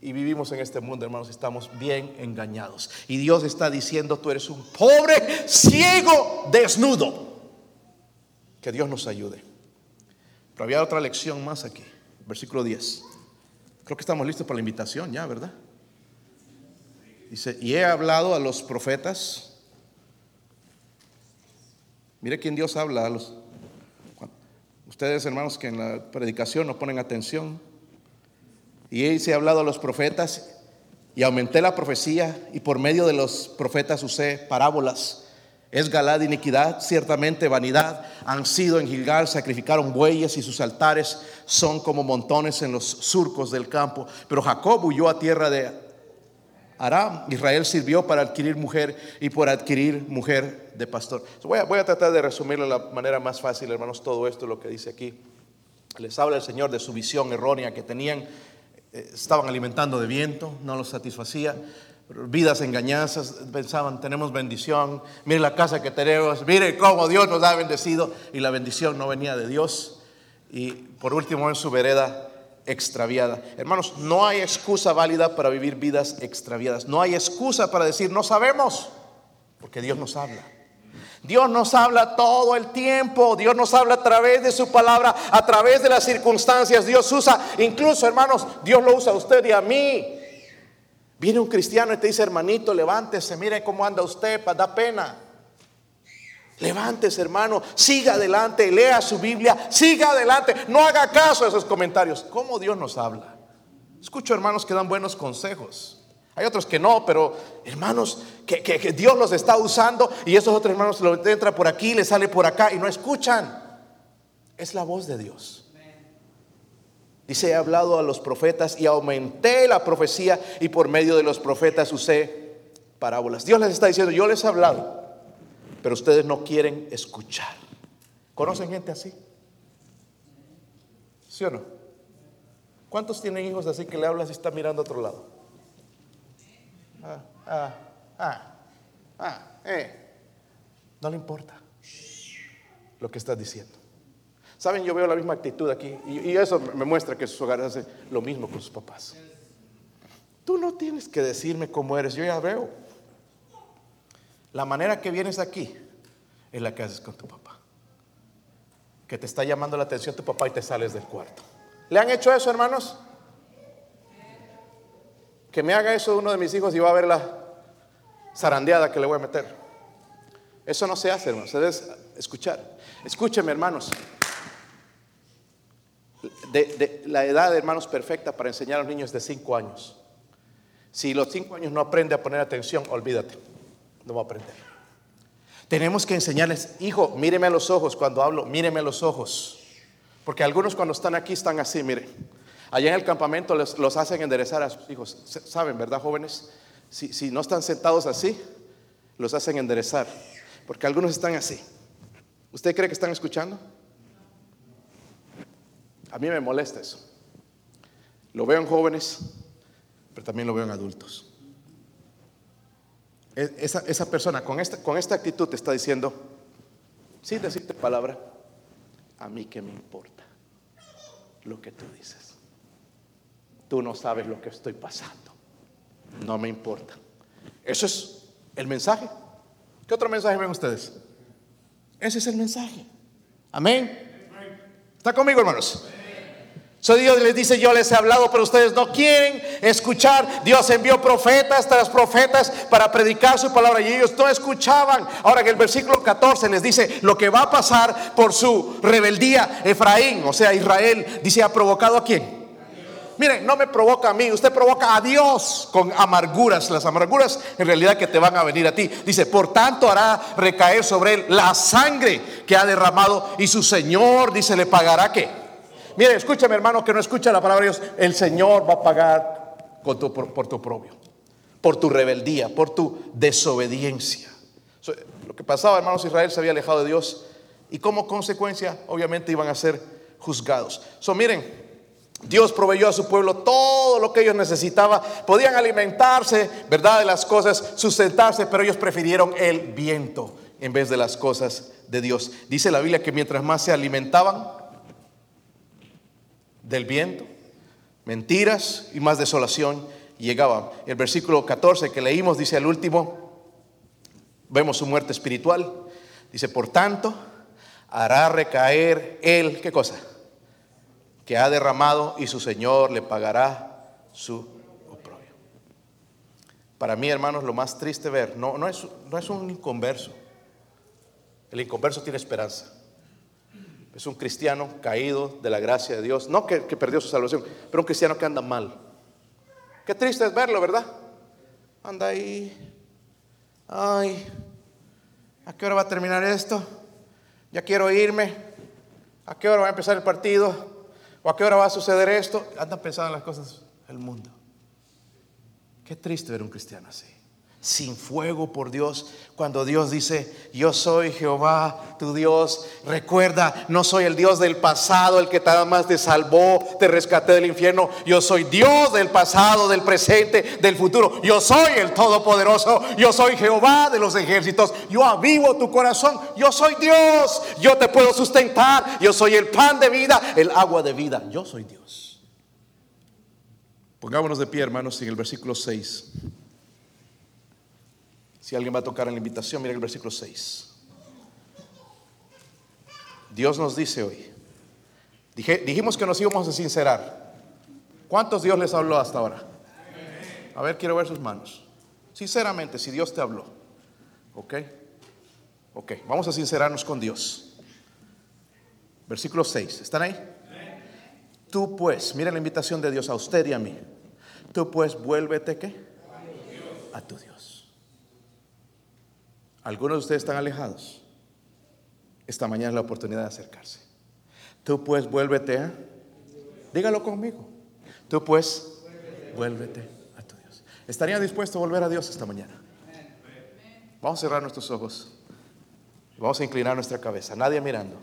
Vivimos 0.00 0.50
en 0.52 0.60
este 0.60 0.80
mundo, 0.80 1.04
hermanos, 1.04 1.28
estamos 1.28 1.70
bien 1.78 2.14
engañados. 2.18 2.90
Y 3.08 3.18
Dios 3.18 3.44
está 3.44 3.70
diciendo, 3.70 4.18
tú 4.18 4.30
eres 4.30 4.48
un 4.48 4.62
pobre, 4.64 5.48
ciego, 5.48 6.48
desnudo. 6.50 7.26
Que 8.60 8.72
Dios 8.72 8.88
nos 8.88 9.06
ayude. 9.06 9.42
Pero 10.54 10.64
había 10.64 10.82
otra 10.82 11.00
lección 11.00 11.44
más 11.44 11.64
aquí, 11.64 11.84
versículo 12.26 12.64
10. 12.64 13.02
Creo 13.84 13.96
que 13.96 14.02
estamos 14.02 14.26
listos 14.26 14.46
para 14.46 14.56
la 14.56 14.60
invitación 14.60 15.12
ya, 15.12 15.26
¿verdad? 15.26 15.52
Dice, 17.30 17.58
y 17.60 17.74
he 17.74 17.84
hablado 17.84 18.34
a 18.34 18.38
los 18.38 18.62
profetas. 18.62 19.56
Mire 22.20 22.38
quién 22.38 22.54
Dios 22.54 22.76
habla 22.76 23.06
a 23.06 23.10
los... 23.10 23.34
Ustedes, 24.88 25.26
hermanos, 25.26 25.58
que 25.58 25.66
en 25.68 25.78
la 25.78 26.10
predicación 26.10 26.66
no 26.66 26.78
ponen 26.78 26.98
atención. 26.98 27.60
Y 28.90 29.18
se 29.18 29.32
ha 29.32 29.36
hablado 29.36 29.60
a 29.60 29.64
los 29.64 29.78
profetas 29.78 30.50
y 31.14 31.22
aumenté 31.22 31.60
la 31.60 31.74
profecía 31.74 32.38
y 32.52 32.60
por 32.60 32.78
medio 32.78 33.06
de 33.06 33.14
los 33.14 33.48
profetas 33.56 34.02
usé 34.02 34.38
parábolas. 34.38 35.24
Es 35.72 35.90
Galad 35.90 36.20
iniquidad, 36.20 36.80
ciertamente 36.80 37.48
vanidad. 37.48 38.04
Han 38.24 38.46
sido 38.46 38.78
en 38.78 38.86
Gilgal, 38.86 39.26
sacrificaron 39.26 39.92
bueyes 39.92 40.36
y 40.36 40.42
sus 40.42 40.60
altares 40.60 41.20
son 41.44 41.80
como 41.80 42.04
montones 42.04 42.62
en 42.62 42.72
los 42.72 42.84
surcos 42.84 43.50
del 43.50 43.68
campo. 43.68 44.06
Pero 44.28 44.42
Jacob 44.42 44.84
huyó 44.84 45.08
a 45.08 45.18
tierra 45.18 45.50
de 45.50 45.72
Aram. 46.78 47.24
Israel 47.30 47.64
sirvió 47.64 48.06
para 48.06 48.22
adquirir 48.22 48.56
mujer 48.56 48.96
y 49.20 49.30
por 49.30 49.48
adquirir 49.48 50.04
mujer 50.08 50.72
de 50.76 50.86
pastor. 50.86 51.24
Voy 51.42 51.58
a, 51.58 51.64
voy 51.64 51.78
a 51.78 51.84
tratar 51.84 52.12
de 52.12 52.22
resumirlo 52.22 52.64
de 52.64 52.70
la 52.70 52.90
manera 52.92 53.18
más 53.18 53.40
fácil, 53.40 53.70
hermanos, 53.72 54.02
todo 54.02 54.28
esto 54.28 54.46
lo 54.46 54.60
que 54.60 54.68
dice 54.68 54.90
aquí. 54.90 55.18
Les 55.98 56.18
habla 56.18 56.36
el 56.36 56.42
Señor 56.42 56.70
de 56.70 56.78
su 56.78 56.92
visión 56.92 57.32
errónea 57.32 57.72
que 57.72 57.82
tenían 57.82 58.24
estaban 59.12 59.48
alimentando 59.48 60.00
de 60.00 60.06
viento, 60.06 60.52
no 60.64 60.76
los 60.76 60.88
satisfacía. 60.88 61.56
Vidas 62.08 62.60
engañadas, 62.60 63.36
pensaban, 63.52 64.00
tenemos 64.00 64.32
bendición, 64.32 65.02
mire 65.24 65.40
la 65.40 65.54
casa 65.54 65.82
que 65.82 65.90
tenemos, 65.90 66.46
mire 66.46 66.78
cómo 66.78 67.08
Dios 67.08 67.28
nos 67.28 67.42
ha 67.42 67.56
bendecido 67.56 68.12
y 68.32 68.40
la 68.40 68.50
bendición 68.50 68.96
no 68.96 69.08
venía 69.08 69.36
de 69.36 69.48
Dios. 69.48 70.00
Y 70.50 70.70
por 70.70 71.14
último 71.14 71.48
en 71.48 71.56
su 71.56 71.70
vereda 71.70 72.30
extraviada. 72.66 73.42
Hermanos, 73.56 73.94
no 73.98 74.26
hay 74.26 74.40
excusa 74.40 74.92
válida 74.92 75.34
para 75.34 75.48
vivir 75.48 75.76
vidas 75.76 76.18
extraviadas. 76.20 76.86
No 76.86 77.00
hay 77.00 77.14
excusa 77.14 77.70
para 77.70 77.84
decir 77.84 78.10
no 78.10 78.22
sabemos, 78.22 78.88
porque 79.60 79.80
Dios 79.80 79.98
nos 79.98 80.16
habla. 80.16 80.44
Dios 81.26 81.50
nos 81.50 81.74
habla 81.74 82.14
todo 82.14 82.54
el 82.54 82.68
tiempo. 82.68 83.34
Dios 83.36 83.54
nos 83.56 83.74
habla 83.74 83.94
a 83.94 84.02
través 84.02 84.42
de 84.42 84.52
su 84.52 84.70
palabra, 84.70 85.14
a 85.30 85.44
través 85.44 85.82
de 85.82 85.88
las 85.88 86.04
circunstancias. 86.04 86.86
Dios 86.86 87.10
usa, 87.10 87.38
incluso 87.58 88.06
hermanos, 88.06 88.46
Dios 88.62 88.82
lo 88.82 88.94
usa 88.94 89.12
a 89.12 89.16
usted 89.16 89.44
y 89.44 89.52
a 89.52 89.60
mí. 89.60 90.20
Viene 91.18 91.40
un 91.40 91.48
cristiano 91.48 91.92
y 91.92 91.96
te 91.96 92.06
dice, 92.06 92.22
hermanito, 92.22 92.72
levántese, 92.72 93.36
mire 93.36 93.64
cómo 93.64 93.84
anda 93.84 94.02
usted, 94.02 94.44
da 94.44 94.74
pena. 94.74 95.16
Levántese, 96.58 97.20
hermano, 97.20 97.62
siga 97.74 98.14
adelante, 98.14 98.70
lea 98.70 99.02
su 99.02 99.18
Biblia, 99.18 99.68
siga 99.70 100.12
adelante, 100.12 100.54
no 100.68 100.86
haga 100.86 101.10
caso 101.10 101.44
a 101.44 101.48
esos 101.48 101.64
comentarios. 101.64 102.24
¿Cómo 102.30 102.58
Dios 102.58 102.76
nos 102.76 102.96
habla? 102.96 103.36
Escucho 104.00 104.32
hermanos 104.32 104.64
que 104.64 104.74
dan 104.74 104.88
buenos 104.88 105.16
consejos. 105.16 105.95
Hay 106.36 106.44
otros 106.44 106.66
que 106.66 106.78
no, 106.78 107.04
pero 107.06 107.34
hermanos, 107.64 108.22
que, 108.44 108.92
Dios 108.92 109.16
los 109.16 109.32
está 109.32 109.56
usando 109.56 110.10
y 110.26 110.36
esos 110.36 110.54
otros 110.54 110.70
hermanos 110.70 111.00
lo 111.00 111.26
entra 111.26 111.54
por 111.54 111.66
aquí, 111.66 111.94
le 111.94 112.04
sale 112.04 112.28
por 112.28 112.44
acá 112.44 112.70
y 112.72 112.78
no 112.78 112.86
escuchan. 112.86 113.80
Es 114.58 114.74
la 114.74 114.82
voz 114.82 115.06
de 115.06 115.16
Dios. 115.16 115.64
Dice, 117.26 117.48
he 117.48 117.54
hablado 117.54 117.98
a 117.98 118.02
los 118.02 118.20
profetas 118.20 118.78
y 118.78 118.86
aumenté 118.86 119.66
la 119.66 119.82
profecía 119.82 120.38
y 120.60 120.68
por 120.68 120.88
medio 120.88 121.16
de 121.16 121.22
los 121.22 121.38
profetas 121.38 121.90
usé 121.90 122.60
parábolas. 122.98 123.46
Dios 123.46 123.58
les 123.58 123.72
está 123.72 123.86
diciendo, 123.86 124.12
yo 124.12 124.28
les 124.28 124.44
he 124.44 124.46
hablado, 124.46 125.04
pero 125.82 125.94
ustedes 125.94 126.26
no 126.26 126.44
quieren 126.44 126.86
escuchar. 126.90 127.56
¿Conocen 128.34 128.68
gente 128.68 128.92
así? 128.92 129.12
¿Sí 131.26 131.44
o 131.44 131.50
no? 131.50 131.62
¿Cuántos 132.90 133.22
tienen 133.22 133.46
hijos 133.46 133.66
así 133.66 133.86
que 133.86 133.96
le 133.96 134.06
hablas 134.06 134.28
y 134.28 134.32
está 134.32 134.50
mirando 134.50 134.82
a 134.82 134.84
otro 134.84 135.00
lado? 135.00 135.35
Ah, 137.06 137.22
ah, 137.46 137.74
ah, 138.18 138.54
ah, 139.18 139.60
eh. 139.64 140.06
No 141.00 141.10
le 141.10 141.16
importa 141.16 141.60
lo 143.00 143.10
que 143.10 143.18
estás 143.18 143.38
diciendo. 143.38 143.76
Saben, 144.58 144.84
yo 144.84 144.94
veo 144.94 145.06
la 145.06 145.14
misma 145.14 145.34
actitud 145.34 145.68
aquí 145.68 145.98
y, 146.06 146.36
eso 146.36 146.58
me 146.74 146.84
muestra 146.84 147.16
que 147.16 147.26
sus 147.26 147.40
hogares 147.42 147.66
hacen 147.66 147.86
lo 148.10 148.22
mismo 148.22 148.48
con 148.48 148.60
sus 148.60 148.70
papás. 148.70 149.14
Tú 150.44 150.56
no 150.56 150.74
tienes 150.74 151.08
que 151.08 151.22
decirme 151.22 151.70
cómo 151.70 151.98
eres, 151.98 152.14
yo 152.14 152.24
ya 152.24 152.40
veo. 152.40 152.70
La 154.52 154.64
manera 154.64 155.00
que 155.00 155.10
vienes 155.10 155.38
aquí 155.38 155.76
es 156.50 156.62
la 156.62 156.74
que 156.74 156.82
haces 156.82 157.00
con 157.00 157.14
tu 157.14 157.26
papá. 157.26 157.58
Que 159.06 159.18
te 159.18 159.26
está 159.26 159.44
llamando 159.44 159.76
la 159.76 159.82
atención 159.82 160.16
tu 160.16 160.24
papá 160.24 160.48
y 160.48 160.52
te 160.52 160.62
sales 160.62 160.94
del 160.94 161.02
cuarto. 161.02 161.42
¿Le 161.90 161.98
han 161.98 162.10
hecho 162.10 162.32
eso, 162.32 162.50
hermanos? 162.50 162.98
Que 165.56 165.62
me 165.62 165.72
haga 165.72 165.94
eso 165.94 166.18
uno 166.18 166.30
de 166.30 166.36
mis 166.36 166.52
hijos 166.52 166.74
y 166.74 166.78
va 166.78 166.90
a 166.90 166.92
ver 166.92 167.06
la 167.06 167.18
zarandeada 168.36 168.92
que 168.92 169.00
le 169.00 169.06
voy 169.06 169.16
a 169.16 169.20
meter. 169.20 169.46
Eso 170.66 170.86
no 170.86 170.94
se 170.94 171.10
hace, 171.10 171.30
hermanos, 171.30 171.50
se 171.50 171.58
debe 171.58 171.74
escuchar. 172.14 172.76
Escúcheme, 173.06 173.52
hermanos. 173.52 173.90
La 177.06 177.24
edad 177.24 177.56
hermanos 177.56 177.86
perfecta 177.88 178.32
para 178.32 178.50
enseñar 178.50 178.80
a 178.80 178.82
los 178.82 178.88
niños 178.90 179.12
de 179.12 179.20
5 179.20 179.56
años. 179.56 179.96
Si 180.92 181.14
los 181.14 181.32
5 181.32 181.54
años 181.54 181.72
no 181.72 181.80
aprende 181.80 182.14
a 182.14 182.22
poner 182.22 182.40
atención, 182.40 182.84
olvídate, 182.90 183.38
no 184.04 184.14
va 184.14 184.20
a 184.20 184.24
aprender. 184.24 184.54
Tenemos 185.68 186.04
que 186.04 186.16
enseñarles, 186.16 186.74
hijo, 186.80 187.14
míreme 187.16 187.46
a 187.46 187.50
los 187.50 187.70
ojos 187.70 187.96
cuando 187.96 188.22
hablo, 188.22 188.44
míreme 188.44 188.80
a 188.80 188.82
los 188.82 189.02
ojos. 189.02 189.60
Porque 190.22 190.44
algunos 190.44 190.76
cuando 190.76 190.92
están 190.92 191.14
aquí 191.14 191.32
están 191.32 191.58
así, 191.60 191.82
mire. 191.82 192.06
Allá 192.76 192.90
en 192.90 192.96
el 192.96 193.04
campamento 193.04 193.54
los, 193.54 193.96
hacen 193.96 194.20
enderezar 194.20 194.62
a 194.62 194.68
sus 194.68 194.90
hijos. 194.90 195.16
Saben, 195.46 195.78
¿verdad, 195.78 195.98
jóvenes? 195.98 196.50
Si, 196.90 197.10
si 197.10 197.30
no 197.30 197.40
están 197.40 197.62
sentados 197.62 198.04
así, 198.04 198.38
los 199.16 199.32
hacen 199.32 199.56
enderezar. 199.56 200.06
Porque 200.66 200.86
algunos 200.86 201.12
están 201.12 201.34
así. 201.36 201.58
¿Usted 202.52 202.76
cree 202.76 202.86
que 202.86 202.92
están 202.92 203.10
escuchando? 203.10 203.58
A 206.10 206.18
mí 206.18 206.28
me 206.28 206.38
molesta 206.38 206.78
eso. 206.78 207.02
Lo 208.34 208.44
veo 208.44 208.60
en 208.60 208.66
jóvenes, 208.66 209.20
pero 210.12 210.26
también 210.26 210.46
lo 210.46 210.52
veo 210.52 210.64
en 210.64 210.70
adultos. 210.70 211.32
E, 213.36 213.54
esa, 213.56 213.84
esa 213.86 214.10
persona 214.10 214.44
con 214.44 214.60
esta, 214.60 214.82
con 214.82 214.98
esta 214.98 215.14
actitud 215.14 215.48
te 215.48 215.56
está 215.56 215.72
diciendo, 215.72 216.12
sin 217.22 217.40
decirte 217.40 217.72
palabra, 217.72 218.18
a 219.18 219.30
mí 219.30 219.46
que 219.46 219.62
me 219.62 219.72
importa 219.72 220.24
lo 221.44 221.58
que 221.62 221.72
tú 221.72 221.86
dices. 221.98 222.35
Tú 223.68 223.82
no 223.82 223.94
sabes 223.94 224.26
lo 224.26 224.40
que 224.40 224.48
estoy 224.48 224.72
pasando. 224.72 225.32
No 226.24 226.38
me 226.38 226.48
importa. 226.48 226.94
Eso 227.64 227.86
es 227.86 228.28
el 228.54 228.66
mensaje. 228.66 229.08
¿Qué 229.86 229.94
otro 229.94 230.08
mensaje 230.08 230.36
ven 230.36 230.50
ustedes? 230.50 230.92
Ese 231.98 232.18
es 232.18 232.26
el 232.26 232.36
mensaje. 232.36 232.86
Amén. 233.52 234.02
¿Está 234.98 235.12
conmigo, 235.12 235.40
hermanos? 235.40 235.86
So 236.80 236.94
Dios 236.94 237.20
les 237.20 237.34
dice, 237.34 237.58
yo 237.58 237.72
les 237.72 237.90
he 237.90 237.96
hablado, 237.96 238.30
pero 238.30 238.44
ustedes 238.44 238.72
no 238.72 238.92
quieren 238.92 239.42
escuchar. 239.60 240.44
Dios 240.44 240.68
envió 240.70 241.00
profetas 241.02 241.68
tras 241.68 241.88
profetas 241.88 242.50
para 242.70 242.92
predicar 242.92 243.38
su 243.38 243.52
palabra 243.52 243.80
y 243.80 243.94
ellos 243.94 244.12
no 244.16 244.28
escuchaban. 244.28 245.04
Ahora 245.24 245.40
en 245.40 245.48
el 245.48 245.56
versículo 245.56 246.02
14 246.02 246.48
les 246.48 246.62
dice 246.62 247.00
lo 247.02 247.18
que 247.18 247.28
va 247.28 247.42
a 247.42 247.50
pasar 247.50 248.14
por 248.14 248.32
su 248.32 248.78
rebeldía. 248.82 249.62
Efraín, 249.64 250.22
o 250.24 250.32
sea, 250.32 250.54
Israel, 250.54 251.20
dice, 251.24 251.42
¿ha 251.42 251.52
provocado 251.52 251.96
a 251.96 252.04
quién? 252.04 252.35
Miren, 253.18 253.46
no 253.46 253.56
me 253.56 253.66
provoca 253.66 254.10
a 254.10 254.14
mí, 254.14 254.30
usted 254.30 254.52
provoca 254.52 254.94
a 254.94 255.00
Dios 255.00 255.68
con 255.72 255.92
amarguras, 255.96 256.70
las 256.70 256.84
amarguras 256.84 257.40
en 257.56 257.66
realidad 257.66 257.96
que 257.96 258.06
te 258.06 258.18
van 258.18 258.36
a 258.36 258.44
venir 258.44 258.66
a 258.66 258.74
ti. 258.74 258.88
Dice, 258.88 259.26
por 259.26 259.52
tanto 259.52 259.90
hará 259.90 260.34
recaer 260.36 260.84
sobre 260.84 261.14
él 261.14 261.24
la 261.28 261.54
sangre 261.54 262.20
que 262.46 262.56
ha 262.56 262.66
derramado 262.66 263.34
y 263.38 263.46
su 263.46 263.62
Señor, 263.62 264.32
dice, 264.32 264.56
le 264.56 264.66
pagará 264.66 265.12
qué. 265.12 265.28
Miren, 265.96 266.16
escúchame 266.16 266.54
hermano 266.54 266.84
que 266.84 266.92
no 266.92 267.00
escucha 267.00 267.32
la 267.32 267.40
palabra 267.40 267.64
de 267.64 267.72
Dios, 267.72 267.90
el 267.96 268.14
Señor 268.14 268.68
va 268.68 268.74
a 268.74 268.82
pagar 268.82 269.56
por, 269.82 269.98
por 270.34 270.46
tu 270.46 270.60
propio, 270.60 270.92
por 271.60 271.76
tu 271.76 271.88
rebeldía, 271.88 272.54
por 272.54 272.70
tu 272.70 273.02
desobediencia. 273.14 274.30
Lo 275.26 275.34
que 275.34 275.42
pasaba, 275.42 275.78
hermanos, 275.78 276.04
Israel 276.04 276.30
se 276.30 276.38
había 276.38 276.52
alejado 276.52 276.80
de 276.80 276.86
Dios 276.86 277.24
y 277.70 277.78
como 277.78 278.06
consecuencia, 278.06 278.78
obviamente, 278.88 279.32
iban 279.32 279.48
a 279.48 279.54
ser 279.54 279.80
juzgados. 280.18 280.82
So, 281.00 281.14
miren, 281.14 281.65
Dios 282.22 282.52
proveyó 282.52 282.88
a 282.88 282.92
su 282.92 283.08
pueblo 283.08 283.38
todo 283.38 283.98
lo 283.98 284.12
que 284.12 284.22
ellos 284.22 284.34
necesitaban. 284.34 285.00
Podían 285.26 285.54
alimentarse, 285.54 286.50
¿verdad? 286.70 287.00
De 287.00 287.04
las 287.04 287.26
cosas, 287.26 287.74
sustentarse, 287.76 288.46
pero 288.46 288.62
ellos 288.62 288.76
prefirieron 288.76 289.34
el 289.36 289.72
viento 289.72 290.34
en 290.60 290.72
vez 290.72 290.88
de 290.88 290.96
las 290.96 291.16
cosas 291.16 291.72
de 291.88 292.00
Dios. 292.00 292.32
Dice 292.48 292.70
la 292.70 292.80
Biblia 292.80 293.02
que 293.02 293.12
mientras 293.12 293.42
más 293.42 293.62
se 293.62 293.72
alimentaban 293.72 294.48
del 296.62 296.84
viento, 296.84 297.24
mentiras 298.04 298.88
y 298.94 299.00
más 299.00 299.18
desolación 299.18 299.86
llegaban. 300.18 300.70
El 300.86 300.96
versículo 300.96 301.44
14 301.44 301.92
que 301.92 302.00
leímos 302.00 302.38
dice 302.38 302.56
al 302.56 302.66
último, 302.66 303.26
vemos 304.48 304.78
su 304.78 304.86
muerte 304.86 305.12
espiritual. 305.12 305.70
Dice, 306.32 306.48
por 306.48 306.68
tanto, 306.68 307.14
hará 307.88 308.28
recaer 308.30 309.20
él, 309.22 309.60
¿qué 309.60 309.70
cosa? 309.70 309.94
Que 311.26 311.36
ha 311.36 311.50
derramado 311.50 312.14
y 312.18 312.28
su 312.28 312.38
Señor 312.38 312.92
le 312.92 313.02
pagará 313.02 313.98
su 314.12 314.48
oprobio. 314.88 315.34
Para 316.78 316.94
mí, 316.94 317.10
hermanos, 317.10 317.42
lo 317.42 317.52
más 317.52 317.76
triste 317.78 318.08
ver, 318.08 318.36
no, 318.36 318.56
no, 318.56 318.68
es, 318.68 318.86
no 319.10 319.18
es 319.18 319.28
un 319.28 319.50
inconverso. 319.50 320.12
El 321.50 321.60
inconverso 321.60 322.02
tiene 322.02 322.16
esperanza. 322.16 322.72
Es 323.92 324.06
un 324.06 324.14
cristiano 324.14 324.68
caído 324.80 325.38
de 325.42 325.50
la 325.50 325.58
gracia 325.58 325.96
de 325.96 326.02
Dios. 326.02 326.28
No 326.28 326.46
que, 326.46 326.64
que 326.66 326.76
perdió 326.76 327.00
su 327.00 327.08
salvación, 327.08 327.42
pero 327.70 327.80
un 327.80 327.86
cristiano 327.86 328.16
que 328.16 328.24
anda 328.24 328.40
mal. 328.40 328.78
Qué 329.84 329.94
triste 329.94 330.26
es 330.26 330.34
verlo, 330.34 330.60
¿verdad? 330.60 330.86
Anda 331.82 332.08
ahí. 332.08 332.72
Ay, 333.66 334.24
¿a 335.44 335.52
qué 335.52 335.66
hora 335.66 335.74
va 335.74 335.80
a 335.80 335.88
terminar 335.88 336.22
esto? 336.22 336.62
Ya 337.50 337.62
quiero 337.62 337.90
irme. 337.90 338.32
¿A 339.24 339.36
qué 339.36 339.48
hora 339.48 339.62
va 339.62 339.66
a 339.66 339.70
empezar 339.70 339.96
el 339.96 340.04
partido? 340.04 340.75
¿O 341.26 341.30
a 341.30 341.34
qué 341.36 341.42
hora 341.42 341.56
va 341.56 341.64
a 341.66 341.70
suceder 341.70 342.08
esto? 342.08 342.52
Andan 342.56 342.78
pensando 342.78 343.08
en 343.08 343.14
las 343.14 343.24
cosas 343.24 343.60
del 343.88 343.98
mundo. 343.98 344.30
Qué 345.84 345.96
triste 345.96 346.30
ver 346.30 346.40
un 346.40 346.48
cristiano 346.48 346.88
así 346.88 347.15
sin 347.66 347.96
fuego 347.96 348.52
por 348.52 348.70
Dios. 348.70 349.06
Cuando 349.34 349.64
Dios 349.64 349.90
dice, 349.90 350.32
yo 350.52 350.72
soy 350.72 351.10
Jehová, 351.10 351.96
tu 351.98 352.14
Dios, 352.14 352.64
recuerda, 352.86 353.66
no 353.66 353.82
soy 353.82 354.04
el 354.04 354.14
Dios 354.14 354.38
del 354.38 354.56
pasado, 354.56 355.18
el 355.18 355.28
que 355.28 355.40
nada 355.40 355.64
más 355.64 355.88
te 355.88 355.98
salvó, 355.98 356.60
te 356.78 356.86
rescaté 356.86 357.32
del 357.32 357.46
infierno. 357.46 357.90
Yo 358.06 358.20
soy 358.20 358.44
Dios 358.44 358.92
del 358.92 359.08
pasado, 359.10 359.66
del 359.68 359.82
presente, 359.82 360.58
del 360.62 360.76
futuro. 360.76 361.20
Yo 361.22 361.40
soy 361.40 361.72
el 361.76 361.92
Todopoderoso. 361.92 362.82
Yo 362.96 363.12
soy 363.12 363.36
Jehová 363.36 363.90
de 363.90 363.98
los 363.98 364.14
ejércitos. 364.14 364.72
Yo 364.88 365.04
avivo 365.04 365.56
tu 365.56 365.68
corazón. 365.68 366.20
Yo 366.36 366.52
soy 366.52 366.76
Dios. 366.80 367.42
Yo 367.60 367.76
te 367.76 367.88
puedo 367.88 368.14
sustentar. 368.14 368.98
Yo 369.00 369.12
soy 369.12 369.34
el 369.34 369.48
pan 369.48 369.80
de 369.80 369.90
vida, 369.90 370.34
el 370.36 370.52
agua 370.52 370.84
de 370.84 370.92
vida. 370.92 371.24
Yo 371.30 371.44
soy 371.44 371.64
Dios. 371.64 372.22
Pongámonos 373.98 374.38
de 374.38 374.46
pie, 374.46 374.62
hermanos, 374.62 375.02
en 375.02 375.08
el 375.08 375.16
versículo 375.16 375.54
6. 375.54 376.12
Si 378.46 378.54
alguien 378.54 378.72
va 378.72 378.78
a 378.78 378.84
tocar 378.84 379.08
en 379.08 379.14
la 379.14 379.18
invitación, 379.18 379.60
mira 379.60 379.74
el 379.74 379.80
versículo 379.80 380.08
6. 380.08 380.68
Dios 383.34 383.58
nos 383.58 383.74
dice 383.74 384.04
hoy, 384.04 384.32
dijimos 385.34 385.96
que 385.96 386.06
nos 386.06 386.20
íbamos 386.20 386.46
a 386.46 386.52
sincerar. 386.52 387.34
¿Cuántos 388.06 388.42
Dios 388.44 388.56
les 388.56 388.72
habló 388.72 388.98
hasta 388.98 389.18
ahora? 389.18 389.42
A 390.54 390.62
ver, 390.62 390.78
quiero 390.78 390.94
ver 390.94 391.08
sus 391.08 391.18
manos. 391.18 391.64
Sinceramente, 392.12 392.78
si 392.78 392.92
Dios 392.92 393.12
te 393.12 393.20
habló. 393.20 393.46
¿Ok? 394.36 394.54
Ok, 395.74 395.92
vamos 396.06 396.28
a 396.28 396.32
sincerarnos 396.32 396.84
con 396.84 397.00
Dios. 397.00 397.56
Versículo 399.08 399.42
6, 399.42 399.80
¿están 399.80 400.02
ahí? 400.02 400.34
Tú 401.50 401.74
pues, 401.74 402.14
mira 402.14 402.30
la 402.30 402.38
invitación 402.38 402.80
de 402.80 402.92
Dios 402.92 403.10
a 403.10 403.16
usted 403.16 403.44
y 403.44 403.54
a 403.54 403.58
mí. 403.58 403.76
Tú 404.52 404.70
pues 404.70 404.94
vuélvete 404.94 405.58
qué? 405.58 405.74
A 406.92 407.00
tu 407.00 407.16
Dios. 407.16 407.35
Algunos 409.66 409.96
de 409.96 409.98
ustedes 409.98 410.22
están 410.22 410.36
alejados. 410.36 411.02
Esta 412.24 412.46
mañana 412.46 412.68
es 412.68 412.74
la 412.76 412.82
oportunidad 412.82 413.22
de 413.22 413.26
acercarse. 413.26 413.80
Tú 414.62 414.84
pues 414.84 415.10
vuélvete 415.10 415.58
a... 415.58 415.74
Dígalo 416.72 417.02
conmigo. 417.02 417.48
Tú 418.06 418.22
pues 418.22 418.84
vuélvete 419.34 419.88
a 420.16 420.22
tu 420.22 420.36
Dios. 420.36 420.62
¿Estaría 420.86 421.18
dispuesto 421.18 421.58
a 421.58 421.62
volver 421.62 421.82
a 421.82 421.88
Dios 421.88 422.08
esta 422.08 422.24
mañana? 422.24 422.54
Vamos 424.00 424.20
a 424.20 424.22
cerrar 424.22 424.40
nuestros 424.40 424.70
ojos. 424.70 425.18
Vamos 426.16 426.38
a 426.38 426.44
inclinar 426.44 426.76
nuestra 426.76 427.00
cabeza. 427.00 427.34
Nadie 427.34 427.60
mirando. 427.60 427.96